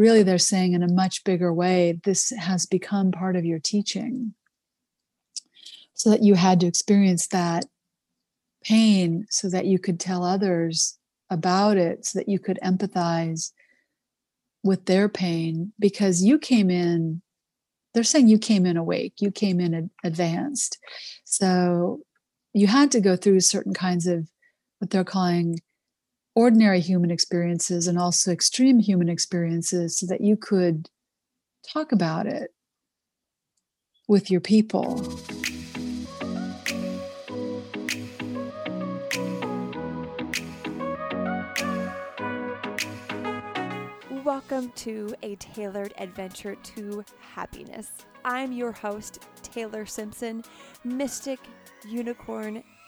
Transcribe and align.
really 0.00 0.22
they're 0.22 0.38
saying 0.38 0.72
in 0.72 0.82
a 0.82 0.92
much 0.92 1.22
bigger 1.24 1.52
way 1.52 2.00
this 2.04 2.30
has 2.30 2.64
become 2.64 3.12
part 3.12 3.36
of 3.36 3.44
your 3.44 3.58
teaching. 3.58 4.34
So 5.92 6.08
that 6.08 6.22
you 6.22 6.34
had 6.34 6.60
to 6.60 6.66
experience 6.66 7.28
that 7.28 7.66
pain 8.64 9.26
so 9.28 9.50
that 9.50 9.66
you 9.66 9.78
could 9.78 10.00
tell 10.00 10.24
others 10.24 10.98
about 11.28 11.76
it 11.76 12.06
so 12.06 12.18
that 12.18 12.28
you 12.28 12.38
could 12.38 12.58
empathize 12.64 13.52
with 14.64 14.86
their 14.86 15.08
pain 15.08 15.72
because 15.78 16.24
you 16.24 16.38
came 16.38 16.70
in 16.70 17.22
they're 17.92 18.02
saying 18.02 18.28
you 18.28 18.38
came 18.38 18.66
in 18.66 18.76
awake 18.76 19.14
you 19.20 19.30
came 19.30 19.60
in 19.60 19.90
advanced. 20.04 20.78
So 21.24 22.00
you 22.54 22.66
had 22.66 22.90
to 22.92 23.00
go 23.00 23.16
through 23.16 23.40
certain 23.40 23.74
kinds 23.74 24.06
of 24.06 24.28
what 24.78 24.90
they're 24.90 25.04
calling 25.04 25.60
ordinary 26.40 26.80
human 26.80 27.10
experiences 27.10 27.86
and 27.86 27.98
also 27.98 28.32
extreme 28.32 28.78
human 28.78 29.10
experiences 29.10 29.98
so 29.98 30.06
that 30.06 30.22
you 30.22 30.38
could 30.38 30.88
talk 31.70 31.92
about 31.92 32.26
it 32.26 32.54
with 34.08 34.30
your 34.30 34.40
people. 34.40 34.94
Welcome 44.24 44.72
to 44.76 45.14
a 45.22 45.34
tailored 45.34 45.92
adventure 45.98 46.54
to 46.54 47.04
happiness. 47.34 47.90
I'm 48.24 48.52
your 48.52 48.72
host, 48.72 49.26
Taylor 49.42 49.84
Simpson, 49.84 50.42
mystic, 50.84 51.38
unicorn, 51.86 52.64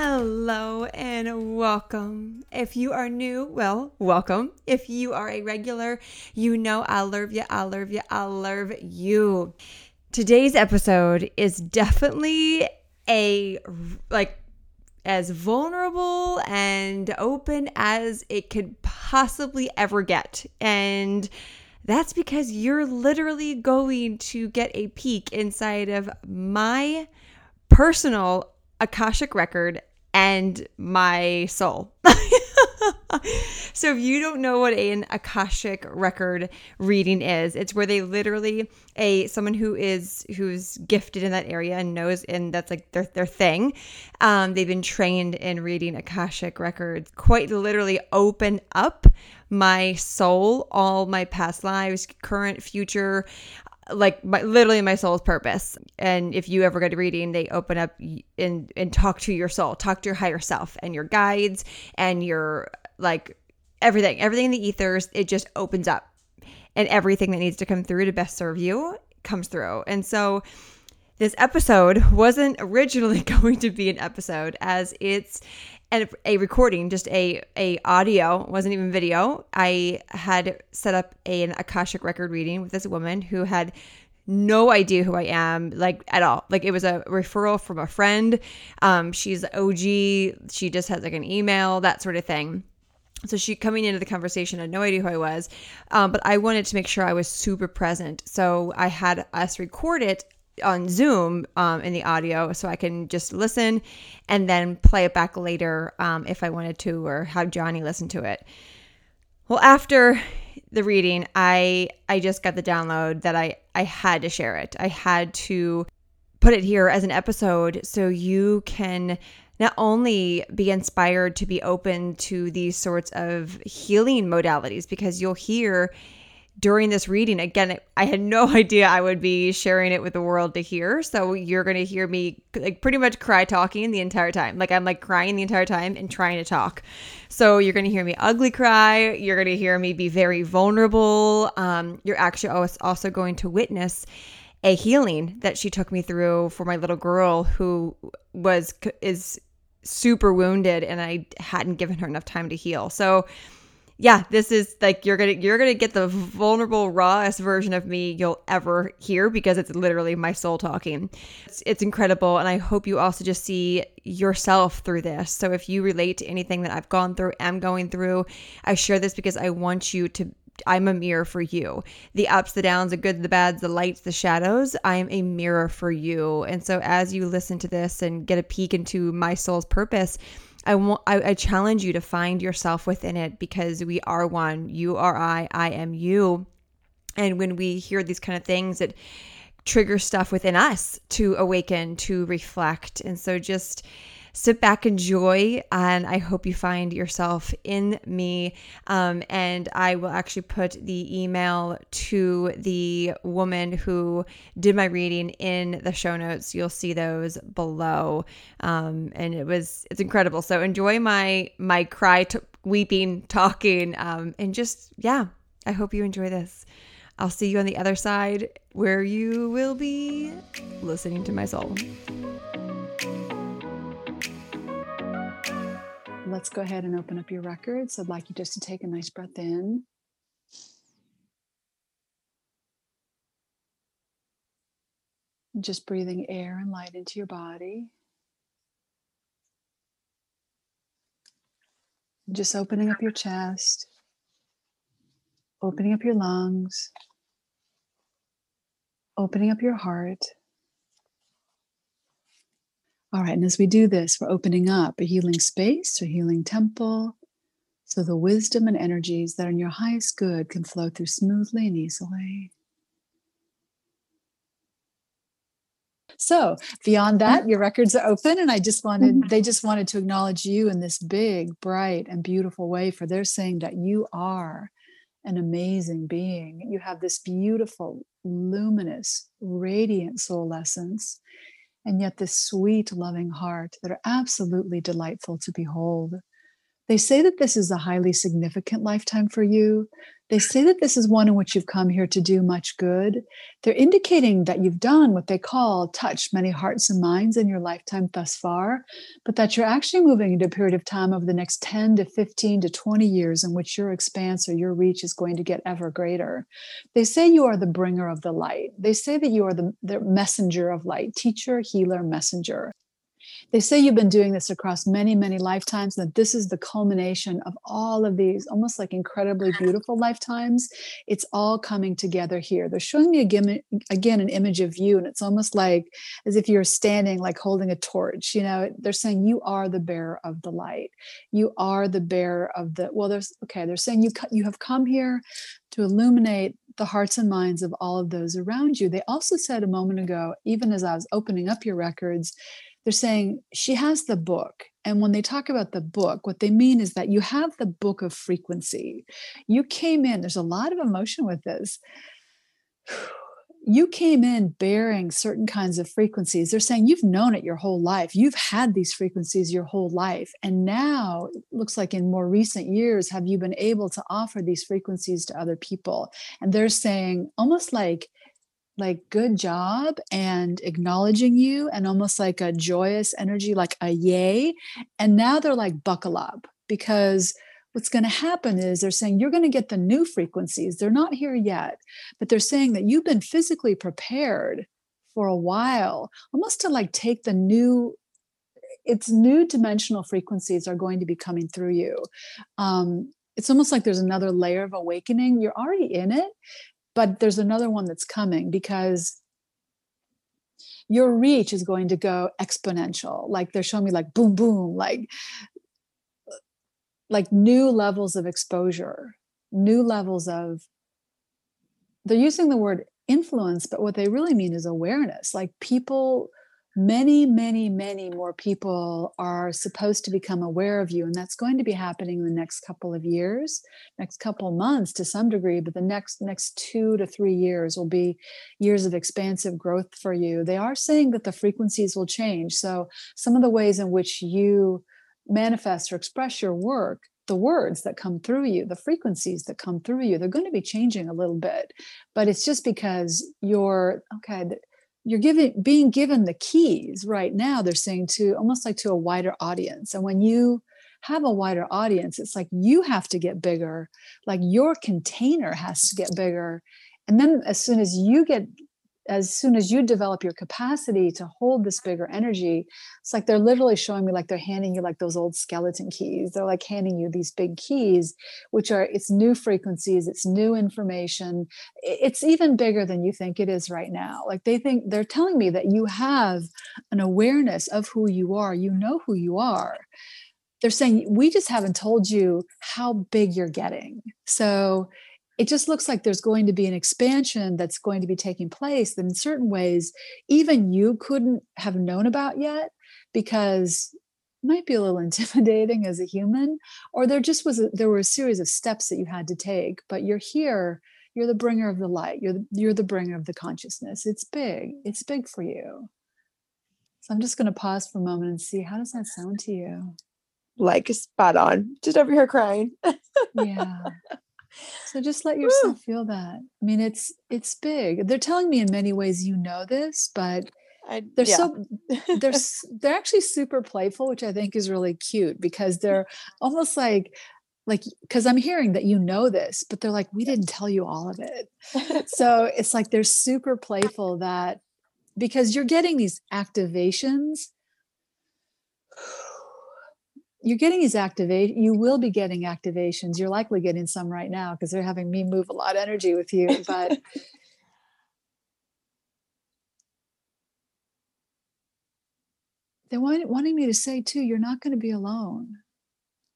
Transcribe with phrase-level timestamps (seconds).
[0.00, 2.44] Hello and welcome.
[2.52, 4.52] If you are new, well, welcome.
[4.64, 5.98] If you are a regular,
[6.34, 9.54] you know I love you, I love you, I love you.
[10.12, 12.68] Today's episode is definitely
[13.08, 13.58] a
[14.08, 14.38] like
[15.04, 20.46] as vulnerable and open as it could possibly ever get.
[20.60, 21.28] And
[21.84, 27.08] that's because you're literally going to get a peek inside of my
[27.68, 29.82] personal Akashic record
[30.14, 31.92] and my soul.
[33.72, 36.48] so if you don't know what an akashic record
[36.78, 41.76] reading is it's where they literally a someone who is who's gifted in that area
[41.76, 43.72] and knows and that's like their, their thing
[44.20, 49.06] um, they've been trained in reading akashic records quite literally open up
[49.48, 53.24] my soul all my past lives current future
[53.90, 55.76] like my, literally my soul's purpose.
[55.98, 57.98] And if you ever get a reading, they open up
[58.38, 62.24] and and talk to your soul, talk to your higher self and your guides and
[62.24, 63.36] your like
[63.80, 65.08] everything, everything in the ethers.
[65.12, 66.06] It just opens up,
[66.76, 69.84] and everything that needs to come through to best serve you comes through.
[69.86, 70.42] And so
[71.18, 75.40] this episode wasn't originally going to be an episode as it's
[75.90, 79.44] and a recording, just a a audio, wasn't even video.
[79.54, 83.72] I had set up a, an Akashic record reading with this woman who had
[84.26, 86.44] no idea who I am, like at all.
[86.50, 88.38] Like it was a referral from a friend.
[88.82, 89.78] Um, she's OG.
[89.78, 92.62] She just has like an email, that sort of thing.
[93.26, 95.48] So she coming into the conversation had no idea who I was,
[95.90, 98.22] um, but I wanted to make sure I was super present.
[98.26, 100.24] So I had us record it
[100.62, 103.82] on Zoom um, in the audio so I can just listen
[104.28, 108.08] and then play it back later um, if I wanted to or have Johnny listen
[108.08, 108.44] to it.
[109.48, 110.20] Well, after
[110.72, 114.76] the reading, I I just got the download that I I had to share it.
[114.78, 115.86] I had to
[116.40, 119.18] put it here as an episode so you can
[119.58, 125.34] not only be inspired to be open to these sorts of healing modalities because you'll
[125.34, 125.92] hear
[126.58, 130.22] during this reading again i had no idea i would be sharing it with the
[130.22, 131.02] world to hear.
[131.02, 134.58] So you're going to hear me like pretty much cry talking the entire time.
[134.58, 136.82] Like i'm like crying the entire time and trying to talk.
[137.28, 139.12] So you're going to hear me ugly cry.
[139.12, 141.50] You're going to hear me be very vulnerable.
[141.56, 142.50] Um, you're actually
[142.80, 144.06] also going to witness
[144.64, 147.96] a healing that she took me through for my little girl who
[148.32, 149.40] was is
[149.82, 152.90] super wounded and i hadn't given her enough time to heal.
[152.90, 153.26] So
[154.00, 158.12] yeah, this is like you're gonna you're gonna get the vulnerable, rawest version of me
[158.12, 161.10] you'll ever hear because it's literally my soul talking.
[161.46, 165.32] It's, it's incredible, and I hope you also just see yourself through this.
[165.32, 168.26] So if you relate to anything that I've gone through, am going through,
[168.64, 170.32] I share this because I want you to
[170.66, 171.82] I'm a mirror for you.
[172.14, 175.22] The ups, the downs, the good, the bads, the lights, the shadows, I am a
[175.22, 176.44] mirror for you.
[176.44, 180.18] And so as you listen to this and get a peek into my soul's purpose,
[180.68, 184.68] I want I, I challenge you to find yourself within it because we are one.
[184.68, 186.46] You are I, I am you.
[187.16, 188.94] And when we hear these kind of things, it
[189.64, 193.00] triggers stuff within us to awaken, to reflect.
[193.00, 193.86] And so just
[194.38, 198.54] sit back, enjoy, and I hope you find yourself in me.
[198.86, 204.24] Um, and I will actually put the email to the woman who
[204.60, 206.54] did my reading in the show notes.
[206.54, 208.24] You'll see those below.
[208.60, 210.40] Um, and it was it's incredible.
[210.40, 215.26] So enjoy my my cry, t- weeping, talking, um, and just yeah.
[215.66, 216.64] I hope you enjoy this.
[217.18, 220.32] I'll see you on the other side where you will be
[220.80, 221.74] listening to my soul.
[226.30, 227.98] Let's go ahead and open up your records.
[227.98, 229.84] I'd like you just to take a nice breath in.
[235.58, 237.86] Just breathing air and light into your body.
[242.30, 243.86] Just opening up your chest,
[245.62, 246.90] opening up your lungs,
[249.16, 250.22] opening up your heart.
[253.12, 256.44] All right, and as we do this, we're opening up a healing space, a healing
[256.44, 257.16] temple,
[257.84, 261.66] so the wisdom and energies that are in your highest good can flow through smoothly
[261.66, 262.52] and easily.
[266.18, 269.28] So beyond that, your records are open, and I just wanted Mm-hmm.
[269.28, 272.90] they just wanted to acknowledge you in this big, bright, and beautiful way.
[272.90, 274.70] For they're saying that you are
[275.24, 276.68] an amazing being.
[276.70, 281.20] You have this beautiful, luminous, radiant soul essence,
[281.84, 286.14] and yet this sweet, loving heart that are absolutely delightful to behold.
[286.88, 289.88] They say that this is a highly significant lifetime for you.
[290.30, 293.22] They say that this is one in which you've come here to do much good.
[293.62, 297.60] They're indicating that you've done what they call touched many hearts and minds in your
[297.60, 298.84] lifetime thus far,
[299.24, 302.04] but that you're actually moving into a period of time over the next 10 to
[302.04, 305.62] 15 to 20 years in which your expanse or your reach is going to get
[305.64, 306.46] ever greater.
[306.94, 308.70] They say you are the bringer of the light.
[308.78, 312.72] They say that you are the, the messenger of light, teacher, healer, messenger.
[313.52, 316.58] They say you've been doing this across many, many lifetimes, and that this is the
[316.58, 320.68] culmination of all of these almost like incredibly beautiful lifetimes.
[321.06, 322.68] It's all coming together here.
[322.68, 325.92] They're showing me again, again an image of you, and it's almost like
[326.26, 328.34] as if you're standing, like holding a torch.
[328.34, 330.90] You know, they're saying you are the bearer of the light.
[331.32, 334.86] You are the bearer of the, well, there's, okay, they're saying you, you have come
[334.86, 335.20] here
[335.72, 338.88] to illuminate the hearts and minds of all of those around you.
[338.88, 342.34] They also said a moment ago, even as I was opening up your records,
[342.88, 344.64] they're saying she has the book.
[344.82, 347.66] And when they talk about the book, what they mean is that you have the
[347.66, 349.04] book of frequency.
[349.46, 351.80] You came in, there's a lot of emotion with this.
[353.66, 356.50] You came in bearing certain kinds of frequencies.
[356.50, 358.16] They're saying you've known it your whole life.
[358.16, 360.32] You've had these frequencies your whole life.
[360.42, 364.40] And now, it looks like in more recent years, have you been able to offer
[364.40, 366.10] these frequencies to other people?
[366.40, 368.08] And they're saying almost like,
[368.78, 374.54] like good job and acknowledging you and almost like a joyous energy like a yay.
[374.98, 377.34] And now they're like buckle up because
[377.72, 380.78] what's going to happen is they're saying you're going to get the new frequencies.
[380.78, 381.78] They're not here yet
[382.18, 384.66] but they're saying that you've been physically prepared
[385.14, 387.94] for a while almost to like take the new
[388.84, 391.94] it's new dimensional frequencies are going to be coming through you.
[392.56, 395.42] Um, it's almost like there's another layer of awakening.
[395.42, 396.30] You're already in it
[396.98, 399.22] but there's another one that's coming because
[400.88, 403.30] your reach is going to go exponential.
[403.30, 405.08] Like they're showing me like boom boom like
[407.08, 409.14] like new levels of exposure
[409.52, 410.62] new levels of
[412.04, 415.32] they're using the word influence but what they really mean is awareness.
[415.32, 416.30] Like people
[416.78, 421.58] many many many more people are supposed to become aware of you and that's going
[421.58, 423.62] to be happening in the next couple of years
[423.98, 427.88] next couple months to some degree but the next next 2 to 3 years will
[427.88, 428.16] be
[428.60, 430.44] years of expansive growth for you.
[430.44, 434.22] They are saying that the frequencies will change so some of the ways in which
[434.22, 434.84] you
[435.26, 439.80] manifest or express your work the words that come through you the frequencies that come
[439.80, 441.72] through you they're going to be changing a little bit
[442.14, 444.44] but it's just because you're okay
[445.04, 448.96] you're giving being given the keys right now they're saying to almost like to a
[448.96, 449.94] wider audience.
[449.94, 450.62] And when you
[451.02, 453.88] have a wider audience it's like you have to get bigger
[454.26, 456.62] like your container has to get bigger.
[457.06, 458.46] And then as soon as you get
[459.08, 462.66] as soon as you develop your capacity to hold this bigger energy
[463.08, 466.32] it's like they're literally showing me like they're handing you like those old skeleton keys.
[466.32, 468.14] They're like handing you these big keys
[468.50, 471.46] which are it's new frequencies it's new information.
[471.82, 474.24] It's even bigger than you think it is right now.
[474.26, 476.42] Like they think they're telling me that you have
[476.92, 478.54] an awareness of who you are.
[478.54, 479.78] You know who you are.
[480.60, 484.02] They're saying we just haven't told you how big you're getting.
[484.26, 484.90] So
[485.38, 488.50] it just looks like there's going to be an expansion that's going to be taking
[488.50, 489.92] place that in certain ways
[490.28, 492.70] even you couldn't have known about yet
[493.14, 496.58] because it might be a little intimidating as a human
[496.92, 499.36] or there just was a, there were a series of steps that you had to
[499.36, 500.80] take but you're here
[501.14, 504.04] you're the bringer of the light you're the, you're the bringer of the consciousness.
[504.04, 505.88] It's big it's big for you.
[507.00, 509.38] So i'm just going to pause for a moment and see how does that sound
[509.40, 509.94] to you?
[510.60, 511.76] Like spot on.
[511.84, 512.72] Just over here crying.
[513.34, 513.82] Yeah
[514.86, 515.94] so just let yourself Woo.
[515.94, 519.64] feel that i mean it's it's big they're telling me in many ways you know
[519.68, 520.50] this but
[520.88, 521.36] I, they're yeah.
[521.36, 521.64] so
[522.18, 522.32] they're
[522.80, 526.06] they're actually super playful which i think is really cute because they're
[526.40, 527.14] almost like
[527.66, 530.86] like because i'm hearing that you know this but they're like we didn't tell you
[530.86, 534.60] all of it so it's like they're super playful that
[535.16, 537.48] because you're getting these activations
[540.42, 543.18] you're getting these activate you will be getting activations.
[543.18, 546.14] You're likely getting some right now because they're having me move a lot of energy
[546.14, 546.98] with you but
[552.90, 555.56] they're wanting me to say too you're not going to be alone.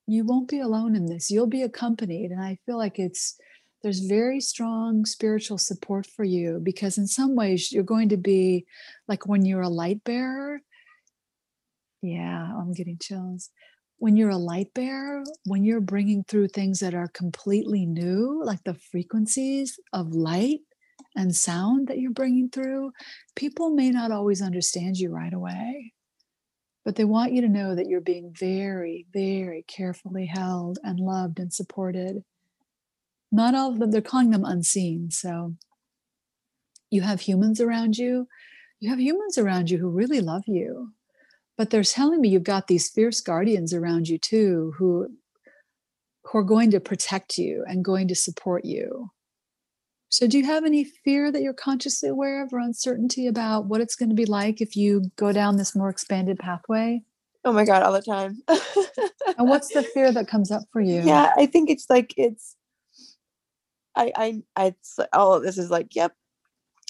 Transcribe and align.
You 0.06 0.25
won't 0.25 0.49
be 0.49 0.59
alone 0.61 0.97
in 0.97 1.06
this. 1.06 1.30
You'll 1.30 1.47
be 1.47 1.62
accompanied. 1.62 2.30
And 2.32 2.42
i 2.42 2.59
feel 2.66 2.78
like 2.78 2.99
it's 2.99 3.37
there's 3.82 4.00
very 4.00 4.40
strong 4.40 5.04
spiritual 5.04 5.59
support 5.59 6.06
for 6.06 6.25
you 6.25 6.61
because 6.62 6.99
in 6.99 7.06
some 7.06 7.35
ways 7.35 7.73
you're 7.73 7.82
going 7.82 8.09
to 8.11 8.16
be 8.16 8.64
like 9.09 9.26
when 9.26 9.44
you're 9.44 9.62
a 9.62 9.68
light 9.68 10.02
bearer. 10.04 10.61
Yeah 12.02 12.49
i'm 12.59 12.73
getting 12.73 12.99
chills 13.00 13.50
when 14.02 14.16
you're 14.16 14.30
a 14.30 14.37
light 14.37 14.75
bearer, 14.75 15.23
when 15.44 15.62
you're 15.62 15.80
bringing 15.80 16.25
through 16.25 16.49
things 16.49 16.80
that 16.80 16.92
are 16.92 17.06
completely 17.06 17.87
new, 17.87 18.42
like 18.44 18.59
the 18.64 18.75
frequencies 18.75 19.78
of 19.92 20.12
light 20.12 20.59
and 21.14 21.37
sound 21.37 21.87
that 21.87 22.00
you're 22.00 22.11
bringing 22.11 22.50
through, 22.50 22.90
people 23.37 23.71
may 23.71 23.92
not 23.92 24.11
always 24.11 24.42
understand 24.42 24.97
you 24.97 25.09
right 25.09 25.32
away. 25.32 25.92
But 26.85 26.97
they 26.97 27.04
want 27.04 27.32
you 27.32 27.42
to 27.42 27.49
know 27.49 27.76
that 27.76 27.87
you're 27.87 28.00
being 28.00 28.35
very, 28.37 29.06
very 29.12 29.64
carefully 29.68 30.26
held 30.26 30.80
and 30.82 30.99
loved 30.99 31.38
and 31.38 31.54
supported. 31.54 32.25
Not 33.30 33.54
all 33.54 33.71
of 33.71 33.78
them, 33.78 33.92
they're 33.92 34.00
calling 34.00 34.30
them 34.30 34.44
unseen. 34.44 35.12
So 35.12 35.54
you 36.90 37.02
have 37.02 37.21
humans 37.21 37.61
around 37.61 37.99
you. 37.99 38.26
You 38.80 38.90
have 38.90 38.99
humans 38.99 39.38
around 39.38 39.71
you 39.71 39.78
who 39.78 39.90
really 39.90 40.21
love 40.21 40.42
you 40.49 40.92
but 41.56 41.71
they're 41.71 41.82
telling 41.82 42.21
me 42.21 42.28
you've 42.28 42.44
got 42.44 42.66
these 42.66 42.88
fierce 42.88 43.21
guardians 43.21 43.73
around 43.73 44.09
you 44.09 44.18
too 44.18 44.75
who 44.78 45.09
who 46.25 46.38
are 46.38 46.44
going 46.44 46.71
to 46.71 46.80
protect 46.80 47.37
you 47.37 47.64
and 47.66 47.85
going 47.85 48.09
to 48.09 48.14
support 48.14 48.64
you. 48.64 49.11
So 50.09 50.26
do 50.26 50.38
you 50.38 50.44
have 50.44 50.64
any 50.64 50.85
fear 50.85 51.32
that 51.32 51.42
you're 51.42 51.54
consciously 51.54 52.09
aware 52.09 52.42
of 52.42 52.52
or 52.52 52.59
uncertainty 52.59 53.26
about 53.26 53.66
what 53.66 53.80
it's 53.80 53.97
going 53.97 54.11
to 54.11 54.14
be 54.14 54.26
like 54.26 54.61
if 54.61 54.76
you 54.76 55.11
go 55.16 55.32
down 55.32 55.56
this 55.56 55.75
more 55.75 55.88
expanded 55.88 56.38
pathway? 56.38 57.02
Oh 57.44 57.52
my 57.52 57.64
god 57.64 57.82
all 57.82 57.92
the 57.92 58.02
time. 58.02 58.42
And 59.38 59.49
what's 59.49 59.73
the 59.73 59.82
fear 59.82 60.12
that 60.12 60.28
comes 60.28 60.50
up 60.50 60.62
for 60.73 60.80
you? 60.80 61.02
Yeah 61.04 61.32
i 61.37 61.47
think 61.47 61.71
it's 61.71 61.88
like 61.88 62.14
it's 62.16 62.56
i 63.97 64.12
i 64.16 64.42
i 64.56 64.66
it's 64.66 64.99
all 65.12 65.35
of 65.35 65.42
this 65.42 65.59
is 65.59 65.71
like 65.71 65.94
yep 65.94 66.14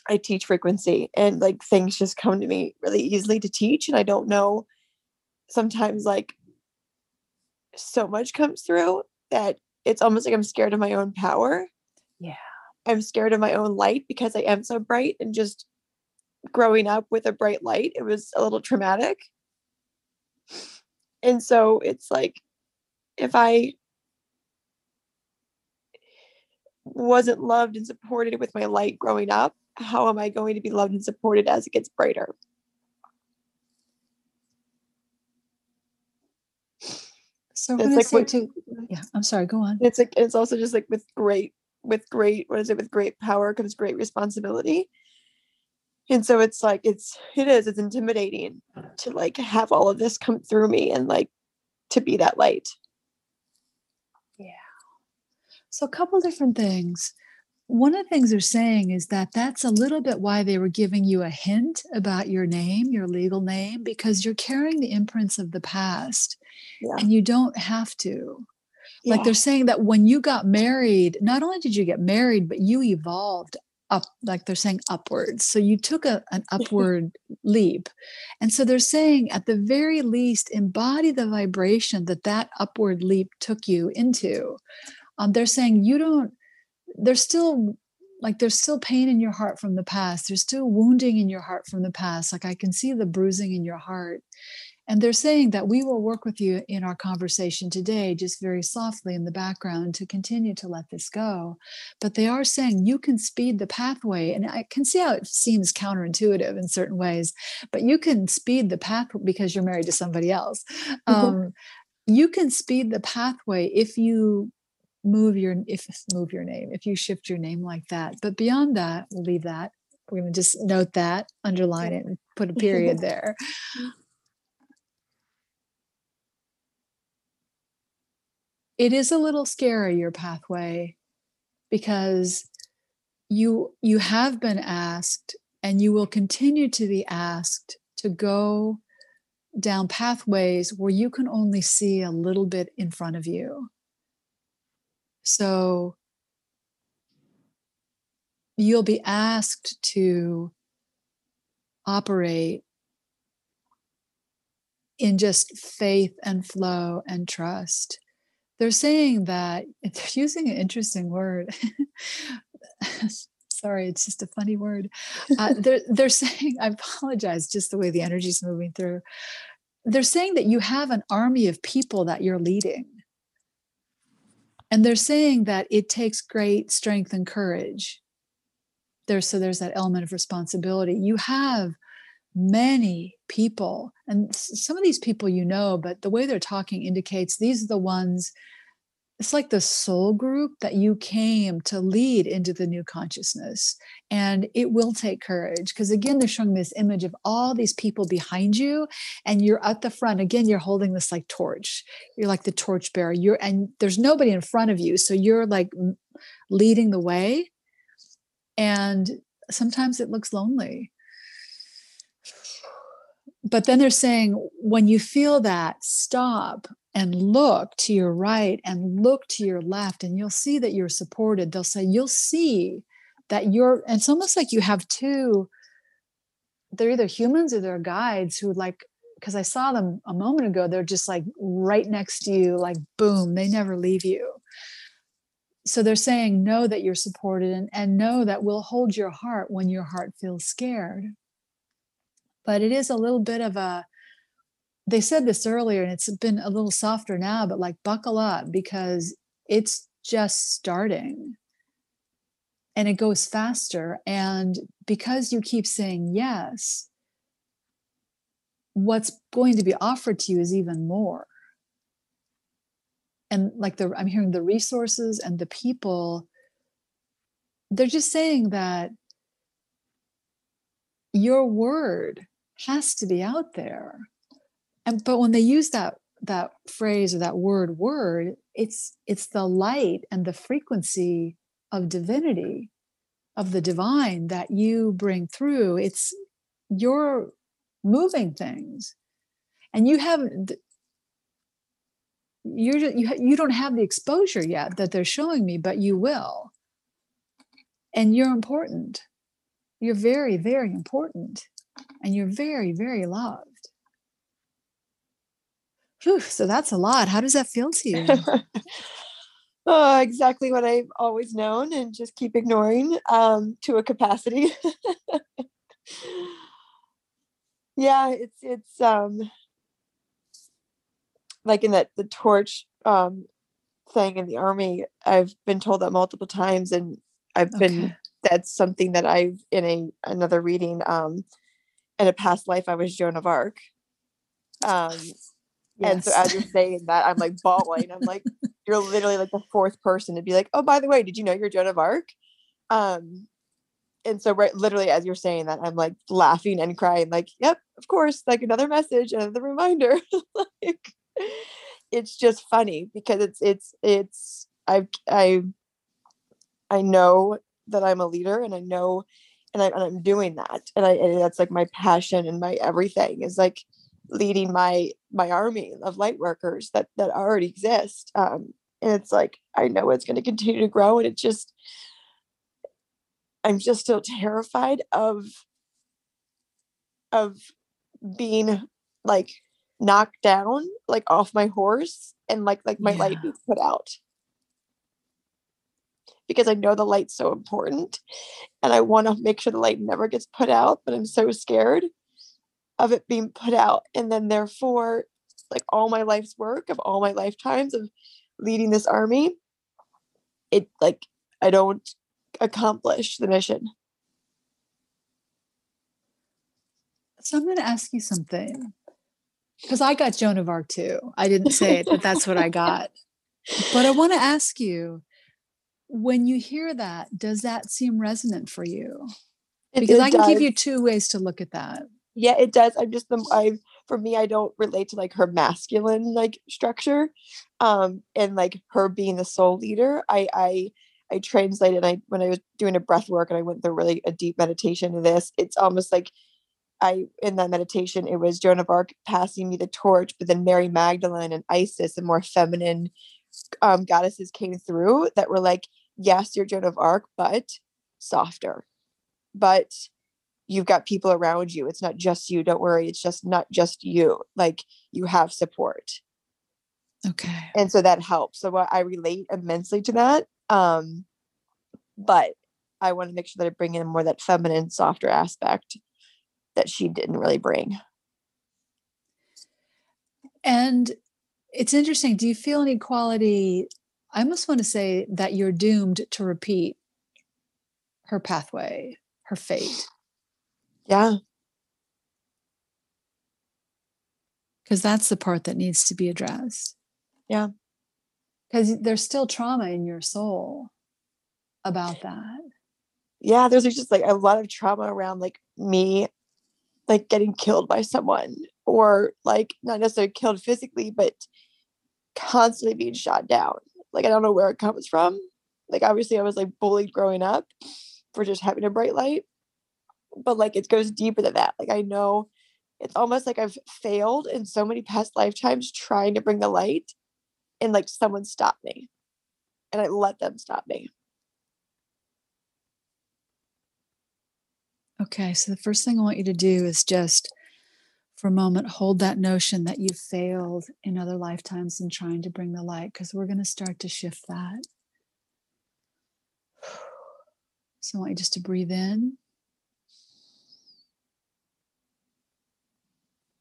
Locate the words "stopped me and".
518.25-519.81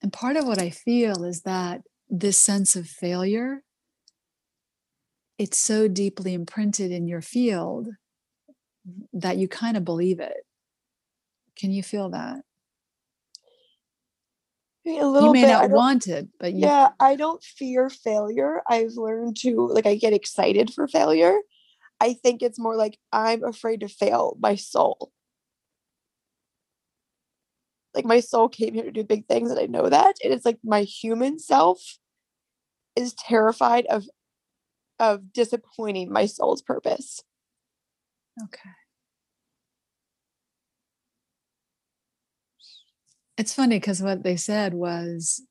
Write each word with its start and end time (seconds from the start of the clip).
And 0.01 0.11
part 0.11 0.35
of 0.35 0.45
what 0.45 0.59
I 0.59 0.69
feel 0.69 1.23
is 1.23 1.41
that 1.41 1.81
this 2.09 2.37
sense 2.37 2.75
of 2.75 2.87
failure 2.87 3.63
it's 5.37 5.57
so 5.57 5.87
deeply 5.87 6.35
imprinted 6.35 6.91
in 6.91 7.07
your 7.07 7.21
field 7.21 7.87
that 9.13 9.37
you 9.37 9.47
kind 9.47 9.75
of 9.75 9.85
believe 9.85 10.19
it 10.19 10.45
can 11.57 11.71
you 11.71 11.83
feel 11.83 12.09
that? 12.09 12.41
A 14.87 15.05
little 15.05 15.29
you 15.29 15.33
may 15.33 15.43
bit. 15.43 15.49
not 15.49 15.69
want 15.69 16.07
it, 16.07 16.27
but 16.39 16.53
you, 16.53 16.61
yeah, 16.61 16.89
I 16.99 17.15
don't 17.15 17.43
fear 17.43 17.87
failure. 17.89 18.63
I've 18.67 18.93
learned 18.93 19.37
to 19.41 19.67
like 19.67 19.85
I 19.85 19.95
get 19.95 20.13
excited 20.13 20.73
for 20.73 20.87
failure. 20.87 21.37
I 21.99 22.13
think 22.13 22.41
it's 22.41 22.57
more 22.57 22.75
like 22.75 22.97
I'm 23.11 23.43
afraid 23.43 23.81
to 23.81 23.87
fail 23.87 24.35
my 24.39 24.55
soul. 24.55 25.11
Like 27.93 28.06
my 28.06 28.19
soul 28.19 28.49
came 28.49 28.73
here 28.73 28.84
to 28.84 28.91
do 28.91 29.04
big 29.04 29.27
things 29.27 29.51
and 29.51 29.60
I 29.60 29.65
know 29.65 29.89
that. 29.89 30.15
And 30.23 30.34
it's 30.34 30.45
like 30.45 30.60
my 30.63 30.82
human 30.84 31.39
self 31.39 31.97
is 32.95 33.13
terrified 33.13 33.86
of 33.88 34.06
of 34.99 35.34
disappointing 35.34 36.12
my 36.12 36.27
soul's 36.27 36.62
purpose. 36.62 37.21
Okay. 38.43 38.69
It's 43.38 43.54
funny 43.54 43.77
because 43.77 44.01
what 44.01 44.23
they 44.23 44.36
said 44.36 44.73
was 44.73 45.41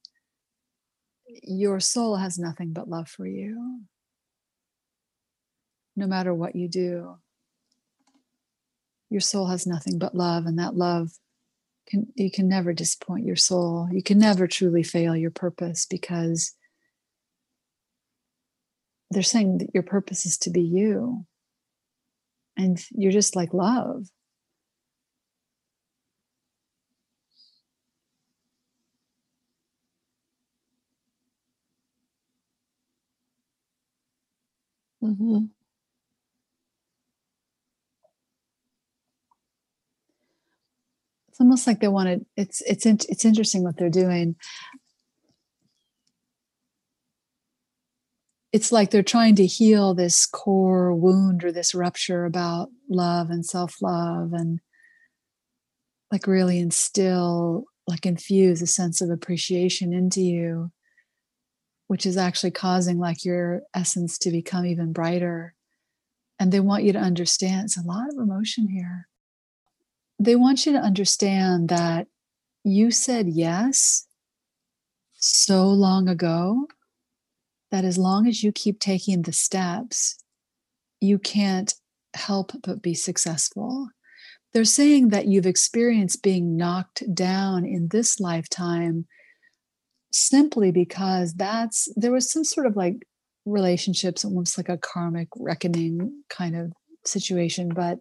your 1.43 1.81
soul 1.81 2.17
has 2.17 2.39
nothing 2.39 2.73
but 2.73 2.89
love 2.89 3.09
for 3.09 3.27
you. 3.27 3.81
No 5.97 6.07
matter 6.07 6.33
what 6.33 6.55
you 6.55 6.69
do, 6.69 7.17
your 9.11 9.21
soul 9.21 9.49
has 9.49 9.67
nothing 9.67 9.99
but 9.99 10.15
love, 10.15 10.47
and 10.47 10.59
that 10.59 10.77
love 10.77 11.11
can 11.91 12.07
you 12.15 12.31
can 12.31 12.49
never 12.49 12.73
disappoint 12.73 13.27
your 13.27 13.37
soul. 13.37 13.89
You 13.93 14.03
can 14.03 14.19
never 14.19 14.47
truly 14.47 14.83
fail 14.83 15.17
your 15.17 15.31
purpose 15.31 15.87
because 15.87 16.55
they're 19.11 19.23
saying 19.23 19.59
that 19.59 19.75
your 19.75 19.83
purpose 19.83 20.25
is 20.25 20.39
to 20.39 20.51
be 20.51 20.63
you. 20.63 21.27
And 22.57 22.83
you're 22.93 23.13
just 23.13 23.35
like 23.37 23.53
love. 23.55 24.07
Mm-hmm. 35.03 35.47
Almost 41.41 41.67
like 41.67 41.81
they 41.81 41.89
wanted. 41.89 42.27
It's 42.37 42.61
it's 42.63 42.87
it's 42.87 43.25
interesting 43.25 43.65
what 43.65 43.77
they're 43.79 43.89
doing. 43.89 44.37
It's 48.53 48.73
like 48.73 48.91
they're 48.91 49.03
trying 49.03 49.37
to 49.37 49.47
heal 49.47 49.95
this 49.95 50.27
core 50.27 50.95
wound 50.95 51.45
or 51.45 51.53
this 51.53 51.75
rupture 51.75 52.25
about 52.25 52.69
love 52.89 53.31
and 53.31 53.47
self 53.47 53.77
love 53.81 54.33
and 54.33 54.61
like 56.13 56.27
really 56.27 56.59
instill, 56.59 57.65
like 57.87 58.05
infuse 58.05 58.61
a 58.61 58.67
sense 58.67 59.01
of 59.01 59.11
appreciation 59.11 59.93
into 59.93 60.21
you 60.21 60.73
which 61.91 62.07
is 62.07 62.17
actually 62.17 62.53
causing 62.53 63.01
like 63.01 63.25
your 63.25 63.63
essence 63.75 64.17
to 64.17 64.31
become 64.31 64.65
even 64.65 64.93
brighter. 64.93 65.57
And 66.39 66.53
they 66.53 66.61
want 66.61 66.85
you 66.85 66.93
to 66.93 67.01
understand 67.01 67.65
it's 67.65 67.77
a 67.77 67.83
lot 67.83 68.09
of 68.09 68.17
emotion 68.17 68.69
here. 68.69 69.09
They 70.21 70.37
want 70.37 70.67
you 70.67 70.73
to 70.73 70.79
understand 70.79 71.71
that 71.71 72.07
you 72.63 72.91
said 72.91 73.27
yes 73.27 74.07
so 75.15 75.67
long 75.67 76.11
ago 76.11 76.67
that 77.71 77.87
as 77.87 77.97
long 77.97 78.29
as 78.29 78.43
you 78.43 78.53
keep 78.53 78.81
taking 78.81 79.23
the 79.23 79.33
steps, 79.33 80.23
you 81.01 81.19
can't 81.19 81.73
help 82.13 82.53
but 82.63 82.83
be 82.83 82.93
successful. 82.93 83.89
They're 84.53 84.65
saying 84.65 85.09
that 85.09 85.27
you've 85.27 85.47
experienced 85.47 86.23
being 86.23 86.55
knocked 86.55 87.03
down 87.15 87.65
in 87.65 87.89
this 87.89 88.21
lifetime 88.21 89.07
simply 90.13 90.71
because 90.71 91.33
that's 91.33 91.89
there 91.97 92.13
was 92.13 92.31
some 92.31 92.45
sort 92.45 92.67
of 92.67 92.77
like 92.77 92.97
relationships 93.47 94.23
almost 94.23 94.59
like 94.59 94.69
a 94.69 94.77
karmic 94.77 95.29
reckoning 95.39 96.25
kind 96.29 96.57
of 96.57 96.73
situation 97.07 97.71
but 97.71 97.99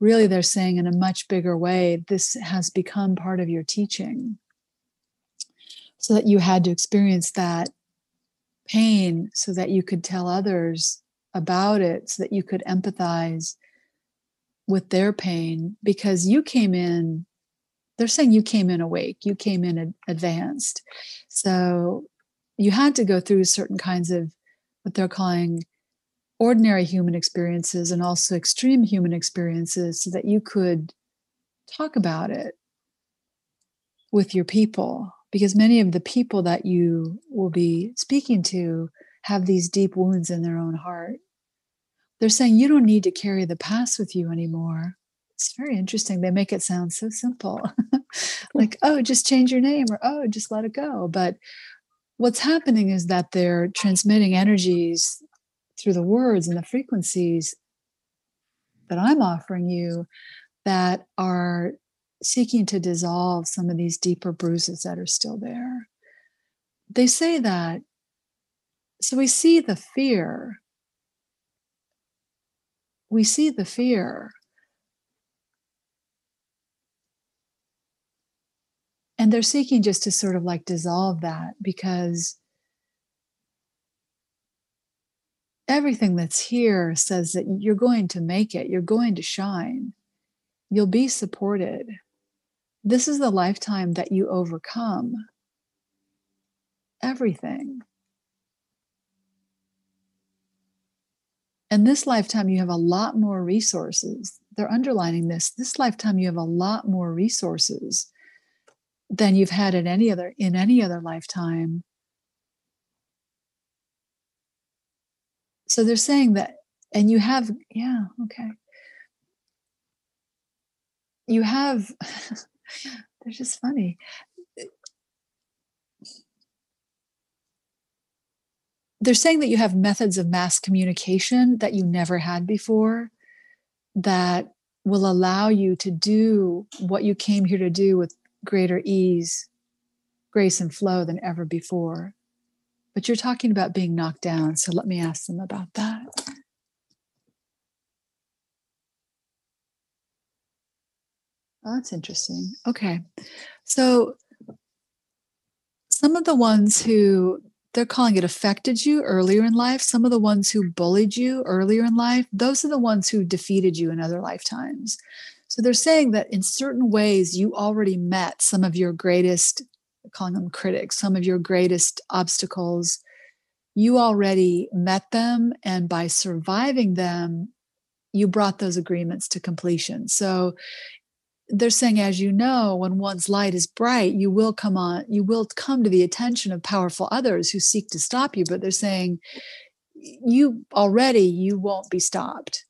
really 0.00 0.26
they're 0.26 0.42
saying 0.42 0.76
in 0.76 0.86
a 0.86 0.96
much 0.96 1.28
bigger 1.28 1.56
way 1.56 2.02
this 2.08 2.34
has 2.34 2.70
become 2.70 3.14
part 3.14 3.40
of 3.40 3.48
your 3.48 3.62
teaching 3.62 4.38
so 5.98 6.14
that 6.14 6.26
you 6.26 6.38
had 6.38 6.64
to 6.64 6.70
experience 6.70 7.30
that 7.32 7.68
pain 8.66 9.30
so 9.34 9.52
that 9.52 9.70
you 9.70 9.82
could 9.82 10.02
tell 10.02 10.28
others 10.28 11.02
about 11.34 11.80
it 11.80 12.08
so 12.08 12.22
that 12.22 12.32
you 12.32 12.42
could 12.42 12.62
empathize 12.68 13.56
with 14.66 14.88
their 14.90 15.12
pain 15.12 15.76
because 15.82 16.26
you 16.26 16.42
came 16.42 16.74
in 16.74 17.26
they're 17.96 18.08
saying 18.08 18.32
you 18.32 18.42
came 18.42 18.70
in 18.70 18.80
awake, 18.80 19.18
you 19.24 19.34
came 19.34 19.64
in 19.64 19.78
ad- 19.78 19.94
advanced. 20.08 20.82
So 21.28 22.04
you 22.56 22.70
had 22.70 22.94
to 22.96 23.04
go 23.04 23.20
through 23.20 23.44
certain 23.44 23.78
kinds 23.78 24.10
of 24.10 24.32
what 24.82 24.94
they're 24.94 25.08
calling 25.08 25.64
ordinary 26.38 26.84
human 26.84 27.14
experiences 27.14 27.90
and 27.90 28.02
also 28.02 28.34
extreme 28.34 28.82
human 28.82 29.12
experiences 29.12 30.02
so 30.02 30.10
that 30.10 30.24
you 30.24 30.40
could 30.40 30.92
talk 31.76 31.96
about 31.96 32.30
it 32.30 32.54
with 34.12 34.34
your 34.34 34.44
people. 34.44 35.12
Because 35.30 35.56
many 35.56 35.80
of 35.80 35.92
the 35.92 36.00
people 36.00 36.42
that 36.42 36.64
you 36.64 37.18
will 37.30 37.50
be 37.50 37.92
speaking 37.96 38.42
to 38.44 38.88
have 39.22 39.46
these 39.46 39.68
deep 39.68 39.96
wounds 39.96 40.30
in 40.30 40.42
their 40.42 40.56
own 40.56 40.74
heart. 40.74 41.16
They're 42.20 42.28
saying 42.28 42.56
you 42.56 42.68
don't 42.68 42.84
need 42.84 43.02
to 43.04 43.10
carry 43.10 43.44
the 43.44 43.56
past 43.56 43.98
with 43.98 44.14
you 44.14 44.30
anymore 44.30 44.96
it's 45.34 45.54
very 45.56 45.76
interesting. 45.76 46.20
They 46.20 46.30
make 46.30 46.52
it 46.52 46.62
sound 46.62 46.92
so 46.92 47.10
simple 47.10 47.60
hmm. 47.92 47.98
like, 48.54 48.78
oh, 48.82 49.02
just 49.02 49.26
change 49.26 49.50
your 49.52 49.60
name 49.60 49.86
or 49.90 49.98
oh, 50.02 50.26
just 50.28 50.50
let 50.50 50.64
it 50.64 50.72
go. 50.72 51.08
But 51.08 51.36
what's 52.16 52.38
happening 52.38 52.90
is 52.90 53.06
that 53.06 53.32
they're 53.32 53.68
transmitting 53.68 54.34
energies 54.34 55.22
through 55.78 55.92
the 55.92 56.02
words 56.02 56.48
and 56.48 56.56
the 56.56 56.62
frequencies 56.62 57.54
that 58.88 58.98
I'm 58.98 59.22
offering 59.22 59.68
you 59.68 60.06
that 60.64 61.06
are 61.18 61.72
seeking 62.22 62.66
to 62.66 62.80
dissolve 62.80 63.46
some 63.46 63.70
of 63.70 63.76
these 63.76 63.98
deeper 63.98 64.32
bruises 64.32 64.82
that 64.82 64.98
are 64.98 65.06
still 65.06 65.38
there. 65.38 65.88
They 66.88 67.06
say 67.06 67.38
that, 67.38 67.82
so 69.02 69.16
we 69.16 69.26
see 69.26 69.60
the 69.60 69.76
fear. 69.76 70.60
We 73.10 73.24
see 73.24 73.50
the 73.50 73.64
fear. 73.64 74.30
And 79.18 79.32
they're 79.32 79.42
seeking 79.42 79.82
just 79.82 80.02
to 80.04 80.10
sort 80.10 80.36
of 80.36 80.42
like 80.42 80.64
dissolve 80.64 81.20
that 81.20 81.54
because 81.62 82.38
everything 85.68 86.16
that's 86.16 86.40
here 86.40 86.94
says 86.94 87.32
that 87.32 87.44
you're 87.58 87.74
going 87.74 88.08
to 88.08 88.20
make 88.20 88.54
it, 88.54 88.68
you're 88.68 88.82
going 88.82 89.14
to 89.16 89.22
shine, 89.22 89.92
you'll 90.70 90.86
be 90.86 91.08
supported. 91.08 91.88
This 92.82 93.08
is 93.08 93.18
the 93.18 93.30
lifetime 93.30 93.92
that 93.92 94.12
you 94.12 94.28
overcome 94.28 95.14
everything. 97.02 97.80
And 101.70 101.86
this 101.86 102.06
lifetime, 102.06 102.48
you 102.48 102.58
have 102.58 102.68
a 102.68 102.76
lot 102.76 103.16
more 103.16 103.42
resources. 103.42 104.38
They're 104.56 104.70
underlining 104.70 105.28
this. 105.28 105.50
This 105.50 105.78
lifetime, 105.78 106.18
you 106.18 106.26
have 106.26 106.36
a 106.36 106.42
lot 106.42 106.86
more 106.86 107.12
resources 107.12 108.12
than 109.10 109.34
you've 109.34 109.50
had 109.50 109.74
in 109.74 109.86
any 109.86 110.10
other 110.10 110.34
in 110.38 110.56
any 110.56 110.82
other 110.82 111.00
lifetime 111.00 111.82
so 115.74 115.82
they're 115.82 115.96
saying 115.96 116.34
that 116.34 116.58
and 116.92 117.10
you 117.10 117.18
have 117.18 117.50
yeah 117.68 118.04
okay. 118.22 118.50
You 121.26 121.42
have 121.42 121.90
they're 123.24 123.32
just 123.32 123.60
funny. 123.60 123.98
They're 129.00 129.14
saying 129.14 129.40
that 129.40 129.48
you 129.48 129.56
have 129.56 129.74
methods 129.74 130.16
of 130.16 130.28
mass 130.28 130.60
communication 130.60 131.58
that 131.58 131.74
you 131.74 131.84
never 131.84 132.18
had 132.18 132.46
before 132.46 133.10
that 133.96 134.52
will 134.84 135.10
allow 135.10 135.48
you 135.48 135.74
to 135.76 135.90
do 135.90 136.68
what 136.78 137.02
you 137.02 137.16
came 137.16 137.44
here 137.44 137.58
to 137.58 137.68
do 137.68 137.98
with 137.98 138.14
greater 138.44 138.80
ease 138.84 139.48
grace 140.30 140.60
and 140.60 140.72
flow 140.72 141.04
than 141.04 141.18
ever 141.24 141.44
before 141.44 142.14
but 142.94 143.08
you're 143.08 143.16
talking 143.16 143.50
about 143.50 143.74
being 143.74 143.94
knocked 143.94 144.22
down. 144.22 144.56
So 144.56 144.72
let 144.72 144.86
me 144.86 145.00
ask 145.00 145.26
them 145.26 145.40
about 145.40 145.72
that. 145.74 146.02
Oh, 151.66 151.74
that's 151.76 151.92
interesting. 151.92 152.52
Okay. 152.66 153.00
So 153.64 154.16
some 155.90 156.16
of 156.16 156.24
the 156.24 156.34
ones 156.34 156.82
who 156.82 157.40
they're 157.72 157.86
calling 157.86 158.16
it 158.16 158.24
affected 158.24 158.84
you 158.84 159.02
earlier 159.02 159.44
in 159.44 159.54
life, 159.54 159.80
some 159.80 160.04
of 160.04 160.10
the 160.10 160.18
ones 160.18 160.50
who 160.50 160.70
bullied 160.70 161.16
you 161.16 161.42
earlier 161.44 161.84
in 161.84 161.96
life, 161.96 162.26
those 162.32 162.64
are 162.64 162.68
the 162.68 162.78
ones 162.78 163.08
who 163.08 163.24
defeated 163.24 163.76
you 163.76 163.90
in 163.90 164.00
other 164.00 164.20
lifetimes. 164.20 164.96
So 165.48 165.62
they're 165.62 165.72
saying 165.72 166.10
that 166.12 166.32
in 166.32 166.42
certain 166.42 166.90
ways 166.90 167.36
you 167.36 167.54
already 167.54 167.96
met 167.96 168.42
some 168.42 168.64
of 168.64 168.76
your 168.76 168.92
greatest 168.92 169.62
calling 170.12 170.34
them 170.34 170.50
critics, 170.50 170.98
some 170.98 171.16
of 171.16 171.24
your 171.24 171.38
greatest 171.38 172.00
obstacles, 172.10 173.00
you 173.74 173.98
already 173.98 174.68
met 174.72 175.10
them. 175.10 175.52
And 175.62 175.88
by 175.88 176.06
surviving 176.06 176.94
them, 176.94 177.48
you 178.12 178.28
brought 178.28 178.58
those 178.58 178.76
agreements 178.76 179.26
to 179.28 179.40
completion. 179.40 180.08
So 180.08 180.54
they're 181.48 181.70
saying, 181.70 182.00
as 182.00 182.20
you 182.20 182.32
know, 182.32 182.76
when 182.76 182.98
one's 182.98 183.28
light 183.28 183.54
is 183.54 183.66
bright, 183.66 184.14
you 184.14 184.30
will 184.30 184.52
come 184.52 184.76
on, 184.76 185.04
you 185.08 185.22
will 185.22 185.46
come 185.56 185.82
to 185.82 185.90
the 185.90 186.02
attention 186.02 186.52
of 186.52 186.62
powerful 186.62 187.08
others 187.10 187.50
who 187.50 187.60
seek 187.60 187.88
to 187.90 187.98
stop 187.98 188.36
you. 188.36 188.44
But 188.48 188.60
they're 188.60 188.70
saying, 188.70 189.18
you 189.94 190.64
already, 190.72 191.20
you 191.20 191.58
won't 191.58 191.90
be 191.90 191.98
stopped. 191.98 192.64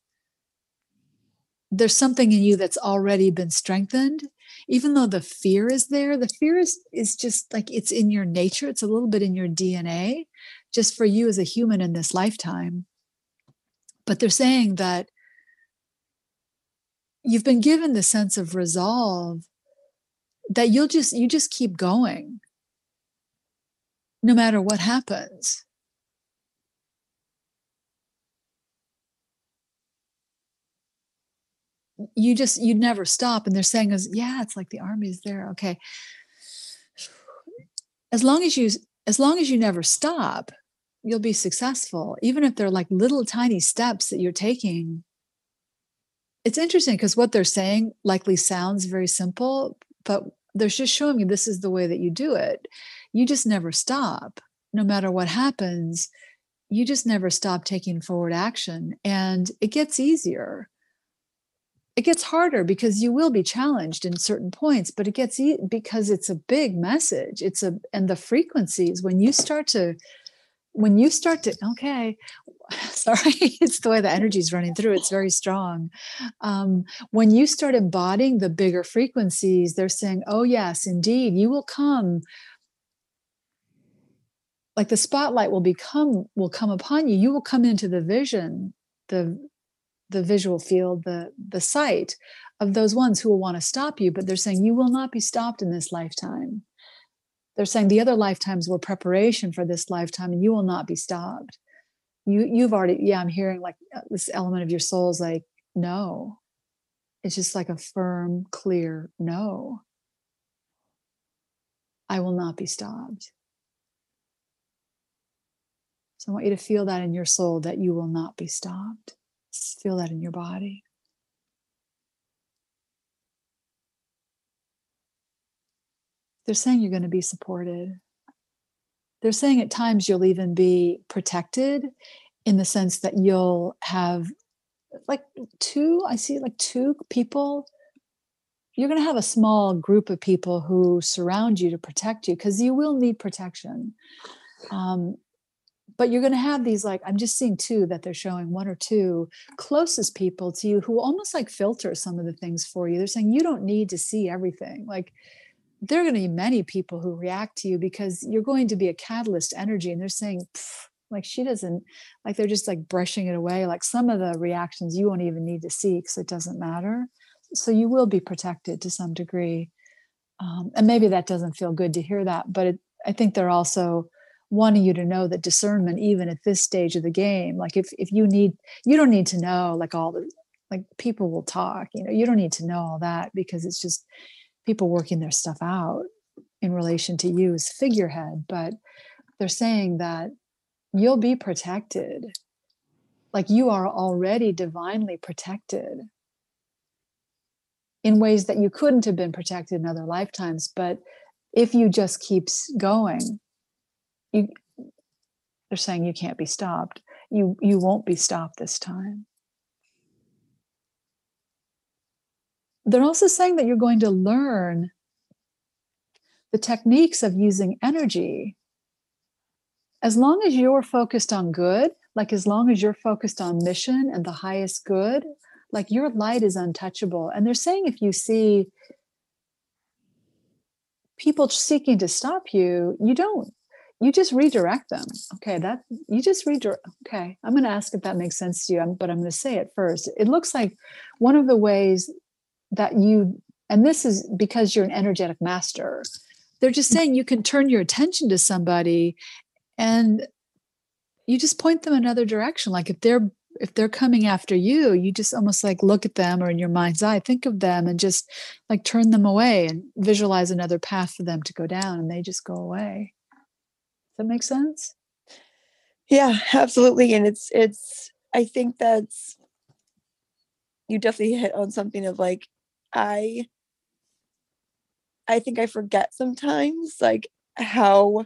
There's 1.70 1.96
something 1.96 2.32
in 2.32 2.42
you 2.42 2.56
that's 2.56 2.78
already 2.78 3.30
been 3.30 3.50
strengthened 3.50 4.22
even 4.68 4.94
though 4.94 5.06
the 5.06 5.20
fear 5.20 5.68
is 5.68 5.88
there 5.88 6.16
the 6.16 6.28
fear 6.40 6.56
is 6.58 6.80
is 6.92 7.16
just 7.16 7.52
like 7.52 7.70
it's 7.70 7.92
in 7.92 8.10
your 8.10 8.24
nature 8.24 8.68
it's 8.68 8.82
a 8.82 8.86
little 8.86 9.08
bit 9.08 9.22
in 9.22 9.34
your 9.34 9.48
dna 9.48 10.24
just 10.74 10.96
for 10.96 11.04
you 11.04 11.28
as 11.28 11.38
a 11.38 11.44
human 11.44 11.80
in 11.80 11.92
this 11.92 12.12
lifetime. 12.12 12.84
But 14.04 14.18
they're 14.18 14.28
saying 14.28 14.74
that 14.74 15.08
you've 17.22 17.44
been 17.44 17.60
given 17.60 17.94
the 17.94 18.02
sense 18.02 18.36
of 18.36 18.54
resolve 18.54 19.44
that 20.50 20.68
you'll 20.68 20.88
just 20.88 21.14
you 21.14 21.26
just 21.26 21.50
keep 21.50 21.74
going 21.78 22.40
no 24.22 24.34
matter 24.34 24.60
what 24.60 24.78
happens 24.78 25.63
you 32.14 32.34
just 32.34 32.60
you'd 32.60 32.78
never 32.78 33.04
stop 33.04 33.46
and 33.46 33.54
they're 33.54 33.62
saying 33.62 33.92
is 33.92 34.08
yeah 34.12 34.42
it's 34.42 34.56
like 34.56 34.70
the 34.70 34.80
army 34.80 35.08
is 35.08 35.20
there 35.24 35.48
okay. 35.50 35.78
As 38.12 38.22
long 38.22 38.42
as 38.42 38.56
you 38.56 38.70
as 39.06 39.18
long 39.18 39.38
as 39.38 39.50
you 39.50 39.58
never 39.58 39.82
stop 39.82 40.50
you'll 41.02 41.18
be 41.20 41.32
successful 41.32 42.16
even 42.22 42.44
if 42.44 42.56
they're 42.56 42.70
like 42.70 42.86
little 42.90 43.24
tiny 43.24 43.60
steps 43.60 44.08
that 44.08 44.20
you're 44.20 44.32
taking. 44.32 45.04
It's 46.44 46.58
interesting 46.58 46.94
because 46.94 47.16
what 47.16 47.32
they're 47.32 47.44
saying 47.44 47.92
likely 48.02 48.36
sounds 48.36 48.84
very 48.86 49.06
simple 49.06 49.78
but 50.04 50.24
they're 50.54 50.68
just 50.68 50.94
showing 50.94 51.16
me 51.16 51.24
this 51.24 51.48
is 51.48 51.60
the 51.60 51.70
way 51.70 51.86
that 51.86 51.98
you 51.98 52.10
do 52.10 52.34
it. 52.34 52.68
You 53.12 53.26
just 53.26 53.46
never 53.46 53.72
stop. 53.72 54.40
No 54.72 54.84
matter 54.84 55.10
what 55.10 55.28
happens 55.28 56.10
you 56.74 56.84
just 56.84 57.06
never 57.06 57.30
stop 57.30 57.64
taking 57.64 58.00
forward 58.00 58.32
action 58.32 58.94
and 59.04 59.50
it 59.60 59.68
gets 59.68 60.00
easier 60.00 60.68
it 61.96 62.02
gets 62.02 62.24
harder 62.24 62.64
because 62.64 63.02
you 63.02 63.12
will 63.12 63.30
be 63.30 63.42
challenged 63.42 64.04
in 64.04 64.16
certain 64.16 64.50
points 64.50 64.90
but 64.90 65.06
it 65.06 65.14
gets 65.14 65.38
e- 65.38 65.58
because 65.68 66.10
it's 66.10 66.28
a 66.28 66.34
big 66.34 66.76
message 66.76 67.42
it's 67.42 67.62
a 67.62 67.78
and 67.92 68.08
the 68.08 68.16
frequencies 68.16 69.02
when 69.02 69.20
you 69.20 69.32
start 69.32 69.66
to 69.66 69.94
when 70.72 70.98
you 70.98 71.08
start 71.08 71.42
to 71.42 71.54
okay 71.64 72.16
sorry 72.88 73.20
it's 73.60 73.80
the 73.80 73.90
way 73.90 74.00
the 74.00 74.10
energy 74.10 74.38
is 74.38 74.52
running 74.52 74.74
through 74.74 74.92
it's 74.92 75.10
very 75.10 75.30
strong. 75.30 75.90
Um, 76.40 76.84
when 77.10 77.30
you 77.30 77.46
start 77.46 77.74
embodying 77.74 78.38
the 78.38 78.50
bigger 78.50 78.82
frequencies 78.82 79.74
they're 79.74 79.88
saying 79.88 80.22
oh 80.26 80.42
yes 80.42 80.86
indeed 80.86 81.34
you 81.34 81.48
will 81.48 81.62
come. 81.62 82.20
Like 84.76 84.88
the 84.88 84.96
spotlight 84.96 85.52
will 85.52 85.60
become 85.60 86.26
will 86.34 86.50
come 86.50 86.70
upon 86.70 87.06
you. 87.06 87.16
You 87.16 87.32
will 87.32 87.42
come 87.42 87.64
into 87.64 87.86
the 87.86 88.00
vision 88.00 88.74
the 89.08 89.38
the 90.14 90.22
visual 90.22 90.58
field, 90.58 91.04
the 91.04 91.32
the 91.48 91.60
sight 91.60 92.16
of 92.60 92.72
those 92.72 92.94
ones 92.94 93.20
who 93.20 93.28
will 93.28 93.38
want 93.38 93.56
to 93.56 93.60
stop 93.60 94.00
you, 94.00 94.10
but 94.10 94.26
they're 94.26 94.36
saying 94.36 94.64
you 94.64 94.74
will 94.74 94.88
not 94.90 95.12
be 95.12 95.20
stopped 95.20 95.60
in 95.60 95.70
this 95.70 95.92
lifetime. 95.92 96.62
They're 97.56 97.66
saying 97.66 97.88
the 97.88 98.00
other 98.00 98.14
lifetimes 98.14 98.68
were 98.68 98.78
preparation 98.78 99.52
for 99.52 99.64
this 99.64 99.90
lifetime, 99.90 100.32
and 100.32 100.42
you 100.42 100.52
will 100.52 100.62
not 100.62 100.86
be 100.86 100.96
stopped. 100.96 101.58
You 102.26 102.48
you've 102.50 102.72
already 102.72 102.98
yeah. 103.00 103.20
I'm 103.20 103.28
hearing 103.28 103.60
like 103.60 103.76
uh, 103.94 104.00
this 104.08 104.30
element 104.32 104.62
of 104.62 104.70
your 104.70 104.80
soul 104.80 105.10
is 105.10 105.20
like 105.20 105.44
no. 105.74 106.38
It's 107.22 107.34
just 107.34 107.54
like 107.54 107.68
a 107.68 107.76
firm, 107.76 108.44
clear 108.50 109.10
no. 109.18 109.80
I 112.08 112.20
will 112.20 112.32
not 112.32 112.56
be 112.56 112.66
stopped. 112.66 113.32
So 116.18 116.30
I 116.30 116.34
want 116.34 116.44
you 116.46 116.50
to 116.50 116.56
feel 116.56 116.86
that 116.86 117.02
in 117.02 117.12
your 117.12 117.24
soul 117.24 117.60
that 117.60 117.78
you 117.78 117.94
will 117.94 118.06
not 118.06 118.36
be 118.36 118.46
stopped. 118.46 119.16
Feel 119.82 119.98
that 119.98 120.10
in 120.10 120.20
your 120.20 120.32
body. 120.32 120.82
They're 126.46 126.54
saying 126.54 126.80
you're 126.80 126.90
going 126.90 127.02
to 127.02 127.08
be 127.08 127.20
supported. 127.20 128.00
They're 129.22 129.32
saying 129.32 129.60
at 129.60 129.70
times 129.70 130.08
you'll 130.08 130.24
even 130.24 130.54
be 130.54 131.00
protected 131.08 131.86
in 132.44 132.58
the 132.58 132.64
sense 132.64 132.98
that 132.98 133.16
you'll 133.16 133.76
have 133.80 134.26
like 135.08 135.22
two, 135.60 136.02
I 136.06 136.16
see 136.16 136.38
like 136.38 136.56
two 136.58 136.96
people. 137.08 137.66
You're 138.74 138.88
going 138.88 139.00
to 139.00 139.06
have 139.06 139.16
a 139.16 139.22
small 139.22 139.74
group 139.74 140.10
of 140.10 140.20
people 140.20 140.60
who 140.60 141.00
surround 141.00 141.60
you 141.60 141.70
to 141.70 141.78
protect 141.78 142.28
you 142.28 142.34
because 142.34 142.60
you 142.60 142.74
will 142.74 142.94
need 142.94 143.18
protection. 143.18 143.94
Um, 144.70 145.16
but 145.96 146.10
you're 146.10 146.20
going 146.20 146.32
to 146.32 146.38
have 146.38 146.64
these 146.64 146.84
like 146.84 147.00
i'm 147.06 147.16
just 147.16 147.38
seeing 147.38 147.56
two 147.56 147.86
that 147.86 148.02
they're 148.02 148.14
showing 148.14 148.50
one 148.50 148.68
or 148.68 148.74
two 148.74 149.28
closest 149.56 150.14
people 150.14 150.52
to 150.52 150.68
you 150.68 150.80
who 150.80 151.00
almost 151.00 151.34
like 151.34 151.48
filter 151.48 151.94
some 151.94 152.18
of 152.18 152.26
the 152.26 152.32
things 152.32 152.64
for 152.66 152.88
you. 152.88 152.98
They're 152.98 153.06
saying 153.06 153.32
you 153.32 153.40
don't 153.40 153.62
need 153.62 153.88
to 153.90 153.98
see 153.98 154.28
everything. 154.28 154.86
Like 154.86 155.12
there 155.80 156.00
are 156.00 156.04
going 156.04 156.14
to 156.14 156.20
be 156.20 156.28
many 156.28 156.62
people 156.62 157.00
who 157.00 157.14
react 157.14 157.56
to 157.58 157.68
you 157.68 157.78
because 157.78 158.26
you're 158.28 158.42
going 158.42 158.68
to 158.68 158.76
be 158.76 158.88
a 158.88 158.94
catalyst 158.94 159.54
energy 159.56 159.90
and 159.90 160.00
they're 160.00 160.08
saying 160.08 160.46
like 161.10 161.24
she 161.24 161.44
doesn't 161.44 161.84
like 162.24 162.36
they're 162.36 162.46
just 162.46 162.68
like 162.68 162.88
brushing 162.88 163.26
it 163.26 163.34
away. 163.34 163.66
Like 163.66 163.84
some 163.84 164.10
of 164.10 164.18
the 164.18 164.38
reactions 164.38 164.96
you 164.96 165.08
won't 165.08 165.22
even 165.22 165.44
need 165.44 165.62
to 165.62 165.70
see 165.70 166.00
because 166.00 166.16
it 166.16 166.28
doesn't 166.28 166.58
matter. 166.58 167.06
So 167.52 167.70
you 167.70 167.88
will 167.88 168.06
be 168.06 168.20
protected 168.20 168.80
to 168.82 168.90
some 168.90 169.14
degree. 169.14 169.70
Um, 170.40 170.72
and 170.74 170.86
maybe 170.86 171.08
that 171.08 171.26
doesn't 171.26 171.56
feel 171.56 171.72
good 171.72 171.94
to 171.94 172.02
hear 172.02 172.24
that 172.24 172.52
but 172.52 172.66
it, 172.66 172.78
i 173.06 173.12
think 173.12 173.34
they're 173.34 173.48
also 173.48 174.08
wanting 174.54 174.84
you 174.84 174.94
to 174.94 175.04
know 175.04 175.26
that 175.28 175.42
discernment 175.42 175.98
even 175.98 176.28
at 176.28 176.42
this 176.44 176.60
stage 176.60 176.96
of 176.96 177.02
the 177.02 177.10
game 177.10 177.56
like 177.56 177.76
if 177.76 177.88
if 177.98 178.12
you 178.12 178.26
need 178.26 178.52
you 178.84 178.96
don't 178.96 179.10
need 179.10 179.26
to 179.26 179.38
know 179.38 179.76
like 179.78 179.94
all 179.94 180.12
the 180.12 180.28
like 180.70 180.82
people 180.98 181.30
will 181.30 181.42
talk 181.42 181.88
you 181.94 182.02
know 182.02 182.10
you 182.10 182.24
don't 182.26 182.36
need 182.36 182.52
to 182.52 182.66
know 182.66 182.78
all 182.78 182.98
that 183.00 183.30
because 183.34 183.64
it's 183.64 183.80
just 183.80 184.04
people 184.66 184.88
working 184.88 185.20
their 185.20 185.30
stuff 185.30 185.58
out 185.62 186.04
in 186.62 186.72
relation 186.72 187.16
to 187.16 187.28
you 187.28 187.54
as 187.54 187.68
figurehead 187.68 188.44
but 188.48 188.72
they're 189.38 189.48
saying 189.48 189.98
that 189.98 190.30
you'll 190.94 191.16
be 191.16 191.36
protected. 191.36 192.24
Like 193.32 193.50
you 193.50 193.70
are 193.70 193.86
already 193.86 194.52
divinely 194.52 195.16
protected 195.16 196.02
in 198.04 198.20
ways 198.20 198.46
that 198.46 198.58
you 198.58 198.70
couldn't 198.70 199.04
have 199.06 199.16
been 199.16 199.32
protected 199.32 199.80
in 199.80 199.86
other 199.86 200.04
lifetimes 200.04 200.70
but 200.76 200.98
if 201.54 201.74
you 201.74 201.88
just 201.88 202.20
keeps 202.20 202.70
going 202.76 203.40
you 204.34 204.48
they're 205.70 205.76
saying 205.76 206.04
you 206.04 206.12
can't 206.12 206.36
be 206.36 206.46
stopped. 206.46 207.00
You 207.30 207.56
you 207.60 207.78
won't 207.78 208.04
be 208.04 208.16
stopped 208.16 208.58
this 208.58 208.78
time. 208.78 209.26
They're 212.84 213.02
also 213.02 213.28
saying 213.28 213.56
that 213.56 213.66
you're 213.66 213.76
going 213.76 214.00
to 214.00 214.10
learn 214.10 214.90
the 216.52 216.58
techniques 216.58 217.22
of 217.22 217.32
using 217.34 217.78
energy. 217.82 218.56
As 220.02 220.18
long 220.18 220.42
as 220.46 220.54
you're 220.54 220.82
focused 220.82 221.32
on 221.32 221.50
good 221.50 221.92
like 222.16 222.32
as 222.32 222.46
long 222.46 222.70
as 222.70 222.80
you're 222.80 222.94
focused 222.94 223.40
on 223.40 223.64
mission 223.64 224.10
and 224.12 224.24
the 224.24 224.32
highest 224.32 224.84
good 224.84 225.24
like 225.72 225.90
your 225.90 226.08
light 226.10 226.42
is 226.42 226.54
untouchable. 226.54 227.32
And 227.34 227.44
they're 227.44 227.54
saying 227.54 227.84
if 227.86 228.00
you 228.00 228.12
see 228.12 228.68
people 231.16 231.48
seeking 231.48 231.98
to 231.98 232.08
stop 232.08 232.52
you 232.52 232.96
you 233.00 233.14
don't 233.14 233.52
you 234.04 234.12
just 234.12 234.32
redirect 234.32 234.90
them. 234.90 235.06
Okay 235.34 235.58
that 235.58 235.82
you 236.08 236.22
just 236.22 236.46
redirect 236.46 236.86
okay 237.06 237.36
i'm 237.44 237.52
going 237.52 237.64
to 237.64 237.70
ask 237.70 237.94
if 237.94 238.02
that 238.02 238.16
makes 238.16 238.38
sense 238.38 238.66
to 238.66 238.74
you 238.74 238.96
but 238.98 239.10
i'm 239.10 239.18
going 239.18 239.30
to 239.30 239.36
say 239.36 239.56
it 239.56 239.72
first. 239.74 240.10
It 240.16 240.28
looks 240.28 240.54
like 240.54 240.76
one 241.18 241.36
of 241.36 241.46
the 241.46 241.56
ways 241.56 242.10
that 242.72 242.96
you 242.96 243.40
and 243.70 243.84
this 243.84 244.04
is 244.04 244.28
because 244.36 244.74
you're 244.74 244.84
an 244.84 244.90
energetic 244.90 245.40
master 245.40 246.02
they're 246.60 246.70
just 246.70 246.90
mm. 246.90 246.94
saying 246.94 247.14
you 247.14 247.24
can 247.24 247.42
turn 247.42 247.68
your 247.68 247.80
attention 247.80 248.28
to 248.30 248.38
somebody 248.38 249.16
and 249.76 250.26
you 251.26 251.38
just 251.38 251.58
point 251.58 251.82
them 251.82 251.94
another 251.94 252.24
direction. 252.24 252.72
Like 252.72 252.90
if 252.90 253.00
they're 253.00 253.30
if 253.60 253.72
they're 253.74 253.88
coming 253.88 254.26
after 254.26 254.56
you 254.56 254.94
you 254.94 255.12
just 255.12 255.32
almost 255.32 255.62
like 255.62 255.80
look 255.80 256.04
at 256.04 256.16
them 256.16 256.42
or 256.42 256.50
in 256.50 256.58
your 256.58 256.68
mind's 256.68 257.04
eye 257.04 257.20
think 257.20 257.46
of 257.46 257.60
them 257.60 257.86
and 257.86 258.00
just 258.00 258.28
like 258.68 258.82
turn 258.82 259.10
them 259.10 259.24
away 259.24 259.68
and 259.68 259.84
visualize 259.96 260.50
another 260.50 260.80
path 260.80 261.14
for 261.14 261.22
them 261.22 261.40
to 261.40 261.52
go 261.52 261.64
down 261.64 262.00
and 262.00 262.10
they 262.10 262.20
just 262.20 262.42
go 262.42 262.54
away 262.54 263.13
that 264.16 264.24
make 264.24 264.42
sense 264.42 264.94
yeah 266.10 266.38
absolutely 266.52 267.12
and 267.14 267.26
it's 267.26 267.50
it's 267.52 268.10
i 268.34 268.44
think 268.44 268.78
that's 268.78 269.36
you 270.88 270.98
definitely 270.98 271.34
hit 271.34 271.54
on 271.54 271.70
something 271.70 272.06
of 272.06 272.18
like 272.18 272.46
i 272.94 273.46
i 275.28 275.38
think 275.38 275.58
i 275.58 275.66
forget 275.66 276.14
sometimes 276.14 276.96
like 277.00 277.28
how 277.56 278.24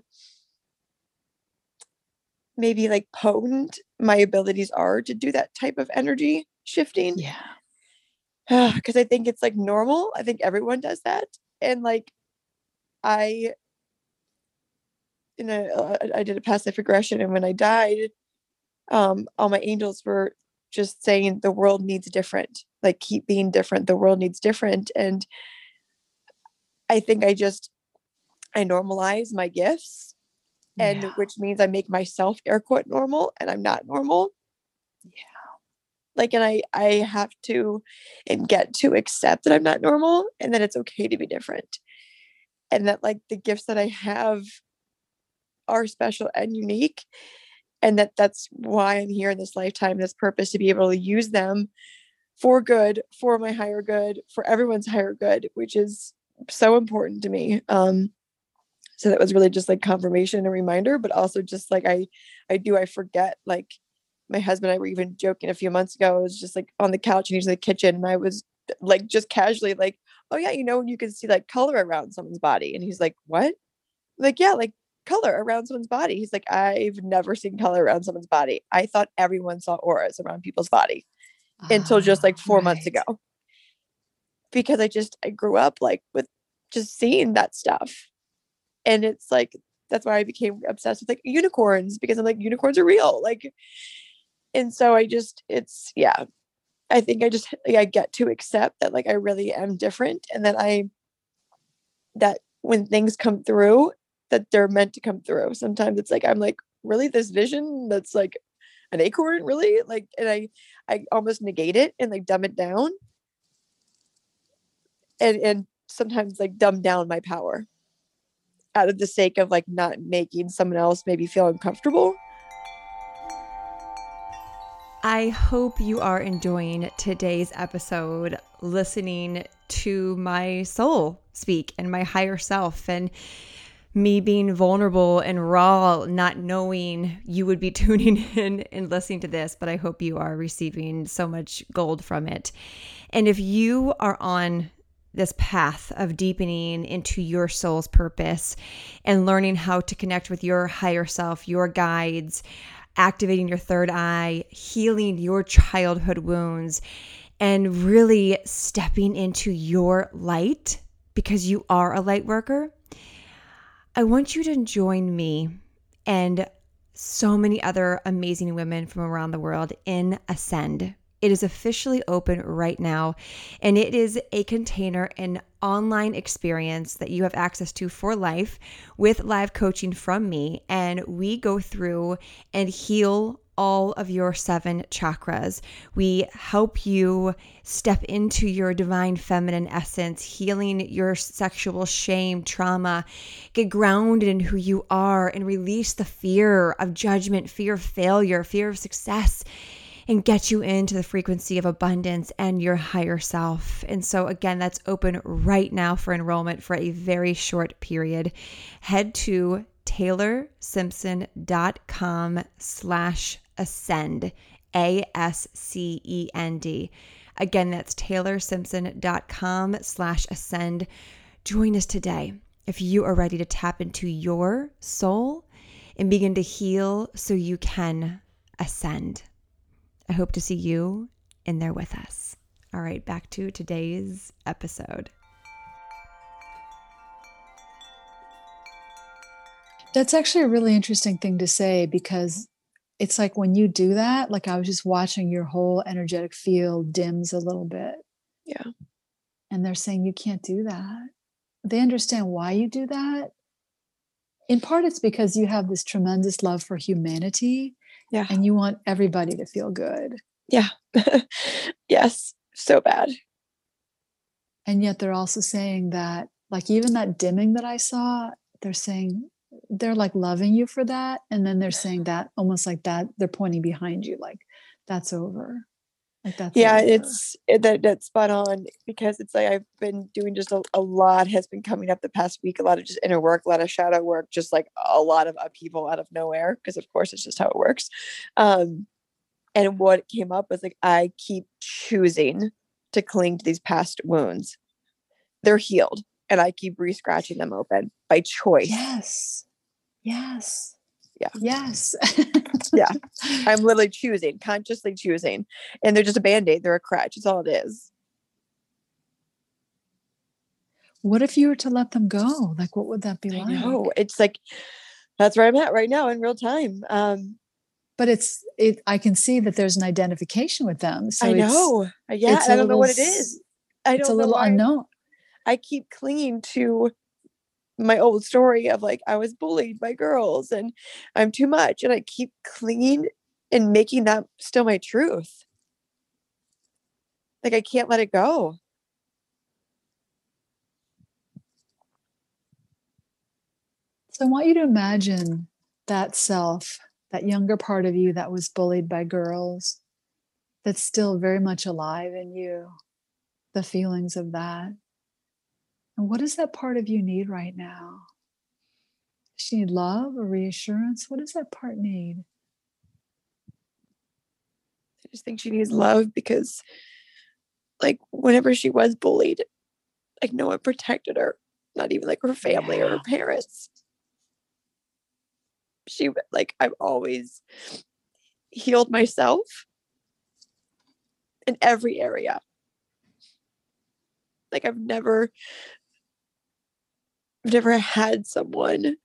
maybe 2.58 2.88
like 2.88 3.06
potent 3.12 3.78
my 4.00 4.16
abilities 4.16 4.70
are 4.72 5.00
to 5.00 5.14
do 5.14 5.32
that 5.32 5.54
type 5.54 5.78
of 5.78 5.90
energy 5.94 6.46
shifting. 6.64 7.14
Yeah. 7.16 7.36
Ah, 8.50 8.72
because 8.74 8.96
I 8.96 9.04
think 9.04 9.28
it's 9.28 9.42
like 9.42 9.56
normal. 9.56 10.10
I 10.16 10.22
think 10.22 10.40
everyone 10.42 10.80
does 10.80 11.00
that. 11.02 11.28
And 11.60 11.82
like, 11.82 12.10
I, 13.04 13.52
in 15.38 15.50
a, 15.50 15.66
uh, 15.66 15.96
I 16.14 16.22
did 16.22 16.36
a 16.36 16.40
past 16.40 16.66
life 16.66 16.78
regression, 16.78 17.20
and 17.20 17.32
when 17.32 17.44
I 17.44 17.52
died, 17.52 18.10
um, 18.90 19.26
all 19.38 19.48
my 19.48 19.60
angels 19.60 20.02
were 20.04 20.34
just 20.70 21.04
saying 21.04 21.40
the 21.40 21.52
world 21.52 21.82
needs 21.82 22.10
different. 22.10 22.64
Like, 22.82 23.00
keep 23.00 23.26
being 23.26 23.50
different. 23.50 23.86
The 23.86 23.96
world 23.96 24.18
needs 24.18 24.40
different. 24.40 24.90
And 24.94 25.26
I 26.88 27.00
think 27.00 27.24
I 27.24 27.34
just, 27.34 27.70
I 28.54 28.64
normalize 28.64 29.28
my 29.32 29.48
gifts 29.48 30.14
and 30.78 31.02
yeah. 31.02 31.12
which 31.16 31.38
means 31.38 31.60
I 31.60 31.66
make 31.66 31.90
myself 31.90 32.38
air 32.46 32.60
quote 32.60 32.86
normal 32.86 33.32
and 33.40 33.50
I'm 33.50 33.62
not 33.62 33.86
normal. 33.86 34.30
Yeah. 35.04 35.10
Like 36.16 36.34
and 36.34 36.44
I 36.44 36.62
I 36.72 36.94
have 36.94 37.30
to 37.44 37.82
and 38.26 38.48
get 38.48 38.74
to 38.74 38.94
accept 38.94 39.44
that 39.44 39.52
I'm 39.52 39.62
not 39.62 39.80
normal 39.80 40.26
and 40.40 40.54
that 40.54 40.62
it's 40.62 40.76
okay 40.76 41.08
to 41.08 41.16
be 41.16 41.26
different. 41.26 41.78
And 42.70 42.86
that 42.88 43.02
like 43.02 43.18
the 43.30 43.36
gifts 43.36 43.64
that 43.64 43.78
I 43.78 43.86
have 43.86 44.42
are 45.68 45.86
special 45.86 46.30
and 46.34 46.56
unique 46.56 47.04
and 47.82 47.98
that 47.98 48.12
that's 48.16 48.48
why 48.52 48.96
I'm 48.96 49.08
here 49.08 49.30
in 49.30 49.38
this 49.38 49.56
lifetime 49.56 49.98
this 49.98 50.14
purpose 50.14 50.50
to 50.50 50.58
be 50.58 50.70
able 50.70 50.88
to 50.90 50.96
use 50.96 51.30
them 51.30 51.68
for 52.36 52.60
good, 52.60 53.02
for 53.18 53.38
my 53.38 53.52
higher 53.52 53.82
good, 53.82 54.20
for 54.32 54.46
everyone's 54.46 54.86
higher 54.86 55.12
good, 55.12 55.48
which 55.54 55.74
is 55.76 56.12
so 56.48 56.76
important 56.76 57.22
to 57.22 57.28
me. 57.28 57.62
Um 57.68 58.12
so 58.98 59.10
that 59.10 59.20
was 59.20 59.32
really 59.32 59.48
just 59.48 59.68
like 59.68 59.80
confirmation 59.80 60.40
and 60.40 60.52
reminder 60.52 60.98
but 60.98 61.12
also 61.12 61.40
just 61.40 61.70
like 61.70 61.86
i 61.86 62.06
i 62.50 62.56
do 62.56 62.76
i 62.76 62.84
forget 62.84 63.38
like 63.46 63.74
my 64.28 64.40
husband 64.40 64.70
and 64.70 64.76
i 64.76 64.78
were 64.78 64.86
even 64.86 65.16
joking 65.16 65.48
a 65.48 65.54
few 65.54 65.70
months 65.70 65.94
ago 65.94 66.16
i 66.16 66.20
was 66.20 66.38
just 66.38 66.54
like 66.54 66.68
on 66.78 66.90
the 66.90 66.98
couch 66.98 67.30
and 67.30 67.36
he's 67.36 67.46
in 67.46 67.52
the 67.52 67.56
kitchen 67.56 67.94
and 67.94 68.06
i 68.06 68.16
was 68.16 68.44
like 68.80 69.06
just 69.06 69.30
casually 69.30 69.74
like 69.74 69.98
oh 70.30 70.36
yeah 70.36 70.50
you 70.50 70.64
know 70.64 70.82
you 70.82 70.98
can 70.98 71.10
see 71.10 71.26
like 71.26 71.48
color 71.48 71.74
around 71.76 72.12
someone's 72.12 72.38
body 72.38 72.74
and 72.74 72.84
he's 72.84 73.00
like 73.00 73.14
what 73.26 73.54
like 74.18 74.38
yeah 74.38 74.52
like 74.52 74.72
color 75.08 75.42
around 75.42 75.66
someone's 75.66 75.86
body. 75.86 76.16
He's 76.16 76.32
like 76.32 76.44
i've 76.50 77.02
never 77.02 77.34
seen 77.34 77.58
color 77.58 77.84
around 77.84 78.04
someone's 78.04 78.26
body. 78.26 78.62
I 78.70 78.86
thought 78.86 79.08
everyone 79.16 79.60
saw 79.60 79.76
auras 79.76 80.20
around 80.20 80.42
people's 80.42 80.68
body 80.68 81.06
until 81.70 82.00
just 82.00 82.22
like 82.22 82.36
oh, 82.38 82.42
four 82.44 82.56
right. 82.56 82.64
months 82.64 82.86
ago. 82.86 83.02
because 84.52 84.80
i 84.80 84.88
just 84.88 85.16
i 85.24 85.30
grew 85.30 85.56
up 85.56 85.78
like 85.80 86.02
with 86.14 86.26
just 86.70 86.98
seeing 86.98 87.34
that 87.34 87.54
stuff. 87.54 88.08
And 88.84 89.04
it's 89.04 89.30
like 89.30 89.52
that's 89.90 90.04
why 90.04 90.18
I 90.18 90.24
became 90.24 90.60
obsessed 90.68 91.02
with 91.02 91.08
like 91.08 91.20
unicorns 91.24 91.98
because 91.98 92.18
I'm 92.18 92.24
like 92.24 92.40
unicorns 92.40 92.78
are 92.78 92.84
real. 92.84 93.20
Like 93.22 93.52
and 94.54 94.72
so 94.72 94.94
I 94.94 95.06
just 95.06 95.42
it's 95.48 95.92
yeah. 95.96 96.24
I 96.90 97.02
think 97.02 97.22
I 97.22 97.28
just 97.28 97.54
like, 97.66 97.76
I 97.76 97.84
get 97.84 98.12
to 98.14 98.28
accept 98.28 98.76
that 98.80 98.92
like 98.92 99.06
I 99.06 99.12
really 99.12 99.52
am 99.52 99.76
different 99.76 100.26
and 100.32 100.44
that 100.44 100.56
I 100.58 100.84
that 102.14 102.40
when 102.62 102.86
things 102.86 103.16
come 103.16 103.42
through 103.44 103.92
that 104.30 104.50
they're 104.50 104.68
meant 104.68 104.92
to 104.94 105.00
come 105.00 105.20
through. 105.20 105.54
Sometimes 105.54 105.98
it's 105.98 106.10
like 106.10 106.24
I'm 106.24 106.38
like 106.38 106.56
really? 106.84 107.08
This 107.08 107.30
vision 107.30 107.88
that's 107.88 108.14
like 108.14 108.36
an 108.92 109.00
acorn 109.00 109.44
really? 109.44 109.80
Like 109.86 110.06
and 110.18 110.28
I 110.28 110.48
I 110.88 111.04
almost 111.12 111.42
negate 111.42 111.76
it 111.76 111.94
and 111.98 112.10
like 112.10 112.26
dumb 112.26 112.44
it 112.44 112.56
down. 112.56 112.90
And 115.20 115.38
and 115.38 115.66
sometimes 115.86 116.38
like 116.38 116.58
dumb 116.58 116.82
down 116.82 117.08
my 117.08 117.20
power 117.20 117.66
out 118.74 118.88
of 118.88 118.98
the 118.98 119.06
sake 119.06 119.38
of 119.38 119.50
like 119.50 119.64
not 119.66 120.00
making 120.00 120.48
someone 120.50 120.78
else 120.78 121.02
maybe 121.06 121.26
feel 121.26 121.48
uncomfortable. 121.48 122.14
I 125.02 125.28
hope 125.28 125.80
you 125.80 126.00
are 126.00 126.20
enjoying 126.20 126.90
today's 126.96 127.52
episode, 127.54 128.36
listening 128.60 129.44
to 129.68 130.16
my 130.16 130.64
soul 130.64 131.20
speak 131.32 131.72
and 131.78 131.90
my 131.90 132.02
higher 132.02 132.36
self 132.36 132.88
and 132.88 133.10
me 133.98 134.20
being 134.20 134.54
vulnerable 134.54 135.20
and 135.20 135.50
raw, 135.50 136.04
not 136.08 136.38
knowing 136.38 137.18
you 137.24 137.44
would 137.46 137.60
be 137.60 137.70
tuning 137.72 138.16
in 138.36 138.60
and 138.72 138.90
listening 138.90 139.20
to 139.20 139.28
this, 139.28 139.56
but 139.58 139.68
I 139.68 139.76
hope 139.76 140.00
you 140.00 140.16
are 140.18 140.36
receiving 140.36 141.06
so 141.06 141.26
much 141.26 141.64
gold 141.72 142.04
from 142.04 142.28
it. 142.28 142.52
And 143.10 143.28
if 143.28 143.38
you 143.38 143.94
are 144.00 144.16
on 144.20 144.70
this 145.14 145.34
path 145.36 145.90
of 145.96 146.16
deepening 146.16 146.84
into 146.84 147.20
your 147.20 147.48
soul's 147.48 147.88
purpose 147.88 148.56
and 149.04 149.26
learning 149.26 149.56
how 149.56 149.80
to 149.80 149.94
connect 149.94 150.30
with 150.30 150.44
your 150.44 150.66
higher 150.66 151.06
self, 151.06 151.48
your 151.48 151.66
guides, 151.66 152.42
activating 152.96 153.48
your 153.48 153.58
third 153.58 153.90
eye, 153.90 154.44
healing 154.48 155.18
your 155.18 155.42
childhood 155.42 156.18
wounds, 156.18 156.82
and 157.40 157.76
really 157.84 158.38
stepping 158.44 159.16
into 159.16 159.50
your 159.50 160.10
light 160.12 160.80
because 161.14 161.48
you 161.48 161.64
are 161.68 161.94
a 161.94 162.00
light 162.00 162.26
worker. 162.26 162.72
I 163.98 164.04
want 164.04 164.36
you 164.36 164.44
to 164.44 164.62
join 164.62 165.16
me 165.16 165.48
and 166.06 166.46
so 166.94 167.36
many 167.36 167.60
other 167.60 168.00
amazing 168.06 168.54
women 168.54 168.86
from 168.86 169.02
around 169.02 169.32
the 169.32 169.40
world 169.40 169.72
in 169.86 170.20
Ascend. 170.28 170.94
It 171.20 171.32
is 171.32 171.42
officially 171.42 172.00
open 172.06 172.40
right 172.42 172.78
now, 172.78 173.16
and 173.60 173.76
it 173.76 173.96
is 173.96 174.16
a 174.30 174.44
container, 174.44 175.10
an 175.18 175.42
online 175.60 176.14
experience 176.14 176.94
that 176.94 177.10
you 177.10 177.24
have 177.24 177.34
access 177.34 177.72
to 177.72 177.88
for 177.88 178.14
life 178.14 178.60
with 178.96 179.24
live 179.24 179.52
coaching 179.52 179.92
from 179.92 180.28
me. 180.28 180.62
And 180.68 181.02
we 181.08 181.36
go 181.36 181.58
through 181.58 182.18
and 182.52 182.68
heal 182.68 183.40
all 183.58 183.92
of 183.92 184.08
your 184.08 184.32
seven 184.32 184.84
chakras. 184.90 185.60
We 185.96 186.24
help 186.32 186.86
you 186.86 187.34
step 187.64 188.04
into 188.04 188.48
your 188.48 188.72
divine 188.72 189.16
feminine 189.16 189.66
essence, 189.66 190.22
healing 190.22 190.88
your 190.88 191.16
sexual 191.16 191.84
shame, 191.84 192.44
trauma, 192.44 193.04
get 193.52 193.68
grounded 193.68 194.28
in 194.28 194.40
who 194.40 194.56
you 194.56 194.86
are, 194.88 195.28
and 195.28 195.44
release 195.44 195.92
the 195.92 196.04
fear 196.04 196.70
of 196.72 196.94
judgment, 196.94 197.50
fear 197.50 197.74
of 197.74 197.82
failure, 197.82 198.44
fear 198.44 198.68
of 198.68 198.78
success 198.78 199.42
and 200.06 200.24
get 200.24 200.50
you 200.50 200.62
into 200.62 200.94
the 200.94 201.02
frequency 201.02 201.58
of 201.58 201.66
abundance 201.66 202.32
and 202.38 202.62
your 202.62 202.76
higher 202.76 203.18
self. 203.18 203.84
And 203.86 204.02
so, 204.02 204.26
again, 204.26 204.58
that's 204.58 204.80
open 204.86 205.20
right 205.22 205.70
now 205.70 205.96
for 205.96 206.14
enrollment 206.14 206.62
for 206.62 206.76
a 206.76 206.90
very 206.90 207.34
short 207.34 207.78
period. 207.80 208.32
Head 208.80 209.14
to 209.16 209.66
taylorsimpson.com 209.84 212.44
slash 212.58 213.38
ascend, 213.58 214.32
A 214.74 215.04
S 215.14 215.48
C 215.54 216.00
E 216.04 216.28
N 216.34 216.58
D. 216.58 216.90
Again, 217.36 217.70
that's 217.70 217.94
taylorsimpson.com 217.94 219.76
slash 219.82 220.26
ascend. 220.30 220.86
Join 221.44 221.76
us 221.76 221.86
today 221.86 222.34
if 222.66 222.82
you 222.82 223.04
are 223.04 223.14
ready 223.14 223.38
to 223.38 223.44
tap 223.44 223.80
into 223.80 224.08
your 224.08 224.70
soul 224.80 225.44
and 225.96 226.10
begin 226.10 226.34
to 226.34 226.42
heal 226.42 227.08
so 227.14 227.34
you 227.34 227.56
can 227.58 228.20
ascend. 228.58 229.22
I 230.08 230.12
hope 230.12 230.32
to 230.32 230.40
see 230.40 230.54
you 230.54 231.08
in 231.44 231.58
there 231.58 231.72
with 231.72 231.94
us. 231.94 232.36
All 232.74 232.82
right, 232.82 233.04
back 233.04 233.30
to 233.30 233.50
today's 233.50 234.32
episode. 234.44 235.10
That's 239.94 240.12
actually 240.12 240.44
a 240.44 240.48
really 240.48 240.74
interesting 240.74 241.18
thing 241.18 241.38
to 241.38 241.46
say 241.46 241.86
because 241.86 242.46
it's 242.98 243.18
like 243.18 243.36
when 243.36 243.54
you 243.54 243.68
do 243.68 243.94
that, 243.94 244.30
like 244.30 244.48
I 244.48 244.58
was 244.58 244.66
just 244.66 244.84
watching 244.84 245.30
your 245.30 245.44
whole 245.44 245.82
energetic 245.86 246.34
field 246.34 246.92
dims 246.92 247.32
a 247.32 247.38
little 247.38 247.64
bit. 247.64 247.94
Yeah. 248.44 248.72
And 249.50 249.64
they're 249.64 249.74
saying 249.74 250.04
you 250.04 250.12
can't 250.12 250.42
do 250.42 250.64
that. 250.64 251.08
They 251.64 251.80
understand 251.80 252.26
why 252.26 252.52
you 252.52 252.68
do 252.68 252.86
that. 252.86 253.30
In 254.48 254.60
part, 254.60 254.84
it's 254.84 254.98
because 254.98 255.36
you 255.36 255.46
have 255.46 255.68
this 255.68 255.84
tremendous 255.84 256.42
love 256.42 256.62
for 256.62 256.76
humanity 256.76 257.76
yeah. 258.10 258.26
And 258.28 258.44
you 258.44 258.54
want 258.54 258.78
everybody 258.86 259.36
to 259.36 259.46
feel 259.46 259.70
good. 259.70 260.16
Yeah. 260.48 260.68
yes. 261.88 262.34
So 262.54 262.80
bad. 262.80 263.10
And 264.66 264.82
yet 264.82 264.98
they're 264.98 265.12
also 265.12 265.40
saying 265.40 265.90
that, 265.90 266.28
like, 266.50 266.70
even 266.70 266.94
that 266.94 267.18
dimming 267.18 267.54
that 267.54 267.64
I 267.64 267.76
saw, 267.76 268.30
they're 268.62 268.72
saying 268.72 269.28
they're 269.70 269.94
like 269.94 270.14
loving 270.14 270.54
you 270.54 270.66
for 270.66 270.84
that. 270.84 271.20
And 271.30 271.46
then 271.46 271.58
they're 271.58 271.70
saying 271.70 272.04
that 272.04 272.30
almost 272.36 272.66
like 272.66 272.82
that, 272.84 273.06
they're 273.18 273.28
pointing 273.28 273.62
behind 273.62 274.04
you, 274.04 274.16
like, 274.20 274.40
that's 274.86 275.12
over. 275.12 275.64
Like 276.24 276.36
that's 276.36 276.56
yeah, 276.56 276.80
it's 276.80 277.36
it, 277.46 277.62
that 277.62 277.82
that's 277.82 278.06
spot 278.06 278.30
on 278.30 278.66
because 278.86 279.20
it's 279.20 279.34
like 279.34 279.46
I've 279.46 279.64
been 279.80 280.08
doing 280.12 280.34
just 280.34 280.50
a, 280.50 280.62
a 280.74 280.80
lot 280.80 281.28
has 281.28 281.46
been 281.46 281.62
coming 281.62 281.90
up 281.90 282.00
the 282.00 282.08
past 282.08 282.40
week. 282.42 282.58
A 282.58 282.64
lot 282.64 282.78
of 282.78 282.84
just 282.84 282.98
inner 283.04 283.20
work, 283.20 283.42
a 283.46 283.48
lot 283.48 283.60
of 283.60 283.70
shadow 283.70 284.02
work, 284.02 284.28
just 284.30 284.52
like 284.52 284.66
a 284.84 285.00
lot 285.00 285.28
of 285.28 285.36
upheaval 285.40 285.88
out 285.88 286.00
of 286.00 286.08
nowhere. 286.10 286.56
Because 286.56 286.76
of 286.76 286.90
course 286.92 287.12
it's 287.12 287.22
just 287.22 287.38
how 287.38 287.46
it 287.46 287.56
works. 287.56 287.88
Um, 288.36 288.86
and 289.54 289.78
what 289.78 290.08
came 290.08 290.32
up 290.32 290.46
was 290.50 290.62
like 290.62 290.76
I 290.82 291.12
keep 291.18 291.44
choosing 291.60 292.50
to 292.92 293.00
cling 293.00 293.38
to 293.38 293.44
these 293.44 293.60
past 293.60 294.00
wounds. 294.04 294.58
They're 295.44 295.56
healed, 295.56 296.02
and 296.28 296.40
I 296.40 296.50
keep 296.50 296.74
re-scratching 296.78 297.38
them 297.38 297.52
open 297.52 297.92
by 298.08 298.22
choice. 298.22 298.70
Yes. 298.70 299.44
Yes. 300.02 300.74
Yeah. 301.20 301.28
Yes. 301.34 301.94
yeah. 302.74 302.92
I'm 303.46 303.60
literally 303.60 303.88
choosing, 303.88 304.38
consciously 304.38 304.94
choosing. 304.94 305.46
And 305.82 305.96
they're 305.96 306.04
just 306.04 306.16
a 306.16 306.20
band-aid. 306.20 306.62
They're 306.62 306.74
a 306.74 306.80
crutch. 306.80 307.16
It's 307.16 307.26
all 307.26 307.40
it 307.40 307.48
is. 307.48 307.90
What 311.02 311.22
if 311.22 311.36
you 311.36 311.48
were 311.48 311.56
to 311.56 311.70
let 311.70 311.92
them 311.92 312.08
go? 312.08 312.54
Like 312.58 312.76
what 312.76 312.86
would 312.86 313.02
that 313.02 313.20
be 313.20 313.30
like? 313.30 313.48
know. 313.48 313.92
It's 313.96 314.18
like 314.18 314.38
that's 315.18 315.36
where 315.36 315.46
I'm 315.46 315.56
at 315.56 315.72
right 315.72 315.88
now 315.88 316.08
in 316.08 316.20
real 316.20 316.34
time. 316.34 316.84
Um 316.90 317.36
but 317.96 318.08
it's 318.08 318.44
it 318.58 318.80
I 318.86 318.98
can 318.98 319.14
see 319.14 319.40
that 319.40 319.56
there's 319.56 319.76
an 319.76 319.84
identification 319.84 320.66
with 320.66 320.80
them. 320.80 321.10
So 321.10 321.28
I 321.28 321.32
know. 321.32 321.88
Yeah. 322.10 322.42
I 322.48 322.56
don't 322.56 322.68
know 322.68 322.76
what 322.76 322.90
it 322.90 322.98
is. 322.98 323.40
I 323.84 323.90
don't 323.90 324.00
it's 324.00 324.08
a 324.08 324.14
little 324.14 324.36
unknown. 324.36 324.84
I 325.46 325.56
keep 325.56 325.88
clinging 325.90 326.42
to 326.52 326.90
my 327.78 327.98
old 327.98 328.24
story 328.24 328.68
of 328.68 328.82
like 328.82 329.00
I 329.06 329.16
was 329.16 329.34
bullied 329.34 329.78
by 329.78 329.92
girls 329.94 330.50
and 330.52 330.72
I'm 331.14 331.30
too 331.32 331.46
much 331.46 331.82
and 331.82 331.92
I 331.92 332.00
keep 332.00 332.32
clinging 332.44 333.08
and 333.52 333.72
making 333.72 334.04
that 334.04 334.24
still 334.38 334.64
my 334.64 334.78
truth. 334.78 335.44
Like 337.44 337.54
I 337.54 337.60
can't 337.60 337.88
let 337.88 338.00
it 338.00 338.12
go. 338.12 338.56
So 344.10 344.26
I 344.26 344.28
want 344.28 344.46
you 344.46 344.54
to 344.54 344.62
imagine 344.62 345.46
that 345.86 346.16
self, 346.16 346.78
that 347.12 347.24
younger 347.26 347.56
part 347.56 347.86
of 347.86 347.94
you 347.94 348.12
that 348.14 348.32
was 348.32 348.48
bullied 348.48 348.88
by 348.88 349.04
girls, 349.04 349.80
that's 350.64 350.82
still 350.82 351.18
very 351.18 351.40
much 351.40 351.66
alive 351.66 352.12
in 352.14 352.32
you, 352.34 352.68
the 353.54 353.62
feelings 353.62 354.16
of 354.16 354.32
that. 354.32 354.72
And 355.98 356.08
what 356.08 356.20
does 356.20 356.36
that 356.36 356.52
part 356.52 356.76
of 356.76 356.88
you 356.88 357.02
need 357.02 357.28
right 357.28 357.54
now? 357.56 358.02
Does 359.36 359.46
she 359.46 359.56
need 359.56 359.70
love 359.70 360.16
or 360.16 360.24
reassurance? 360.24 361.06
What 361.08 361.18
does 361.18 361.32
that 361.32 361.50
part 361.50 361.76
need? 361.76 362.22
I 365.04 365.08
just 365.10 365.24
think 365.24 365.40
she 365.40 365.50
needs 365.50 365.72
love 365.72 366.14
because, 366.14 366.62
like, 367.82 367.98
whenever 368.12 368.54
she 368.54 368.70
was 368.70 368.94
bullied, 368.94 369.42
like, 370.22 370.32
no 370.32 370.46
one 370.46 370.60
protected 370.60 371.16
her, 371.16 371.36
not 371.74 371.92
even 371.92 372.06
like 372.06 372.20
her 372.22 372.34
family 372.34 372.78
yeah. 372.78 372.84
or 372.84 372.90
her 372.90 373.00
parents. 373.04 373.68
She, 375.88 376.10
like, 376.30 376.54
I've 376.60 376.74
always 376.78 377.42
healed 378.50 378.88
myself 378.88 379.66
in 381.44 381.56
every 381.60 382.00
area. 382.00 382.40
Like, 384.52 384.64
I've 384.64 384.78
never 384.78 385.30
I've 387.44 387.52
never 387.52 387.78
had 387.78 388.26
someone 388.26 388.96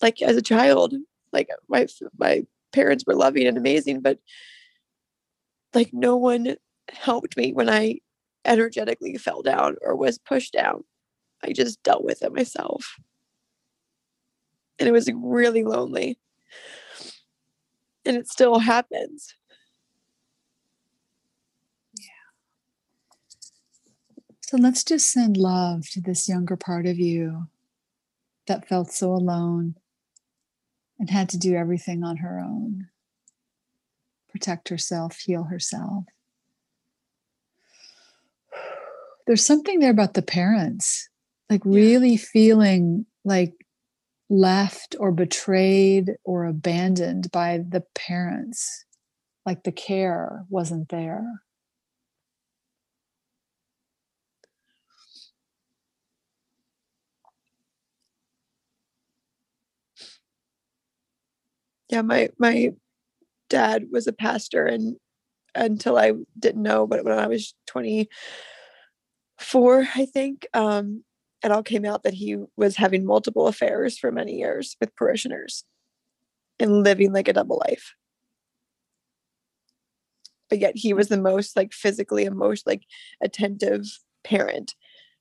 like 0.00 0.22
as 0.22 0.36
a 0.36 0.42
child. 0.42 0.94
Like 1.32 1.48
my 1.68 1.86
my 2.18 2.42
parents 2.72 3.04
were 3.06 3.14
loving 3.14 3.46
and 3.46 3.56
amazing, 3.56 4.00
but 4.00 4.18
like 5.74 5.90
no 5.92 6.16
one 6.16 6.56
helped 6.90 7.36
me 7.36 7.52
when 7.52 7.68
I 7.68 8.00
energetically 8.44 9.16
fell 9.18 9.42
down 9.42 9.76
or 9.82 9.96
was 9.96 10.18
pushed 10.18 10.52
down. 10.52 10.84
I 11.42 11.52
just 11.52 11.82
dealt 11.82 12.04
with 12.04 12.22
it 12.22 12.32
myself. 12.32 12.96
And 14.78 14.88
it 14.88 14.92
was 14.92 15.10
really 15.14 15.64
lonely. 15.64 16.18
And 18.04 18.16
it 18.16 18.28
still 18.28 18.58
happens. 18.58 19.34
So 24.46 24.56
let's 24.56 24.84
just 24.84 25.10
send 25.10 25.36
love 25.36 25.88
to 25.90 26.00
this 26.00 26.28
younger 26.28 26.56
part 26.56 26.86
of 26.86 27.00
you 27.00 27.48
that 28.46 28.68
felt 28.68 28.92
so 28.92 29.10
alone 29.10 29.74
and 31.00 31.10
had 31.10 31.28
to 31.30 31.38
do 31.38 31.56
everything 31.56 32.04
on 32.04 32.18
her 32.18 32.38
own 32.38 32.88
protect 34.30 34.68
herself, 34.68 35.18
heal 35.18 35.44
herself. 35.44 36.04
There's 39.26 39.44
something 39.44 39.80
there 39.80 39.90
about 39.90 40.12
the 40.12 40.20
parents, 40.20 41.08
like 41.48 41.62
yeah. 41.64 41.72
really 41.74 42.18
feeling 42.18 43.06
like 43.24 43.54
left 44.28 44.94
or 45.00 45.10
betrayed 45.10 46.16
or 46.22 46.44
abandoned 46.44 47.32
by 47.32 47.64
the 47.66 47.82
parents, 47.94 48.84
like 49.46 49.64
the 49.64 49.72
care 49.72 50.44
wasn't 50.50 50.90
there. 50.90 51.24
Yeah 61.90 62.02
my 62.02 62.28
my 62.38 62.70
dad 63.48 63.86
was 63.90 64.06
a 64.06 64.12
pastor 64.12 64.66
and 64.66 64.96
until 65.54 65.98
i 65.98 66.12
didn't 66.38 66.62
know 66.62 66.86
but 66.86 67.04
when 67.04 67.18
i 67.18 67.26
was 67.26 67.54
24 67.66 69.86
i 69.94 70.06
think 70.06 70.46
um 70.54 71.02
it 71.44 71.52
all 71.52 71.62
came 71.62 71.84
out 71.84 72.02
that 72.02 72.14
he 72.14 72.36
was 72.56 72.76
having 72.76 73.04
multiple 73.04 73.46
affairs 73.46 73.98
for 73.98 74.10
many 74.10 74.38
years 74.38 74.76
with 74.80 74.94
parishioners 74.96 75.64
and 76.58 76.82
living 76.82 77.12
like 77.12 77.28
a 77.28 77.32
double 77.32 77.62
life. 77.68 77.94
But 80.48 80.58
yet 80.58 80.76
he 80.76 80.92
was 80.92 81.08
the 81.08 81.20
most 81.20 81.56
like 81.56 81.72
physically 81.72 82.24
and 82.24 82.36
most 82.36 82.66
like 82.66 82.82
attentive 83.22 83.84
parent. 84.24 84.74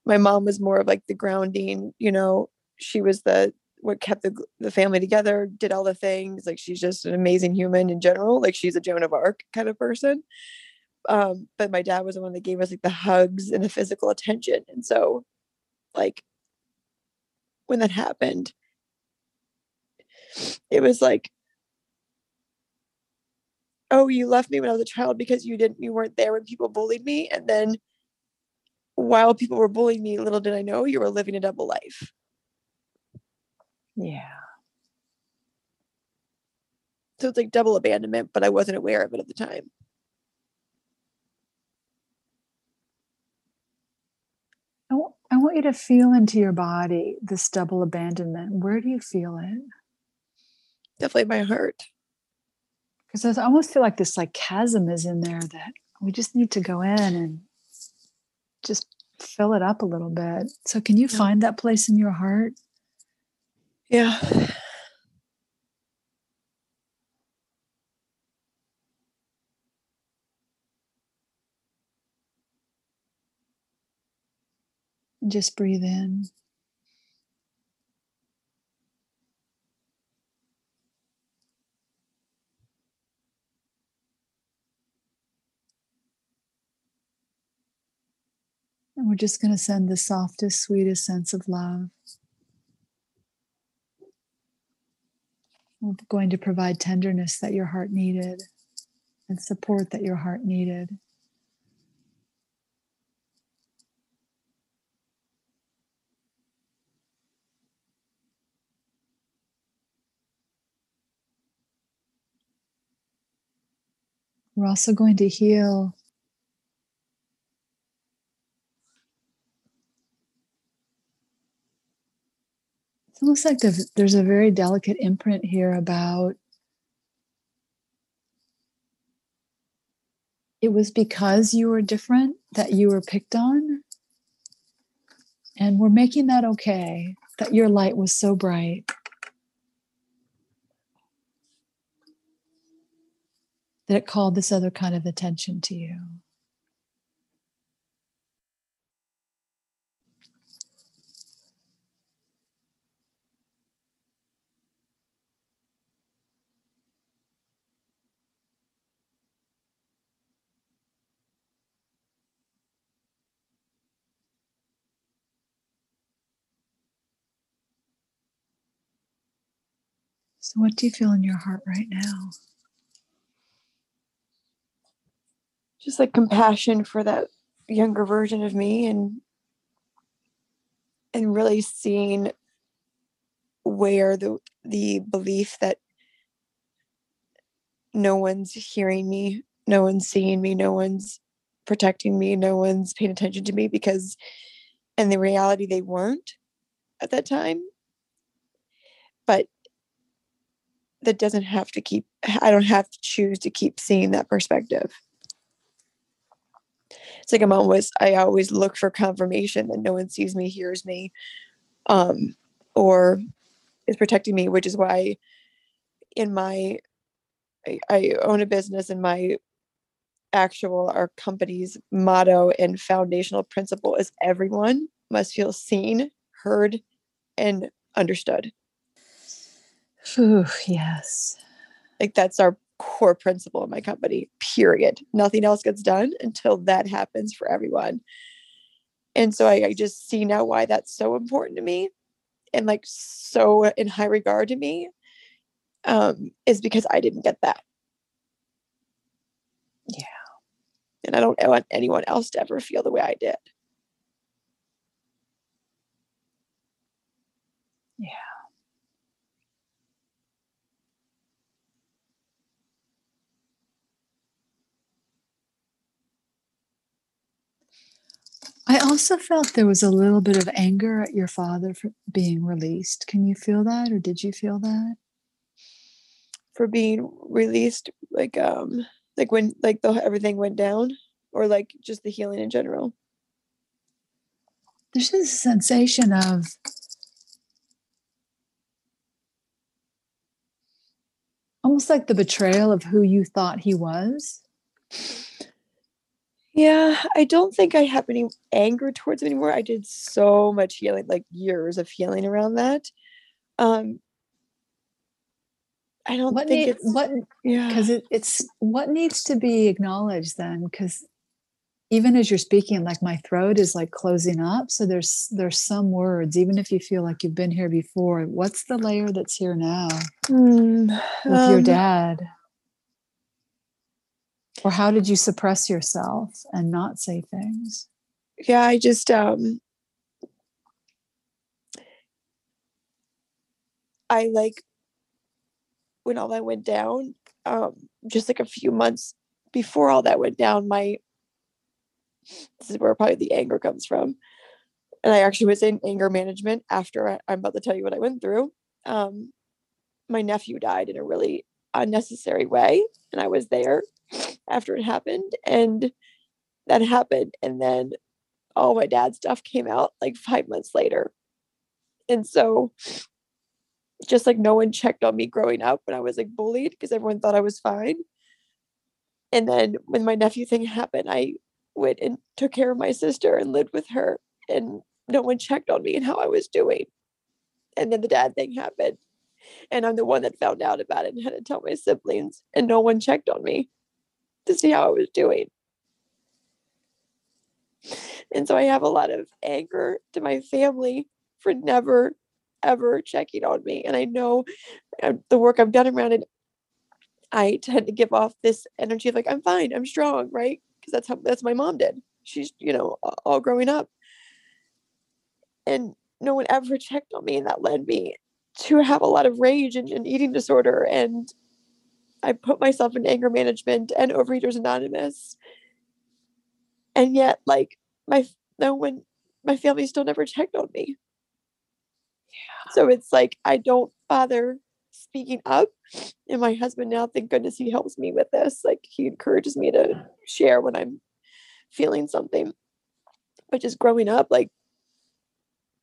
My 0.06 0.18
mom 0.18 0.46
was 0.46 0.60
more 0.60 0.78
of 0.78 0.88
like 0.88 1.04
the 1.08 1.14
grounding 1.14 1.94
you 2.00 2.12
know 2.12 2.50
she 2.78 3.02
was 3.02 3.22
the 3.22 3.54
what 3.86 4.02
kept 4.02 4.24
the 4.24 4.36
the 4.60 4.72
family 4.72 5.00
together, 5.00 5.46
did 5.58 5.72
all 5.72 5.84
the 5.84 5.94
things. 5.94 6.46
Like 6.46 6.60
she's 6.60 6.80
just 6.80 7.06
an 7.06 7.14
amazing 7.14 7.56
human 7.56 7.90
in 7.90 8.02
general. 8.02 8.42
Like 8.42 8.56
she's 8.56 8.76
a 8.76 8.82
Joan 8.82 9.04
of 9.04 9.14
Arc 9.14 9.44
kind 9.54 9.70
of 9.70 9.78
person. 9.78 10.24
Um, 11.10 11.48
but 11.58 11.72
my 11.72 11.82
dad 11.84 12.02
was 12.06 12.16
the 12.16 12.22
one 12.22 12.34
that 12.34 12.44
gave 12.44 12.62
us 12.62 12.72
like 12.72 12.82
the 12.82 12.90
hugs 12.90 13.52
and 13.52 13.64
the 13.64 13.70
physical 13.70 14.10
attention. 14.10 14.66
And 14.70 14.86
so 14.86 15.24
like 15.96 16.24
when 17.68 17.80
that 17.80 17.92
happened, 17.92 18.54
it 20.72 20.82
was 20.82 21.02
like, 21.02 21.30
oh, 23.92 24.08
you 24.08 24.28
left 24.28 24.50
me 24.50 24.60
when 24.60 24.70
I 24.70 24.74
was 24.74 24.82
a 24.82 24.86
child 24.86 25.18
because 25.18 25.46
you 25.46 25.58
didn't 25.58 25.78
you 25.80 25.94
weren't 25.94 26.18
there 26.18 26.34
when 26.34 26.44
people 26.44 26.70
bullied 26.70 27.06
me. 27.06 27.30
And 27.30 27.48
then 27.48 27.76
while 28.96 29.34
people 29.36 29.58
were 29.58 29.68
bullying 29.68 30.04
me, 30.04 30.20
little 30.20 30.40
did 30.40 30.54
I 30.54 30.62
know 30.62 30.86
you 30.86 31.00
were 31.00 31.10
living 31.10 31.36
a 31.36 31.40
double 31.40 31.68
life. 31.68 32.12
Yeah. 33.96 34.30
So 37.20 37.30
it's 37.30 37.38
like 37.38 37.52
double 37.52 37.78
abandonment, 37.78 38.32
but 38.34 38.44
I 38.44 38.50
wasn't 38.50 38.78
aware 38.78 39.02
of 39.02 39.14
it 39.14 39.20
at 39.20 39.28
the 39.28 39.34
time. 39.34 39.72
I 44.92 44.96
I 45.32 45.38
want 45.38 45.56
you 45.56 45.62
to 45.64 45.74
feel 45.74 46.14
into 46.14 46.38
your 46.38 46.52
body 46.52 47.16
this 47.22 47.50
double 47.50 47.82
abandonment. 47.82 48.64
Where 48.64 48.80
do 48.82 48.90
you 48.90 49.00
feel 49.00 49.38
it? 49.42 49.62
Definitely 51.00 51.26
my 51.38 51.44
heart. 51.44 51.84
Because 53.08 53.38
I 53.38 53.44
almost 53.44 53.72
feel 53.72 53.82
like 53.82 53.98
this 53.98 54.18
like 54.18 54.34
chasm 54.34 54.90
is 54.90 55.06
in 55.06 55.22
there 55.22 55.40
that 55.40 55.72
we 56.02 56.12
just 56.12 56.36
need 56.36 56.52
to 56.52 56.62
go 56.62 56.82
in 56.82 57.00
and 57.00 57.42
just 58.64 58.88
fill 59.20 59.54
it 59.54 59.62
up 59.62 59.82
a 59.82 59.86
little 59.86 60.10
bit. 60.10 60.52
So 60.66 60.82
can 60.82 60.98
you 60.98 61.08
Yeah. 61.10 61.18
find 61.18 61.42
that 61.42 61.58
place 61.58 61.88
in 61.90 61.98
your 61.98 62.12
heart? 62.12 62.54
Yeah. 63.90 64.20
Just 75.28 75.56
breathe 75.58 75.84
in. 75.84 76.26
And 88.98 89.10
we're 89.10 89.16
just 89.16 89.42
going 89.42 89.52
to 89.52 89.58
send 89.58 89.90
the 89.90 89.98
softest, 89.98 90.62
sweetest 90.62 91.06
sense 91.06 91.34
of 91.34 91.48
love. 91.48 91.90
Going 96.10 96.30
to 96.32 96.38
provide 96.38 96.80
tenderness 96.80 97.40
that 97.40 97.54
your 97.54 97.66
heart 97.66 97.92
needed 97.92 98.42
and 99.30 99.42
support 99.42 99.92
that 99.92 100.02
your 100.02 100.16
heart 100.16 100.44
needed. 100.44 100.98
We're 114.56 114.68
also 114.68 114.94
going 114.94 115.18
to 115.18 115.28
heal 115.28 115.94
It's 123.16 123.24
almost 123.24 123.46
like 123.46 123.60
there's, 123.60 123.90
there's 123.96 124.14
a 124.14 124.24
very 124.24 124.52
delicate 124.52 124.98
imprint 125.00 125.46
here 125.46 125.74
about 125.74 126.36
it 130.62 130.74
was 130.74 130.92
because 130.92 131.54
you 131.54 131.70
were 131.70 131.82
different 131.82 132.36
that 132.52 132.74
you 132.74 132.90
were 132.90 133.00
picked 133.00 133.36
on. 133.36 133.84
And 135.58 135.80
we're 135.80 135.90
making 135.90 136.28
that 136.28 136.44
okay, 136.44 137.16
that 137.38 137.54
your 137.54 137.70
light 137.70 137.96
was 137.96 138.14
so 138.14 138.36
bright. 138.36 138.92
That 143.88 143.98
it 143.98 144.08
called 144.08 144.36
this 144.36 144.52
other 144.52 144.72
kind 144.72 144.94
of 144.94 145.06
attention 145.06 145.62
to 145.62 145.76
you. 145.76 146.02
So, 170.56 170.62
what 170.62 170.76
do 170.76 170.86
you 170.86 170.92
feel 170.92 171.12
in 171.12 171.24
your 171.24 171.38
heart 171.38 171.62
right 171.68 171.88
now? 171.90 172.30
Just 175.80 176.00
like 176.00 176.14
compassion 176.14 176.84
for 176.84 177.04
that 177.04 177.30
younger 177.68 178.06
version 178.06 178.44
of 178.44 178.54
me 178.54 178.86
and 178.88 179.22
and 181.14 181.34
really 181.34 181.62
seeing 181.62 182.32
where 183.64 184.16
the 184.16 184.38
the 184.64 185.00
belief 185.00 185.58
that 185.60 185.80
no 187.94 188.16
one's 188.16 188.54
hearing 188.54 189.10
me, 189.10 189.44
no 189.68 189.84
one's 189.84 190.08
seeing 190.08 190.42
me, 190.42 190.56
no 190.56 190.74
one's 190.74 191.20
protecting 191.66 192.20
me, 192.20 192.36
no 192.36 192.58
one's 192.58 192.94
paying 192.94 193.12
attention 193.12 193.44
to 193.46 193.54
me 193.54 193.68
because 193.68 194.16
and 194.98 195.12
the 195.12 195.20
reality 195.20 195.66
they 195.68 195.82
weren't 195.82 196.34
at 197.02 197.12
that 197.12 197.26
time. 197.26 197.62
But 199.28 199.48
that 201.06 201.20
doesn't 201.20 201.44
have 201.44 201.72
to 201.72 201.82
keep 201.82 202.06
I 202.42 202.52
don't 202.52 202.64
have 202.64 202.90
to 202.90 203.00
choose 203.02 203.40
to 203.40 203.50
keep 203.50 203.80
seeing 203.80 204.12
that 204.12 204.30
perspective. 204.30 204.92
It's 207.22 207.32
like 207.32 207.42
I'm 207.42 207.52
always 207.52 207.92
I 208.00 208.16
always 208.16 208.52
look 208.52 208.78
for 208.78 208.90
confirmation 208.90 209.68
that 209.70 209.80
no 209.80 209.94
one 209.94 210.10
sees 210.10 210.36
me, 210.36 210.50
hears 210.50 210.86
me, 210.86 211.12
um, 211.88 212.36
or 212.76 213.20
is 213.88 213.98
protecting 213.98 214.36
me, 214.36 214.50
which 214.50 214.66
is 214.66 214.78
why 214.78 215.18
in 216.16 216.34
my 216.34 216.80
I, 217.68 217.80
I 217.90 218.14
own 218.22 218.42
a 218.42 218.46
business 218.46 218.90
and 218.90 219.02
my 219.02 219.38
actual 220.34 220.90
our 220.94 221.10
company's 221.18 221.78
motto 221.92 222.52
and 222.60 222.80
foundational 222.80 223.44
principle 223.44 223.96
is 223.96 224.12
everyone 224.22 224.88
must 225.10 225.34
feel 225.34 225.54
seen, 225.54 226.12
heard, 226.44 226.80
and 227.38 227.70
understood. 227.96 228.52
Phew, 230.06 230.46
yes. 230.68 231.38
Like 232.00 232.14
that's 232.16 232.40
our 232.40 232.58
core 232.80 233.16
principle 233.16 233.64
in 233.64 233.70
my 233.70 233.82
company, 233.82 234.30
period. 234.40 235.00
Nothing 235.14 235.46
else 235.46 235.64
gets 235.64 235.84
done 235.84 236.14
until 236.22 236.58
that 236.60 236.88
happens 236.88 237.34
for 237.34 237.50
everyone. 237.52 238.02
And 239.16 239.34
so 239.34 239.48
I, 239.48 239.66
I 239.68 239.74
just 239.74 240.10
see 240.10 240.26
now 240.26 240.44
why 240.44 240.66
that's 240.66 240.96
so 240.96 241.16
important 241.16 241.58
to 241.58 241.64
me 241.64 241.90
and 242.54 242.66
like 242.66 242.84
so 242.86 243.66
in 243.78 243.88
high 243.88 244.06
regard 244.06 244.50
to 244.50 244.56
me 244.58 244.90
um, 245.86 246.32
is 246.46 246.62
because 246.62 246.88
I 246.92 247.00
didn't 247.02 247.24
get 247.24 247.40
that. 247.42 247.64
Yeah. 249.88 250.06
And 251.06 251.16
I 251.16 251.20
don't 251.22 251.40
want 251.44 251.66
anyone 251.72 252.04
else 252.08 252.30
to 252.32 252.42
ever 252.42 252.60
feel 252.60 252.84
the 252.84 252.92
way 252.92 253.02
I 253.02 253.16
did. 253.20 253.36
Yeah. 257.98 258.10
I 268.68 268.80
also 268.80 269.18
felt 269.18 269.54
there 269.54 269.68
was 269.68 269.84
a 269.84 269.92
little 269.92 270.22
bit 270.22 270.38
of 270.38 270.50
anger 270.56 271.02
at 271.02 271.14
your 271.14 271.28
father 271.28 271.74
for 271.74 271.92
being 272.12 272.44
released. 272.44 273.06
Can 273.08 273.26
you 273.26 273.36
feel 273.36 273.64
that, 273.64 273.92
or 273.92 274.00
did 274.00 274.24
you 274.24 274.32
feel 274.32 274.58
that? 274.60 274.96
For 276.56 276.68
being 276.68 277.12
released, 277.30 277.92
like 278.10 278.38
um, 278.38 278.86
like 279.18 279.32
when 279.32 279.54
like 279.62 279.82
the 279.82 279.92
everything 279.92 280.38
went 280.38 280.56
down, 280.56 280.92
or 281.32 281.48
like 281.48 281.74
just 281.84 282.02
the 282.04 282.10
healing 282.10 282.40
in 282.40 282.50
general. 282.50 282.94
There's 284.94 285.12
just 285.12 285.34
a 285.34 285.38
sensation 285.38 286.12
of 286.12 286.46
almost 291.64 291.90
like 291.90 292.08
the 292.08 292.16
betrayal 292.16 292.72
of 292.72 292.84
who 292.84 293.02
you 293.02 293.26
thought 293.26 293.60
he 293.60 293.76
was. 293.76 294.42
Yeah, 296.56 296.96
I 297.18 297.26
don't 297.26 297.54
think 297.54 297.76
I 297.76 297.82
have 297.82 298.06
any 298.10 298.28
anger 298.54 298.92
towards 298.92 299.22
him 299.22 299.28
anymore. 299.28 299.54
I 299.54 299.62
did 299.62 299.86
so 299.86 300.54
much 300.54 300.78
healing, 300.78 301.06
like 301.08 301.26
years 301.32 301.78
of 301.78 301.90
healing 301.90 302.26
around 302.26 302.56
that. 302.56 302.90
Um, 303.60 304.00
I 306.06 306.18
don't 306.18 306.34
what 306.34 306.48
think 306.48 306.68
need, 306.68 306.72
it's 306.72 306.94
what 306.94 307.12
yeah. 307.44 307.68
because 307.68 307.90
it, 307.90 308.06
it's 308.12 308.48
what 308.60 308.90
needs 308.90 309.24
to 309.24 309.36
be 309.36 309.68
acknowledged 309.68 310.38
then 310.38 310.64
because 310.64 311.06
even 311.90 312.16
as 312.16 312.30
you're 312.30 312.38
speaking 312.38 312.84
like 312.84 313.02
my 313.02 313.18
throat 313.18 313.58
is 313.58 313.76
like 313.76 313.92
closing 313.92 314.40
up 314.40 314.70
so 314.70 314.86
there's 314.86 315.28
there's 315.32 315.60
some 315.60 315.92
words 315.92 316.38
even 316.38 316.58
if 316.58 316.72
you 316.72 316.80
feel 316.80 317.04
like 317.04 317.24
you've 317.24 317.36
been 317.36 317.52
here 317.52 317.70
before 317.70 318.22
what's 318.24 318.66
the 318.66 318.78
layer 318.78 319.10
that's 319.12 319.36
here 319.36 319.56
now 319.56 319.88
Hmm, 320.28 320.88
with 321.26 321.48
your 321.50 321.58
um, 321.58 321.64
dad 321.64 322.20
or 324.64 324.72
how 324.72 324.92
did 324.92 325.08
you 325.08 325.16
suppress 325.16 325.70
yourself 325.70 326.44
and 326.52 326.72
not 326.72 327.00
say 327.00 327.22
things? 327.22 327.88
Yeah 328.48 328.62
i 328.62 328.78
just 328.78 329.10
um 329.12 329.60
i 334.10 334.30
like 334.32 334.62
when 336.04 336.18
all 336.18 336.28
that 336.28 336.46
went 336.46 336.64
down 336.64 337.16
um 337.46 337.74
just 338.08 338.28
like 338.28 338.40
a 338.40 338.46
few 338.46 338.72
months 338.72 339.14
before 339.52 339.90
all 339.90 340.02
that 340.04 340.20
went 340.20 340.38
down 340.38 340.68
my 340.68 340.98
this 342.60 342.70
is 342.70 342.78
where 342.78 342.96
probably 342.96 343.16
the 343.16 343.34
anger 343.34 343.60
comes 343.60 343.86
from. 343.86 344.16
And 345.04 345.14
i 345.14 345.20
actually 345.20 345.48
was 345.48 345.64
in 345.64 345.80
anger 345.86 346.10
management 346.10 346.64
after 346.70 347.08
I, 347.08 347.20
i'm 347.28 347.40
about 347.40 347.54
to 347.54 347.62
tell 347.62 347.76
you 347.76 347.84
what 347.84 347.94
i 347.94 348.00
went 348.00 348.22
through. 348.22 348.52
Um 348.86 349.32
my 350.10 350.22
nephew 350.22 350.60
died 350.60 350.90
in 350.90 350.98
a 350.98 351.04
really 351.04 351.46
unnecessary 351.82 352.46
way 352.46 352.84
and 353.12 353.22
i 353.22 353.28
was 353.28 353.48
there 353.48 353.84
after 354.50 354.76
it 354.76 354.84
happened 354.84 355.32
and 355.46 355.92
that 356.68 356.82
happened 356.82 357.34
and 357.42 357.62
then 357.62 357.92
all 358.56 358.76
my 358.76 358.86
dad's 358.86 359.18
stuff 359.18 359.44
came 359.44 359.68
out 359.68 359.94
like 360.02 360.16
five 360.16 360.48
months 360.48 360.72
later. 360.74 361.12
And 362.08 362.26
so 362.26 362.72
just 364.08 364.28
like 364.28 364.38
no 364.38 364.56
one 364.56 364.72
checked 364.72 365.04
on 365.04 365.16
me 365.16 365.26
growing 365.28 365.62
up 365.62 365.82
when 365.86 365.96
I 365.96 366.00
was 366.00 366.18
like 366.18 366.30
bullied 366.30 366.72
because 366.72 366.92
everyone 366.92 367.20
thought 367.20 367.36
I 367.36 367.42
was 367.42 367.60
fine. 367.60 367.96
And 369.32 369.48
then 369.48 369.76
when 369.86 370.06
my 370.06 370.16
nephew 370.16 370.46
thing 370.46 370.66
happened, 370.66 371.10
I 371.10 371.34
went 371.76 372.00
and 372.02 372.18
took 372.38 372.52
care 372.52 372.72
of 372.72 372.78
my 372.78 372.92
sister 372.92 373.36
and 373.36 373.52
lived 373.52 373.72
with 373.74 373.88
her 373.90 374.20
and 374.48 374.82
no 375.08 375.22
one 375.22 375.38
checked 375.38 375.70
on 375.70 375.84
me 375.84 375.96
and 375.96 376.06
how 376.06 376.16
I 376.16 376.28
was 376.28 376.48
doing. 376.48 376.86
And 377.76 377.92
then 377.92 378.02
the 378.02 378.08
dad 378.08 378.36
thing 378.36 378.54
happened. 378.54 378.98
And 379.72 379.86
I'm 379.86 379.96
the 379.96 380.06
one 380.06 380.22
that 380.24 380.40
found 380.40 380.62
out 380.62 380.82
about 380.82 381.06
it 381.06 381.14
and 381.14 381.24
had 381.24 381.34
to 381.34 381.42
tell 381.42 381.62
my 381.66 381.74
siblings 381.74 382.42
and 382.54 382.68
no 382.68 382.80
one 382.80 383.00
checked 383.00 383.30
on 383.30 383.44
me 383.44 383.70
to 384.46 384.54
see 384.54 384.72
how 384.72 384.86
I 384.86 384.90
was 384.90 385.10
doing. 385.14 385.50
And 388.34 388.48
so 388.48 388.58
I 388.58 388.64
have 388.64 388.82
a 388.82 388.90
lot 388.90 389.12
of 389.12 389.28
anger 389.44 390.00
to 390.14 390.22
my 390.22 390.40
family 390.42 391.08
for 391.40 391.54
never, 391.54 392.14
ever 392.64 393.02
checking 393.02 393.44
on 393.44 393.64
me. 393.64 393.84
And 393.84 393.96
I 393.96 394.06
know 394.06 394.44
uh, 395.04 395.14
the 395.30 395.38
work 395.38 395.60
I've 395.60 395.72
done 395.72 395.88
around 395.88 396.14
it, 396.14 396.24
I 397.32 397.60
tend 397.62 397.88
to 397.88 397.92
give 397.92 398.14
off 398.14 398.34
this 398.44 398.66
energy 398.80 399.10
of 399.10 399.16
like, 399.16 399.28
I'm 399.30 399.42
fine, 399.42 399.74
I'm 399.74 399.86
strong, 399.86 400.30
right? 400.32 400.62
Because 400.80 400.92
that's 400.92 401.08
how 401.08 401.20
that's 401.24 401.44
my 401.44 401.54
mom 401.54 401.78
did. 401.78 402.02
She's, 402.24 402.54
you 402.60 402.74
know, 402.74 402.98
all 403.26 403.40
growing 403.40 403.70
up. 403.70 403.90
And 405.68 405.96
no 406.22 406.34
one 406.34 406.46
ever 406.50 406.78
checked 406.80 407.14
on 407.14 407.26
me. 407.26 407.38
And 407.38 407.48
that 407.48 407.62
led 407.62 407.86
me 407.86 408.16
to 408.60 408.80
have 408.80 409.02
a 409.02 409.08
lot 409.08 409.26
of 409.26 409.40
rage 409.40 409.76
and, 409.76 409.90
and 409.90 410.08
eating 410.08 410.32
disorder. 410.32 410.88
And 410.90 411.32
I 412.24 412.34
put 412.34 412.60
myself 412.60 412.96
in 412.96 413.06
anger 413.06 413.30
management 413.30 413.92
and 413.98 414.12
Overeaters 414.12 414.56
Anonymous. 414.56 415.36
And 416.96 417.16
yet, 417.16 417.40
like, 417.46 417.78
my 418.08 418.26
no 418.60 418.74
one 418.74 419.02
my 419.44 419.58
family 419.58 419.88
still 419.88 420.04
never 420.04 420.26
checked 420.26 420.56
on 420.56 420.68
me 420.74 420.96
yeah. 422.32 422.72
so 422.72 422.88
it's 422.88 423.12
like 423.12 423.38
i 423.46 423.58
don't 423.58 423.92
bother 424.10 424.58
speaking 424.92 425.42
up 425.46 425.70
and 426.30 426.40
my 426.42 426.54
husband 426.54 426.90
now 426.90 427.08
thank 427.08 427.30
goodness 427.30 427.58
he 427.58 427.70
helps 427.70 427.98
me 427.98 428.12
with 428.12 428.30
this 428.32 428.62
like 428.64 428.80
he 428.84 429.08
encourages 429.08 429.58
me 429.58 429.72
to 429.72 430.06
share 430.26 430.62
when 430.62 430.76
i'm 430.76 431.02
feeling 431.72 432.08
something 432.08 432.54
but 433.52 433.62
just 433.62 433.80
growing 433.80 434.08
up 434.08 434.28
like 434.30 434.50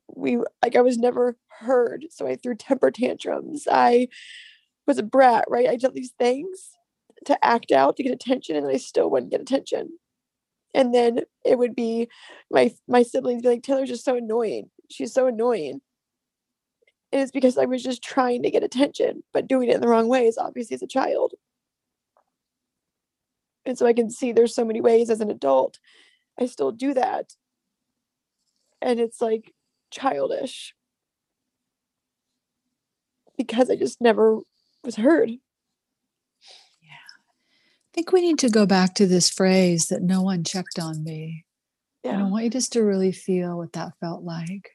we 0.07 0.37
like 0.61 0.75
i 0.75 0.81
was 0.81 0.97
never 0.97 1.37
heard 1.59 2.05
so 2.09 2.27
i 2.27 2.35
threw 2.35 2.55
temper 2.55 2.91
tantrums. 2.91 3.67
I 3.71 4.07
was 4.87 4.97
a 4.97 5.03
brat 5.03 5.45
right? 5.49 5.69
I 5.69 5.75
did 5.77 5.93
these 5.93 6.13
things 6.19 6.71
to 7.25 7.45
act 7.45 7.71
out 7.71 7.95
to 7.97 8.03
get 8.03 8.11
attention 8.13 8.55
and 8.55 8.67
i 8.67 8.77
still 8.77 9.09
wouldn't 9.09 9.31
get 9.31 9.41
attention. 9.41 9.89
And 10.75 10.93
then 10.93 11.21
it 11.45 11.57
would 11.57 11.75
be 11.75 12.09
my 12.51 12.73
my 12.87 13.03
siblings 13.03 13.43
be 13.43 13.49
like 13.49 13.63
taylor's 13.63 13.89
just 13.89 14.05
so 14.05 14.15
annoying. 14.17 14.69
She's 14.91 15.13
so 15.13 15.27
annoying. 15.27 15.81
And 17.11 17.21
it's 17.21 17.31
because 17.31 17.57
i 17.57 17.65
was 17.65 17.83
just 17.83 18.03
trying 18.03 18.43
to 18.43 18.51
get 18.51 18.63
attention 18.63 19.23
but 19.33 19.47
doing 19.47 19.69
it 19.69 19.75
in 19.75 19.81
the 19.81 19.87
wrong 19.87 20.07
ways 20.07 20.37
obviously 20.37 20.75
as 20.75 20.81
a 20.83 20.87
child. 20.87 21.33
And 23.65 23.77
so 23.77 23.85
i 23.85 23.93
can 23.93 24.09
see 24.09 24.31
there's 24.31 24.55
so 24.55 24.65
many 24.65 24.81
ways 24.81 25.09
as 25.09 25.21
an 25.21 25.31
adult 25.31 25.79
i 26.39 26.45
still 26.45 26.71
do 26.71 26.93
that. 26.95 27.33
And 28.81 28.99
it's 28.99 29.21
like 29.21 29.52
childish 29.93 30.73
because 33.37 33.69
i 33.69 33.75
just 33.75 34.01
never 34.01 34.39
was 34.83 34.95
heard 34.95 35.29
Yeah. 35.29 35.39
I 36.89 37.89
think 37.93 38.11
we 38.11 38.21
need 38.21 38.39
to 38.39 38.49
go 38.49 38.65
back 38.65 38.95
to 38.95 39.05
this 39.07 39.29
phrase 39.29 39.87
that 39.87 40.01
no 40.01 40.21
one 40.21 40.43
checked 40.43 40.79
on 40.79 41.03
me. 41.03 41.45
yeah 42.03 42.13
And 42.13 42.23
I 42.23 42.29
want 42.29 42.43
you 42.45 42.49
just 42.49 42.73
to 42.73 42.81
really 42.83 43.11
feel 43.11 43.57
what 43.57 43.73
that 43.73 43.93
felt 43.99 44.23
like. 44.23 44.71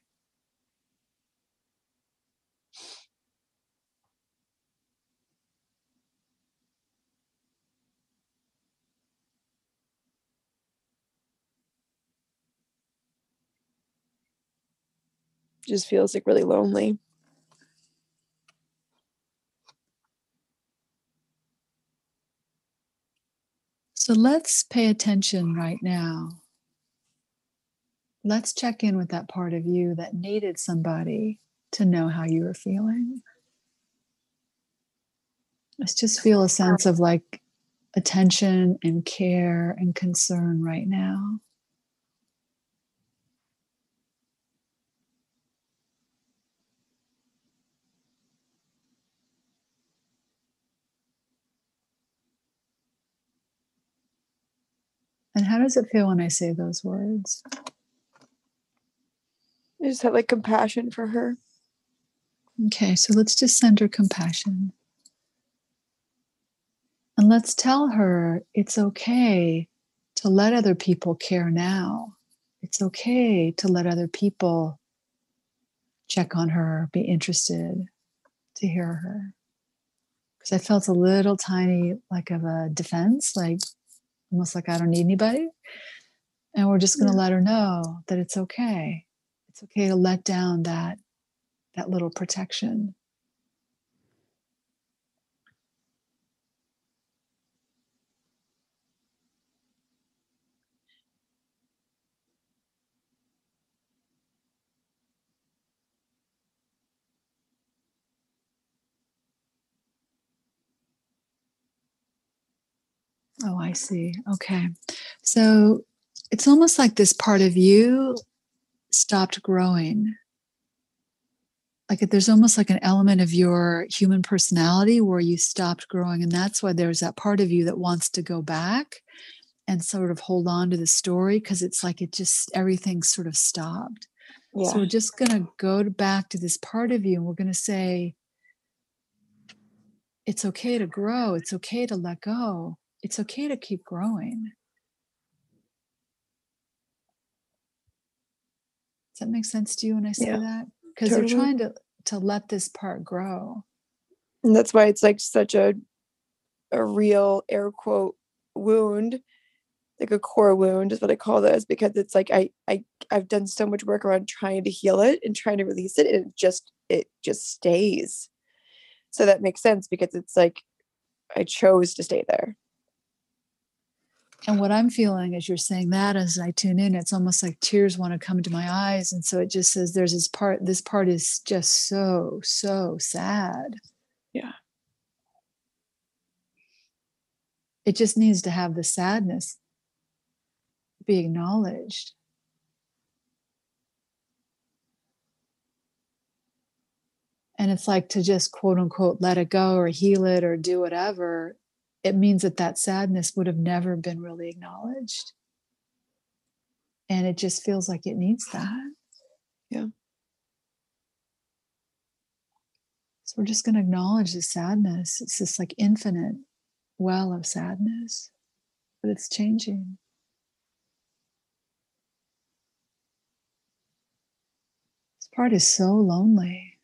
Just 15.68 15.86
feels 15.86 16.14
like 16.14 16.26
really 16.26 16.44
lonely 16.44 16.98
So 24.08 24.14
let's 24.14 24.62
pay 24.62 24.86
attention 24.86 25.54
right 25.54 25.76
now. 25.82 26.30
Let's 28.24 28.54
check 28.54 28.82
in 28.82 28.96
with 28.96 29.08
that 29.08 29.28
part 29.28 29.52
of 29.52 29.66
you 29.66 29.96
that 29.96 30.14
needed 30.14 30.58
somebody 30.58 31.40
to 31.72 31.84
know 31.84 32.08
how 32.08 32.24
you 32.24 32.44
were 32.44 32.54
feeling. 32.54 33.22
Let's 35.78 35.94
just 35.94 36.20
feel 36.20 36.42
a 36.42 36.48
sense 36.48 36.86
of 36.86 37.00
like 37.00 37.42
attention 37.96 38.78
and 38.82 39.04
care 39.04 39.76
and 39.78 39.94
concern 39.94 40.62
right 40.62 40.86
now. 40.86 41.40
And 55.38 55.46
how 55.46 55.58
does 55.58 55.76
it 55.76 55.88
feel 55.92 56.08
when 56.08 56.20
I 56.20 56.26
say 56.26 56.52
those 56.52 56.82
words? 56.82 57.44
i 59.80 59.86
just 59.86 60.02
have 60.02 60.12
like 60.12 60.26
compassion 60.26 60.90
for 60.90 61.06
her 61.06 61.36
Okay, 62.66 62.96
so 62.96 63.12
let's 63.14 63.36
just 63.36 63.56
send 63.56 63.78
her 63.78 63.86
compassion. 63.86 64.72
And 67.16 67.28
let's 67.28 67.54
tell 67.54 67.90
her 67.90 68.42
it's 68.52 68.76
okay 68.76 69.68
to 70.16 70.28
let 70.28 70.52
other 70.52 70.74
people 70.74 71.14
care 71.14 71.50
now. 71.50 72.16
It's 72.60 72.82
okay 72.82 73.52
to 73.52 73.68
let 73.68 73.86
other 73.86 74.08
people 74.08 74.80
check 76.08 76.34
on 76.34 76.48
her, 76.48 76.88
be 76.92 77.02
interested 77.02 77.86
to 78.56 78.66
hear 78.66 78.94
her. 78.94 79.34
Because 80.38 80.52
I 80.52 80.58
felt 80.58 80.88
a 80.88 80.92
little 80.92 81.36
tiny, 81.36 81.94
like 82.10 82.32
of 82.32 82.42
a 82.42 82.70
defense, 82.74 83.36
like 83.36 83.60
almost 84.32 84.54
like 84.54 84.68
I 84.68 84.78
don't 84.78 84.90
need 84.90 85.00
anybody. 85.04 85.48
And 86.54 86.68
we're 86.68 86.78
just 86.78 86.98
going 86.98 87.10
to 87.10 87.16
Yeah. 87.16 87.22
let 87.22 87.32
her 87.32 87.40
know 87.40 88.00
that 88.08 88.18
it's 88.18 88.36
okay. 88.36 89.04
It's 89.50 89.62
okay 89.64 89.88
to 89.88 89.96
let 89.96 90.24
down 90.24 90.64
that 90.64 90.98
that 91.76 91.90
little 91.90 92.10
protection. 92.10 92.94
Oh, 113.44 113.58
I 113.58 113.72
see. 113.72 114.14
Okay. 114.34 114.68
So 115.22 115.82
it's 116.30 116.48
almost 116.48 116.78
like 116.78 116.96
this 116.96 117.12
part 117.12 117.40
of 117.40 117.56
you 117.56 118.16
stopped 118.90 119.42
growing. 119.42 120.14
like 121.90 122.00
there's 122.00 122.28
almost 122.28 122.58
like 122.58 122.68
an 122.70 122.78
element 122.82 123.20
of 123.20 123.32
your 123.32 123.86
human 123.90 124.22
personality 124.22 125.00
where 125.00 125.20
you 125.20 125.36
stopped 125.38 125.88
growing 125.88 126.22
and 126.22 126.32
that's 126.32 126.62
why 126.62 126.72
there's 126.72 127.00
that 127.00 127.16
part 127.16 127.40
of 127.40 127.50
you 127.50 127.64
that 127.64 127.78
wants 127.78 128.08
to 128.10 128.22
go 128.22 128.42
back 128.42 128.96
and 129.66 129.82
sort 129.84 130.10
of 130.10 130.20
hold 130.20 130.46
on 130.48 130.68
to 130.70 130.76
the 130.76 130.86
story 130.86 131.38
because 131.38 131.62
it's 131.62 131.82
like 131.84 132.00
it 132.02 132.12
just 132.12 132.50
everything 132.54 133.02
sort 133.02 133.26
of 133.26 133.36
stopped 133.36 134.06
Yeah. 134.54 134.70
so 134.70 134.78
we're 134.78 134.86
just 134.86 135.16
going 135.16 135.30
to 135.30 135.48
go 135.58 135.82
back 135.88 136.28
to 136.30 136.38
this 136.38 136.56
part 136.58 136.90
of 136.92 137.04
you 137.06 137.16
and 137.16 137.24
we're 137.24 137.34
going 137.34 137.52
to 137.52 137.54
say 137.54 138.14
it's 140.26 140.44
okay 140.44 140.76
to 140.78 140.86
grow 140.86 141.34
it's 141.34 141.52
okay 141.52 141.86
to 141.86 141.96
let 141.96 142.20
go 142.20 142.76
it's 143.02 143.18
okay 143.20 143.48
to 143.48 143.56
keep 143.56 143.84
growing. 143.84 144.52
Does 149.14 149.26
that 149.26 149.32
make 149.32 149.44
sense 149.44 149.74
to 149.76 149.86
you 149.86 149.96
when 149.96 150.06
i 150.06 150.12
say 150.12 150.26
Yeah, 150.26 150.36
that? 150.38 150.66
Because 150.94 151.10
totally. 151.10 151.28
they're 151.28 151.36
trying 151.36 151.58
to 151.58 151.74
to 152.06 152.18
let 152.18 152.48
this 152.48 152.68
part 152.68 153.04
grow. 153.04 153.64
And 154.44 154.54
that's 154.54 154.72
why 154.72 154.86
it's 154.86 155.02
like 155.02 155.20
such 155.20 155.54
a 155.54 155.74
a 156.72 156.84
real 156.84 157.42
air 157.48 157.70
quote 157.70 158.16
wound 158.54 159.20
like 160.00 160.10
a 160.10 160.18
core 160.18 160.54
wound 160.54 160.92
is 160.92 161.00
what 161.00 161.10
i 161.10 161.16
call 161.16 161.40
this 161.40 161.64
because 161.64 161.92
it's 161.96 162.14
like 162.14 162.30
i 162.30 162.50
i 162.68 162.84
i've 163.10 163.28
done 163.28 163.46
so 163.46 163.66
much 163.66 163.84
work 163.84 164.04
around 164.04 164.28
trying 164.28 164.62
to 164.64 164.70
heal 164.70 165.00
it 165.00 165.18
and 165.24 165.34
trying 165.34 165.58
to 165.58 165.64
release 165.64 165.98
it 165.98 166.06
and 166.06 166.26
it 166.26 166.36
just 166.36 166.72
it 166.88 167.08
just 167.24 167.50
stays. 167.50 168.28
So 169.10 169.26
that 169.26 169.42
makes 169.42 169.62
sense 169.62 169.88
because 169.88 170.14
it's 170.14 170.36
like 170.36 170.62
i 171.36 171.44
chose 171.44 171.94
to 171.94 172.02
stay 172.02 172.24
there 172.28 172.56
And 174.46 174.60
what 174.60 174.70
I'm 174.70 174.88
feeling 174.88 175.34
as 175.34 175.48
you're 175.48 175.56
saying 175.56 175.90
that, 175.90 176.16
as 176.16 176.38
I 176.38 176.52
tune 176.52 176.78
in, 176.78 176.94
it's 176.94 177.12
almost 177.12 177.42
like 177.42 177.58
tears 177.60 177.98
want 177.98 178.12
to 178.12 178.18
come 178.18 178.42
to 178.42 178.50
my 178.50 178.70
eyes. 178.70 179.12
And 179.12 179.24
so 179.24 179.40
it 179.40 179.50
just 179.50 179.72
says 179.72 179.92
there's 179.92 180.12
this 180.12 180.28
part, 180.28 180.64
this 180.64 180.80
part 180.80 181.08
is 181.08 181.40
just 181.44 181.88
so, 181.88 182.40
so 182.44 182.96
sad. 183.00 183.76
Yeah. 184.32 184.52
It 187.84 187.96
just 187.96 188.16
needs 188.16 188.42
to 188.42 188.50
have 188.50 188.74
the 188.74 188.84
sadness 188.84 189.56
be 191.04 191.18
acknowledged. 191.18 192.12
And 197.58 197.72
it's 197.72 197.88
like 197.88 198.10
to 198.10 198.22
just 198.22 198.52
quote 198.52 198.78
unquote 198.78 199.16
let 199.20 199.36
it 199.36 199.48
go 199.48 199.74
or 199.74 199.88
heal 199.88 200.24
it 200.26 200.44
or 200.44 200.56
do 200.56 200.78
whatever 200.78 201.56
it 202.02 202.14
means 202.14 202.42
that 202.42 202.56
that 202.58 202.78
sadness 202.78 203.32
would 203.36 203.46
have 203.46 203.56
never 203.56 203.96
been 203.96 204.20
really 204.20 204.48
acknowledged. 204.48 205.32
And 207.08 207.26
it 207.26 207.36
just 207.36 207.64
feels 207.64 207.88
like 207.88 208.06
it 208.06 208.16
needs 208.16 208.46
that. 208.52 208.92
Yeah. 209.70 209.86
So 213.24 213.34
we're 213.36 213.44
just 213.44 213.64
going 213.64 213.74
to 213.74 213.80
acknowledge 213.80 214.32
the 214.32 214.42
sadness. 214.42 215.20
It's 215.20 215.38
this 215.38 215.58
like 215.58 215.74
infinite 215.76 216.36
well 216.96 217.32
of 217.32 217.46
sadness, 217.46 218.30
but 219.02 219.10
it's 219.10 219.28
changing. 219.28 219.98
This 225.20 225.28
part 225.34 225.52
is 225.52 225.68
so 225.68 225.92
lonely. 225.92 226.77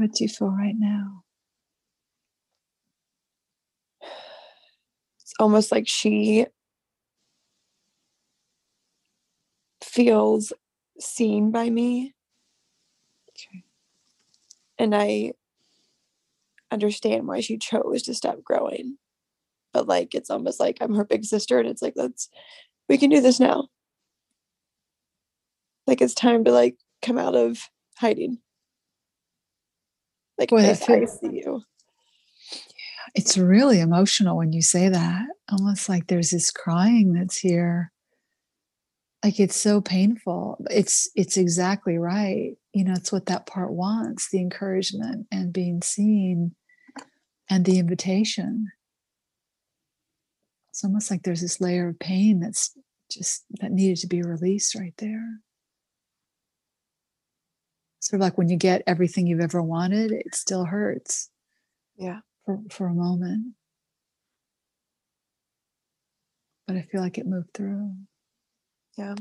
What 0.00 0.12
do 0.12 0.24
you 0.24 0.28
feel 0.28 0.48
right 0.50 0.74
now? 0.78 1.22
it's 5.20 5.34
almost 5.38 5.70
like 5.70 5.86
she 5.86 6.46
feels 9.84 10.52
seen 10.98 11.50
by 11.50 11.68
me 11.68 12.14
Okay. 13.30 13.64
and 14.78 14.94
I 14.94 15.32
understand 16.70 17.26
why 17.26 17.40
she 17.40 17.58
chose 17.58 18.02
to 18.04 18.14
stop 18.14 18.42
growing. 18.42 18.96
But 19.72 19.86
like 19.86 20.14
it's 20.14 20.30
almost 20.30 20.58
like 20.60 20.78
I'm 20.80 20.94
her 20.94 21.04
big 21.04 21.24
sister 21.24 21.58
and 21.58 21.68
it's 21.68 21.82
like 21.82 21.94
let's 21.96 22.28
we 22.88 22.98
can 22.98 23.10
do 23.10 23.20
this 23.20 23.38
now. 23.38 23.68
Like 25.86 26.00
it's 26.00 26.14
time 26.14 26.44
to 26.44 26.52
like 26.52 26.76
come 27.02 27.18
out 27.18 27.34
of 27.34 27.58
hiding. 27.96 28.38
Like 30.40 30.52
I 30.54 31.04
see 31.04 31.42
you. 31.44 31.62
It's 33.14 33.36
really 33.36 33.80
emotional 33.80 34.38
when 34.38 34.54
you 34.54 34.62
say 34.62 34.88
that. 34.88 35.26
Almost 35.52 35.88
like 35.88 36.06
there's 36.06 36.30
this 36.30 36.50
crying 36.50 37.12
that's 37.12 37.36
here. 37.36 37.92
Like 39.22 39.38
it's 39.38 39.60
so 39.60 39.82
painful. 39.82 40.64
It's 40.70 41.10
it's 41.14 41.36
exactly 41.36 41.98
right. 41.98 42.56
You 42.72 42.84
know, 42.84 42.94
it's 42.94 43.12
what 43.12 43.26
that 43.26 43.44
part 43.44 43.72
wants, 43.72 44.30
the 44.30 44.40
encouragement 44.40 45.26
and 45.30 45.52
being 45.52 45.82
seen 45.82 46.54
and 47.50 47.66
the 47.66 47.78
invitation. 47.78 48.68
It's 50.70 50.82
almost 50.84 51.10
like 51.10 51.22
there's 51.22 51.42
this 51.42 51.60
layer 51.60 51.88
of 51.88 51.98
pain 51.98 52.40
that's 52.40 52.74
just 53.10 53.44
that 53.60 53.72
needed 53.72 53.98
to 53.98 54.06
be 54.06 54.22
released 54.22 54.74
right 54.74 54.94
there. 54.96 55.40
Sort 58.00 58.18
of 58.18 58.22
like 58.22 58.38
when 58.38 58.48
you 58.48 58.56
get 58.56 58.82
everything 58.86 59.26
you've 59.26 59.40
ever 59.40 59.62
wanted, 59.62 60.10
it 60.10 60.34
still 60.34 60.64
hurts 60.64 61.30
Yeah. 61.96 62.20
for, 62.44 62.58
for 62.70 62.86
a 62.86 62.94
moment. 62.94 63.54
But 66.66 66.76
I 66.76 66.82
feel 66.82 67.02
like 67.02 67.18
it 67.18 67.26
moved 67.26 67.52
through. 67.52 67.94
Yeah. 68.96 69.14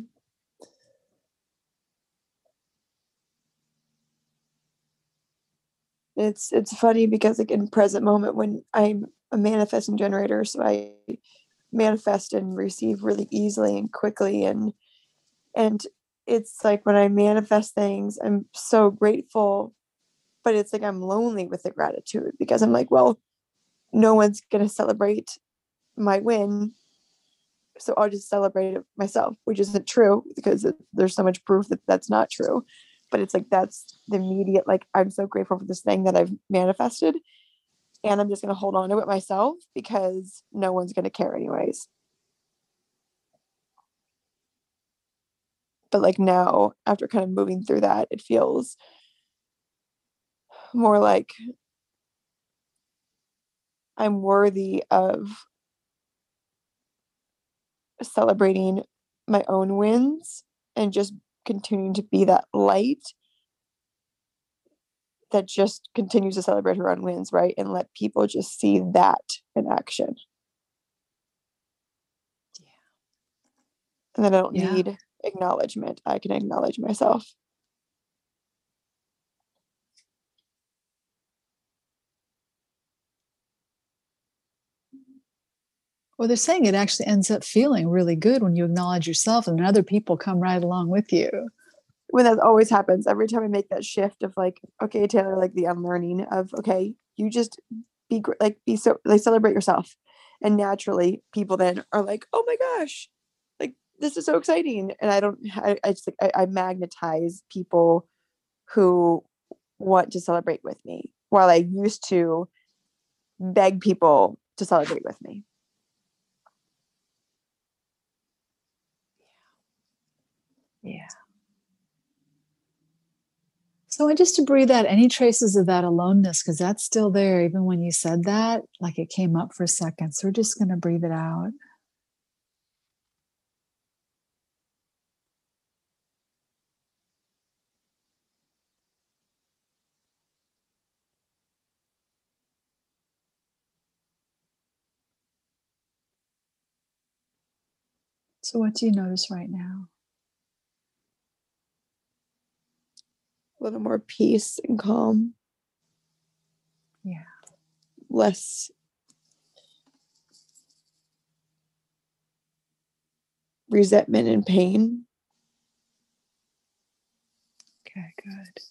It's 6.15 6.51
it's 6.51 6.75
funny 6.75 7.05
because 7.05 7.39
like 7.39 7.51
in 7.51 7.67
present 7.69 8.03
moment 8.03 8.35
when 8.35 8.63
I'm 8.73 9.05
a 9.31 9.37
manifesting 9.37 9.97
generator, 9.97 10.43
so 10.43 10.61
I 10.61 10.91
manifest 11.71 12.33
and 12.33 12.55
receive 12.57 13.03
really 13.03 13.27
easily 13.31 13.77
and 13.77 13.91
quickly 13.91 14.43
and 14.43 14.73
and 15.55 15.81
it's 16.29 16.63
like 16.63 16.85
when 16.85 16.95
I 16.95 17.07
manifest 17.07 17.73
things, 17.75 18.17
I'm 18.23 18.45
so 18.53 18.91
grateful, 18.91 19.73
but 20.43 20.55
it's 20.55 20.71
like 20.71 20.83
I'm 20.83 21.01
lonely 21.01 21.47
with 21.47 21.63
the 21.63 21.71
gratitude 21.71 22.33
because 22.39 22.61
I'm 22.61 22.71
like, 22.71 22.91
well, 22.91 23.19
no 23.91 24.13
one's 24.15 24.41
gonna 24.51 24.69
celebrate 24.69 25.37
my 25.97 26.19
win 26.19 26.73
so 27.81 27.93
I'll 27.97 28.09
just 28.09 28.29
celebrate 28.29 28.75
it 28.75 28.83
myself, 28.97 29.35
which 29.45 29.59
isn't 29.59 29.87
true 29.87 30.23
because 30.35 30.65
there's 30.93 31.15
so 31.15 31.23
much 31.23 31.43
proof 31.45 31.69
that 31.69 31.79
that's 31.87 32.09
not 32.09 32.29
true. 32.29 32.65
But 33.11 33.21
it's 33.21 33.33
like 33.33 33.49
that's 33.49 33.97
the 34.07 34.17
immediate, 34.17 34.67
like, 34.67 34.85
I'm 34.93 35.09
so 35.09 35.25
grateful 35.25 35.57
for 35.57 35.65
this 35.65 35.81
thing 35.81 36.03
that 36.03 36.15
I've 36.15 36.31
manifested. 36.49 37.15
And 38.03 38.21
I'm 38.21 38.29
just 38.29 38.41
going 38.41 38.53
to 38.53 38.59
hold 38.59 38.75
on 38.75 38.89
to 38.89 38.99
it 38.99 39.07
myself 39.07 39.57
because 39.73 40.43
no 40.53 40.71
one's 40.71 40.93
going 40.93 41.05
to 41.05 41.09
care, 41.09 41.35
anyways. 41.35 41.87
But 45.91 46.01
like 46.01 46.19
now, 46.19 46.73
after 46.85 47.07
kind 47.07 47.23
of 47.23 47.29
moving 47.31 47.63
through 47.63 47.81
that, 47.81 48.07
it 48.11 48.21
feels 48.21 48.77
more 50.73 50.99
like 50.99 51.33
I'm 53.97 54.21
worthy 54.21 54.83
of 54.91 55.45
celebrating 58.01 58.83
my 59.27 59.43
own 59.47 59.77
wins 59.77 60.43
and 60.75 60.93
just 60.93 61.13
continuing 61.45 61.93
to 61.95 62.03
be 62.03 62.25
that 62.25 62.45
light 62.53 63.01
that 65.31 65.45
just 65.47 65.89
continues 65.93 66.35
to 66.35 66.41
celebrate 66.41 66.77
her 66.77 66.89
own 66.89 67.01
wins, 67.03 67.31
right? 67.31 67.53
And 67.57 67.71
let 67.71 67.93
people 67.93 68.25
just 68.27 68.59
see 68.59 68.79
that 68.93 69.21
in 69.55 69.67
action. 69.71 70.15
Yeah. 72.59 72.65
And 74.15 74.25
then 74.25 74.33
I 74.33 74.41
don't 74.41 74.55
Yeah. 74.55 74.71
need 74.71 74.97
acknowledgement. 75.23 76.01
I 76.05 76.19
can 76.19 76.31
acknowledge 76.31 76.79
myself. 76.79 77.33
Well, 86.17 86.27
they're 86.27 86.37
saying 86.37 86.65
it 86.65 86.75
actually 86.75 87.07
ends 87.07 87.31
up 87.31 87.43
feeling 87.45 87.87
really 87.87 88.15
good 88.15 88.43
when 88.43 88.55
you 88.55 88.65
acknowledge 88.65 89.07
yourself 89.07 89.47
and 89.47 89.63
other 89.65 89.83
people 89.83 90.17
come 90.17 90.39
right 90.39 90.61
along 90.61 90.89
with 90.89 91.13
you. 91.13 91.29
when 92.09 92.25
that 92.25 92.39
always 92.39 92.69
happens 92.69 93.07
every 93.07 93.27
time 93.27 93.43
i 93.43 93.47
make 93.47 93.69
that 93.69 93.85
shift 93.85 94.23
of 94.23 94.33
like 94.37 94.59
okay 94.83 95.07
taylor 95.07 95.37
like 95.37 95.53
the 95.53 95.65
unlearning 95.65 96.21
of 96.31 96.53
okay 96.57 96.93
you 97.17 97.29
just 97.29 97.59
be 98.09 98.23
like 98.41 98.57
be 98.65 98.75
so 98.75 98.97
like 99.05 99.21
celebrate 99.21 99.53
yourself 99.53 99.95
and 100.41 100.57
naturally 100.57 101.21
people 101.33 101.57
then 101.57 101.83
are 101.93 102.03
like 102.03 102.25
oh 102.33 102.43
my 102.47 102.57
gosh 102.57 103.09
this 103.99 104.17
is 104.17 104.25
so 104.25 104.37
exciting 104.37 104.91
and 105.01 105.11
i 105.11 105.19
don't 105.19 105.39
i, 105.55 105.77
I 105.83 105.91
just 105.91 106.07
like 106.07 106.33
I, 106.35 106.43
I 106.43 106.45
magnetize 106.45 107.43
people 107.51 108.07
who 108.73 109.23
want 109.77 110.11
to 110.11 110.19
celebrate 110.19 110.61
with 110.63 110.83
me 110.85 111.11
while 111.29 111.49
i 111.49 111.55
used 111.55 112.07
to 112.09 112.47
beg 113.39 113.81
people 113.81 114.37
to 114.57 114.65
celebrate 114.65 115.03
with 115.05 115.21
me 115.21 115.43
Yeah. 120.81 121.07
So 123.87 124.07
I 124.07 124.13
just 124.13 124.35
to 124.35 124.43
breathe 124.43 124.71
out 124.71 124.85
any 124.85 125.07
traces 125.07 125.55
of 125.55 125.65
that 125.65 125.83
aloneness 125.83 126.43
because 126.43 126.57
that's 126.57 126.83
still 126.83 127.09
there, 127.09 127.43
even 127.43 127.65
when 127.65 127.81
you 127.81 127.91
said 127.91 128.23
that, 128.25 128.61
like 128.79 128.99
it 128.99 129.09
came 129.09 129.35
up 129.35 129.53
for 129.53 129.63
a 129.63 129.67
second. 129.67 130.13
So 130.13 130.27
we're 130.27 130.31
just 130.31 130.57
going 130.57 130.69
to 130.69 130.77
breathe 130.77 131.03
it 131.03 131.11
out. 131.11 131.51
So, 148.49 148.57
what 148.57 148.73
do 148.73 148.87
you 148.87 148.91
notice 148.91 149.29
right 149.29 149.47
now? 149.47 149.89
a 153.61 153.63
little 153.63 153.79
more 153.79 153.99
peace 153.99 154.59
and 154.67 154.79
calm 154.79 155.35
Yeah. 157.03 157.25
less 158.09 158.71
resentment 163.69 164.27
and 164.27 164.43
pain 164.43 165.05
Okay, 167.85 168.13
good. 168.23 168.63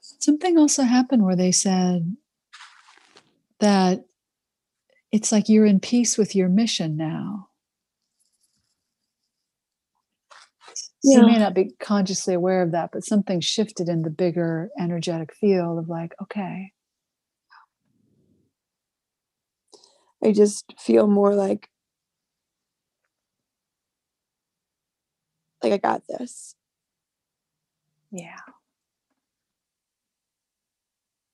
Something 0.00 0.56
also 0.56 0.84
happened 0.84 1.24
where 1.24 1.34
they 1.34 1.50
said 1.50 2.16
that 3.58 4.04
it's 5.14 5.30
like 5.30 5.48
you're 5.48 5.64
in 5.64 5.78
peace 5.78 6.18
with 6.18 6.34
your 6.34 6.48
mission 6.48 6.96
now. 6.96 7.46
So 11.04 11.20
you 11.20 11.24
may 11.24 11.38
not 11.38 11.54
be 11.54 11.70
consciously 11.78 12.34
aware 12.34 12.62
of 12.62 12.72
that, 12.72 12.90
but 12.92 13.04
something 13.04 13.40
shifted 13.40 13.88
in 13.88 14.02
the 14.02 14.10
bigger 14.10 14.70
energetic 14.76 15.32
field 15.32 15.78
of 15.78 15.88
like, 15.88 16.16
okay, 16.20 16.72
I 20.24 20.32
just 20.32 20.74
feel 20.80 21.06
more 21.06 21.32
like 21.32 21.68
like 25.62 25.74
I 25.74 25.76
got 25.76 26.02
this. 26.08 26.56
yeah. 28.10 28.40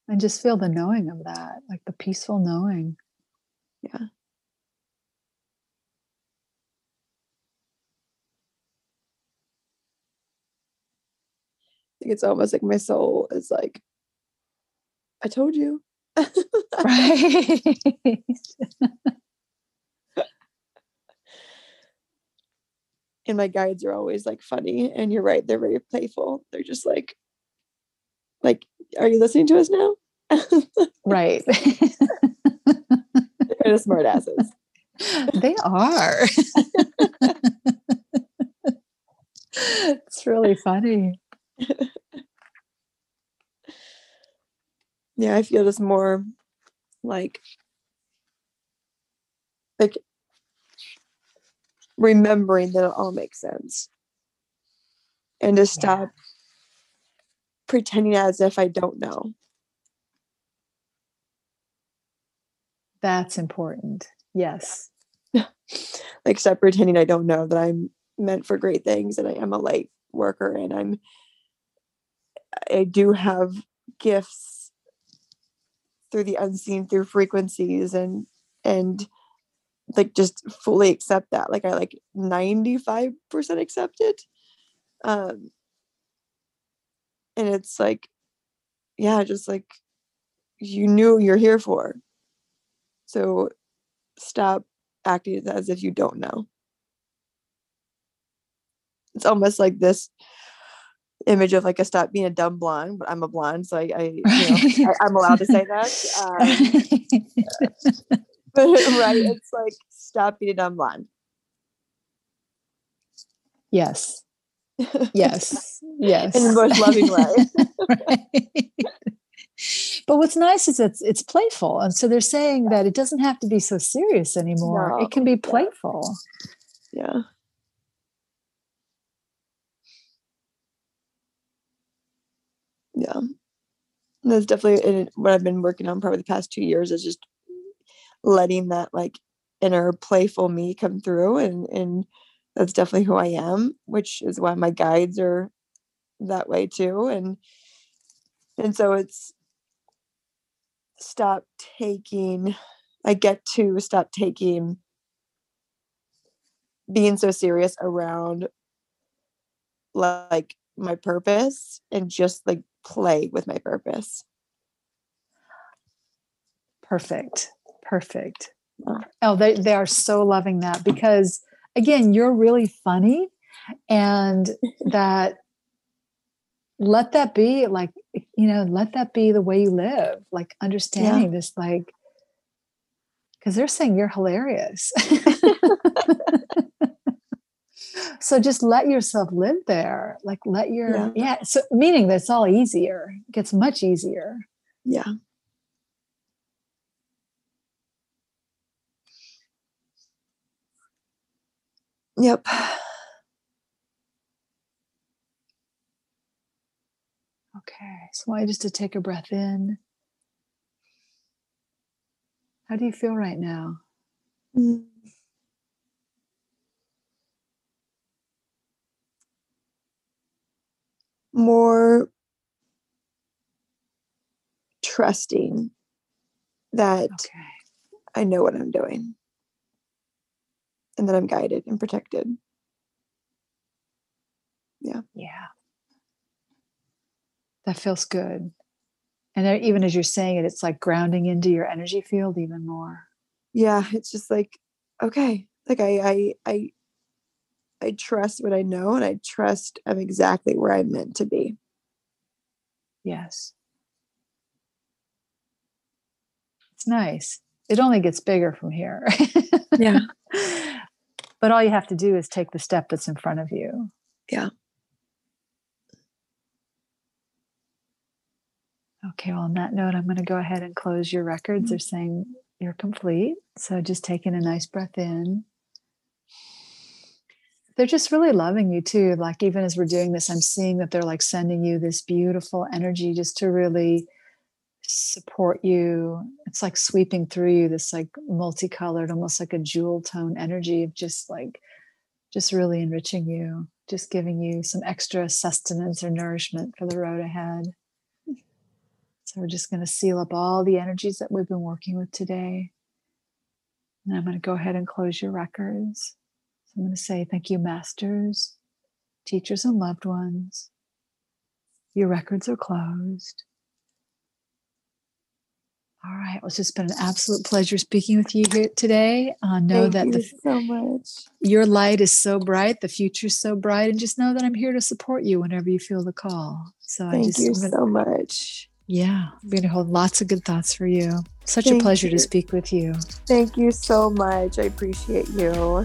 And 0.07 0.21
just 0.21 0.43
feel 0.43 0.59
the 0.59 0.69
knowing 0.69 1.09
of 1.09 1.25
that, 1.25 1.61
like 1.71 1.81
the 1.87 1.93
peaceful 1.93 2.39
knowing. 2.39 2.99
Yeah. 3.83 3.99
Like 12.03 12.13
it's 12.13 12.25
almost 12.25 12.53
like 12.53 12.63
my 12.63 12.77
soul 12.79 13.29
is 13.31 13.51
like, 13.51 13.83
I 15.23 15.29
told 15.29 15.55
you. 15.55 15.83
Right. 16.85 17.77
and 23.27 23.37
my 23.37 23.49
guides 23.49 23.85
are 23.85 23.93
always 23.93 24.27
like 24.27 24.43
funny. 24.43 24.93
And 24.93 25.13
you're 25.13 25.23
right, 25.23 25.47
they're 25.47 25.59
very 25.59 25.79
playful. 25.79 26.45
They're 26.53 26.63
just 26.63 26.87
like, 26.87 27.17
like, 28.43 28.65
are 28.99 29.09
you 29.09 29.19
listening 29.19 29.47
to 29.49 29.59
us 29.59 29.71
now? 29.71 29.95
right. 31.05 31.45
They're 33.71 33.79
kind 33.79 33.79
of 33.79 33.83
smart 33.83 34.07
asses. 34.07 34.53
they 35.41 35.55
are. 35.65 36.27
it's 39.53 40.27
really 40.27 40.55
funny. 40.57 41.21
yeah 45.17 45.37
i 45.37 45.43
feel 45.43 45.65
this 45.65 45.79
more 45.79 46.25
like 47.03 47.41
like 49.79 49.99
remembering 51.99 52.73
that 52.73 52.87
it 52.87 52.93
all 52.97 53.13
makes 53.13 53.41
sense 53.41 53.91
and 55.43 55.57
to 55.59 55.67
stop 55.67 56.09
pretending 57.67 58.15
as 58.17 58.41
if 58.41 58.59
i 58.59 58.67
don't 58.67 58.99
know 58.99 59.35
That's 63.03 63.39
important. 63.39 64.09
Yes. 64.35 64.91
like 66.25 66.39
stop 66.39 66.59
pretending 66.59 66.99
i 66.99 67.05
don't 67.05 67.27
know 67.27 67.47
that 67.47 67.57
i'm 67.57 67.91
meant 68.19 68.45
for 68.45 68.59
great 68.59 68.83
things 68.85 69.17
and 69.17 69.29
i 69.29 69.33
am 69.33 69.53
a 69.53 69.59
light 69.59 69.89
worker 70.13 70.53
and 70.57 70.73
i'm 70.73 70.99
i 72.71 72.85
do 72.85 73.13
have 73.13 73.53
gifts 74.01 74.73
through 76.11 76.25
the 76.25 76.37
unseen 76.37 76.87
through 76.87 77.05
frequencies 77.05 77.95
and 77.95 78.27
and 78.65 79.09
like 79.97 80.15
just 80.15 80.43
fully 80.51 80.91
accept 80.91 81.31
that 81.31 81.51
like 81.51 81.65
i 81.65 81.71
like 81.71 81.97
95% 82.17 83.15
accept 83.61 83.97
it 84.01 84.23
um 85.05 85.51
and 87.37 87.49
it's 87.49 87.79
like 87.81 88.09
yeah 88.99 89.25
just 89.25 89.49
like 89.49 89.67
you 90.61 90.87
knew 90.87 91.19
you're 91.19 91.37
here 91.37 91.59
for 91.59 91.97
so 93.11 93.49
stop 94.19 94.63
acting 95.05 95.43
as 95.49 95.69
if 95.69 95.83
you 95.83 95.91
don't 95.91 96.19
know 96.19 96.47
it's 99.15 99.27
almost 99.27 99.59
like 99.59 99.79
this 99.79 100.11
image 101.27 101.53
of 101.53 101.65
like 101.65 101.81
a 101.81 101.85
stop 101.85 102.13
being 102.13 102.25
a 102.25 102.31
dumb 102.31 102.57
blonde 102.59 102.99
but 103.01 103.11
i'm 103.11 103.23
a 103.23 103.29
blonde 103.29 103.67
so 103.67 103.77
i, 103.77 103.91
I 103.95 104.03
you 104.03 104.23
know 104.25 104.55
I, 104.87 105.05
i'm 105.05 105.17
allowed 105.17 105.39
to 105.41 105.47
say 105.47 105.65
that 105.65 105.91
um, 106.23 108.21
but 108.55 108.67
right 108.99 109.17
it's 109.17 109.51
like 109.53 109.75
stop 109.91 110.39
being 110.39 110.53
a 110.53 110.55
dumb 110.55 110.77
blonde 110.77 111.07
yes. 113.71 114.23
Yes. 115.13 115.79
Yes. 116.03 116.35
in 116.35 116.45
the 116.45 116.53
most 116.55 116.79
loving 116.81 117.09
way 117.09 117.35
Right. 117.89 118.70
But 120.11 120.17
what's 120.17 120.35
nice 120.35 120.67
is 120.67 120.81
it's 120.81 121.01
it's 121.03 121.23
playful, 121.23 121.79
and 121.81 121.95
so 121.95 122.09
they're 122.09 122.21
saying 122.21 122.65
that 122.71 122.85
it 122.85 122.95
doesn't 122.95 123.21
have 123.21 123.39
to 123.39 123.47
be 123.47 123.61
so 123.61 123.79
serious 123.79 124.37
anymore. 124.37 124.89
No, 124.89 125.05
It 125.05 125.13
can 125.13 125.23
be 125.23 125.37
playful. 125.37 126.17
yeah. 126.93 127.23
Yeah. 132.97 133.21
That's 134.25 134.47
definitely 134.47 135.07
what 135.15 135.33
i've 135.33 135.45
been 135.45 135.63
working 135.63 135.89
on 135.89 136.01
probably 136.01 136.17
the 136.19 136.25
past 136.25 136.51
two 136.51 136.65
years 136.65 136.91
is 136.91 137.05
just 137.05 137.21
letting 138.25 138.71
that 138.71 138.89
like 138.93 139.17
inner 139.61 139.93
playful 139.93 140.49
me 140.49 140.75
come 140.75 140.99
through 140.99 141.39
and 141.39 141.69
and 141.69 142.05
that's 142.57 142.73
definitely 142.73 143.05
who 143.05 143.15
i 143.15 143.27
am 143.27 143.77
which 143.85 144.23
is 144.23 144.41
why 144.41 144.57
my 144.57 144.71
guides 144.71 145.21
are 145.21 145.53
that 146.21 146.49
way 146.49 146.67
too. 146.67 147.09
And 147.09 147.37
and 148.59 148.75
so 148.77 148.93
it's 148.93 149.33
stop 151.01 151.45
taking 151.79 152.55
i 153.05 153.15
get 153.15 153.45
to 153.45 153.79
stop 153.81 154.11
taking 154.13 154.79
being 156.93 157.17
so 157.17 157.31
serious 157.31 157.77
around 157.81 158.49
like 159.95 160.55
my 160.77 160.95
purpose 160.95 161.81
and 161.91 162.09
just 162.11 162.47
like 162.47 162.63
play 162.85 163.29
with 163.33 163.47
my 163.47 163.59
purpose 163.59 164.25
Perfect. 166.91 167.53
Perfect. 167.83 168.51
Oh, 169.23 169.37
they, 169.37 169.55
they 169.55 169.75
are 169.75 169.87
so 169.87 170.25
loving 170.25 170.59
that 170.61 170.83
because 170.83 171.41
again, 171.77 172.13
you're 172.13 172.35
really 172.35 172.67
funny 172.67 173.29
and 173.89 174.51
that 174.87 175.37
let 176.81 177.13
that 177.13 177.33
be 177.33 177.69
like, 177.69 177.91
you 178.41 178.47
know, 178.47 178.63
let 178.63 178.95
that 178.95 179.13
be 179.13 179.33
the 179.33 179.43
way 179.43 179.63
you 179.63 179.71
live, 179.71 180.23
like 180.33 180.55
understanding 180.63 181.31
this, 181.31 181.53
like, 181.59 181.93
because 183.39 183.55
they're 183.55 183.69
saying 183.69 183.97
you're 183.97 184.09
hilarious. 184.09 184.93
So 188.21 188.39
just 188.39 188.63
let 188.63 188.87
yourself 188.87 189.31
live 189.33 189.57
there. 189.67 190.19
Like 190.23 190.41
let 190.45 190.71
your 190.71 190.95
Yeah. 190.95 191.11
yeah. 191.17 191.43
So 191.43 191.63
meaning 191.71 192.09
that 192.09 192.17
it's 192.17 192.31
all 192.31 192.47
easier. 192.47 193.11
It 193.29 193.33
gets 193.33 193.53
much 193.53 193.83
easier. 193.83 194.37
Yeah. 194.85 195.15
Yep. 202.19 202.47
Okay. 207.61 208.09
So 208.13 208.25
I 208.29 208.31
want 208.31 208.41
you 208.43 208.47
just 208.49 208.63
to 208.63 208.71
take 208.71 208.95
a 208.95 209.01
breath 209.01 209.31
in. 209.33 209.79
How 212.69 212.77
do 212.77 212.85
you 212.85 212.93
feel 212.93 213.15
right 213.15 213.39
now? 213.39 213.79
Mm. 214.57 214.85
More 221.33 222.11
trusting 224.83 225.71
that 226.73 227.11
Okay. 227.13 227.45
I 228.15 228.25
know 228.25 228.43
what 228.43 228.55
I'm 228.55 228.71
doing 228.71 229.15
and 230.99 231.09
that 231.09 231.15
I'm 231.15 231.27
guided 231.27 231.65
and 231.67 231.79
protected. 231.79 232.27
Yeah. 234.81 235.03
Yeah. 235.15 235.47
That 237.71 237.79
feels 237.79 238.05
good. 238.05 238.51
And 239.37 239.63
even 239.63 239.85
as 239.85 239.95
you're 239.95 240.03
saying 240.03 240.39
it, 240.39 240.45
it's 240.45 240.61
like 240.61 240.81
grounding 240.81 241.27
into 241.27 241.51
your 241.51 241.69
energy 241.69 242.01
field 242.01 242.37
even 242.37 242.67
more. 242.67 243.05
Yeah, 243.53 243.85
it's 243.93 244.11
just 244.11 244.29
like 244.29 244.59
okay, 245.01 245.47
like 245.69 245.79
I 245.79 246.01
I 246.01 246.35
I 246.45 246.71
I 247.81 247.91
trust 247.93 248.43
what 248.43 248.53
I 248.53 248.63
know 248.63 248.97
and 248.97 249.05
I 249.05 249.21
trust 249.25 249.79
I'm 249.87 250.01
exactly 250.01 250.55
where 250.59 250.73
I'm 250.73 250.91
meant 250.91 251.15
to 251.17 251.27
be. 251.27 251.59
Yes. 253.05 253.53
It's 256.75 256.89
nice. 256.89 257.41
It 257.69 257.79
only 257.79 258.01
gets 258.01 258.19
bigger 258.19 258.53
from 258.53 258.73
here. 258.73 259.07
Yeah. 259.79 260.01
but 261.41 261.53
all 261.53 261.63
you 261.63 261.71
have 261.71 261.87
to 261.87 261.95
do 261.95 262.17
is 262.17 262.29
take 262.29 262.51
the 262.51 262.59
step 262.59 262.89
that's 262.89 263.07
in 263.07 263.15
front 263.15 263.39
of 263.39 263.53
you. 263.53 263.93
Yeah. 264.29 264.49
Okay, 269.11 269.33
well, 269.33 269.43
on 269.43 269.55
that 269.55 269.73
note, 269.73 269.95
I'm 269.95 270.05
going 270.05 270.17
to 270.17 270.23
go 270.23 270.37
ahead 270.37 270.63
and 270.63 270.75
close 270.75 271.13
your 271.13 271.25
records. 271.25 271.65
Mm-hmm. 271.65 271.71
They're 271.71 271.79
saying 271.79 272.27
you're 272.59 272.73
complete. 272.75 273.37
So 273.57 273.81
just 273.81 274.05
taking 274.05 274.35
a 274.35 274.41
nice 274.41 274.67
breath 274.67 274.97
in. 274.97 275.45
They're 277.77 277.87
just 277.87 278.13
really 278.13 278.33
loving 278.33 278.71
you 278.71 278.83
too. 278.83 279.15
Like, 279.17 279.43
even 279.43 279.65
as 279.65 279.77
we're 279.77 279.87
doing 279.87 280.13
this, 280.13 280.29
I'm 280.29 280.43
seeing 280.43 280.79
that 280.79 280.91
they're 280.91 281.03
like 281.03 281.23
sending 281.23 281.65
you 281.65 281.79
this 281.79 282.03
beautiful 282.03 282.67
energy 282.73 283.15
just 283.15 283.39
to 283.39 283.47
really 283.47 284.07
support 284.83 285.65
you. 285.65 286.21
It's 286.47 286.63
like 286.63 286.77
sweeping 286.77 287.27
through 287.27 287.53
you, 287.53 287.69
this 287.69 287.93
like 287.93 288.09
multicolored, 288.29 289.11
almost 289.11 289.41
like 289.41 289.55
a 289.55 289.59
jewel 289.59 290.03
tone 290.03 290.37
energy 290.37 290.83
of 290.83 290.95
just 290.95 291.31
like, 291.31 291.61
just 292.33 292.53
really 292.53 292.83
enriching 292.83 293.27
you, 293.27 293.67
just 293.89 294.11
giving 294.11 294.41
you 294.41 294.63
some 294.63 294.83
extra 294.85 295.29
sustenance 295.29 296.05
or 296.05 296.11
nourishment 296.11 296.75
for 296.79 296.87
the 296.87 296.99
road 296.99 297.21
ahead. 297.21 297.67
So 299.31 299.41
we're 299.41 299.47
just 299.47 299.71
going 299.71 299.79
to 299.79 299.87
seal 299.87 300.19
up 300.19 300.35
all 300.35 300.65
the 300.65 300.77
energies 300.77 301.19
that 301.19 301.31
we've 301.31 301.47
been 301.47 301.61
working 301.61 301.97
with 301.97 302.11
today. 302.11 302.73
And 304.05 304.17
I'm 304.17 304.25
going 304.25 304.35
to 304.35 304.41
go 304.41 304.55
ahead 304.55 304.75
and 304.75 304.89
close 304.89 305.23
your 305.23 305.31
records. 305.31 306.17
So 306.67 306.81
I'm 306.81 306.87
going 306.87 306.97
to 306.97 307.01
say 307.01 307.25
thank 307.31 307.49
you, 307.49 307.61
masters, 307.61 308.57
teachers, 309.25 309.65
and 309.65 309.79
loved 309.79 310.05
ones. 310.05 310.71
Your 311.95 312.09
records 312.09 312.49
are 312.49 312.57
closed. 312.57 313.45
All 316.05 316.13
right. 316.13 316.41
Well, 316.43 316.49
it's 316.49 316.57
just 316.57 316.75
been 316.75 316.87
an 316.87 316.97
absolute 316.99 317.45
pleasure 317.45 317.79
speaking 317.79 318.17
with 318.17 318.35
you 318.35 318.47
here 318.51 318.71
today. 318.75 319.35
Uh, 319.45 319.61
know 319.61 319.89
Thank 319.89 319.93
that 319.93 320.07
you 320.07 320.13
the, 320.13 320.33
so 320.43 320.61
much. 320.61 321.09
your 321.41 321.67
light 321.67 322.01
is 322.01 322.11
so 322.11 322.41
bright, 322.41 322.81
the 322.81 322.89
future's 322.89 323.37
so 323.37 323.55
bright, 323.55 323.91
and 323.91 324.01
just 324.01 324.19
know 324.19 324.35
that 324.35 324.43
I'm 324.43 324.55
here 324.55 324.73
to 324.73 324.81
support 324.81 325.23
you 325.23 325.39
whenever 325.39 325.71
you 325.71 325.79
feel 325.79 326.03
the 326.03 326.13
call. 326.13 326.73
So 326.81 327.07
I 327.07 327.11
Thank 327.13 327.27
just, 327.27 327.39
you 327.39 327.55
so 327.55 327.87
much. 327.87 328.70
Yeah, 328.91 329.29
I'm 329.41 329.49
going 329.49 329.63
to 329.63 329.69
hold 329.69 329.89
lots 329.89 330.21
of 330.21 330.27
good 330.27 330.45
thoughts 330.45 330.75
for 330.75 330.85
you. 330.85 331.21
Such 331.45 331.69
a 331.69 331.79
pleasure 331.79 332.09
you. 332.09 332.13
to 332.13 332.19
speak 332.19 332.53
with 332.53 332.73
you. 332.73 332.95
Thank 333.27 333.57
you 333.57 333.71
so 333.71 334.11
much. 334.11 334.59
I 334.59 334.65
appreciate 334.65 335.29
you. 335.29 335.85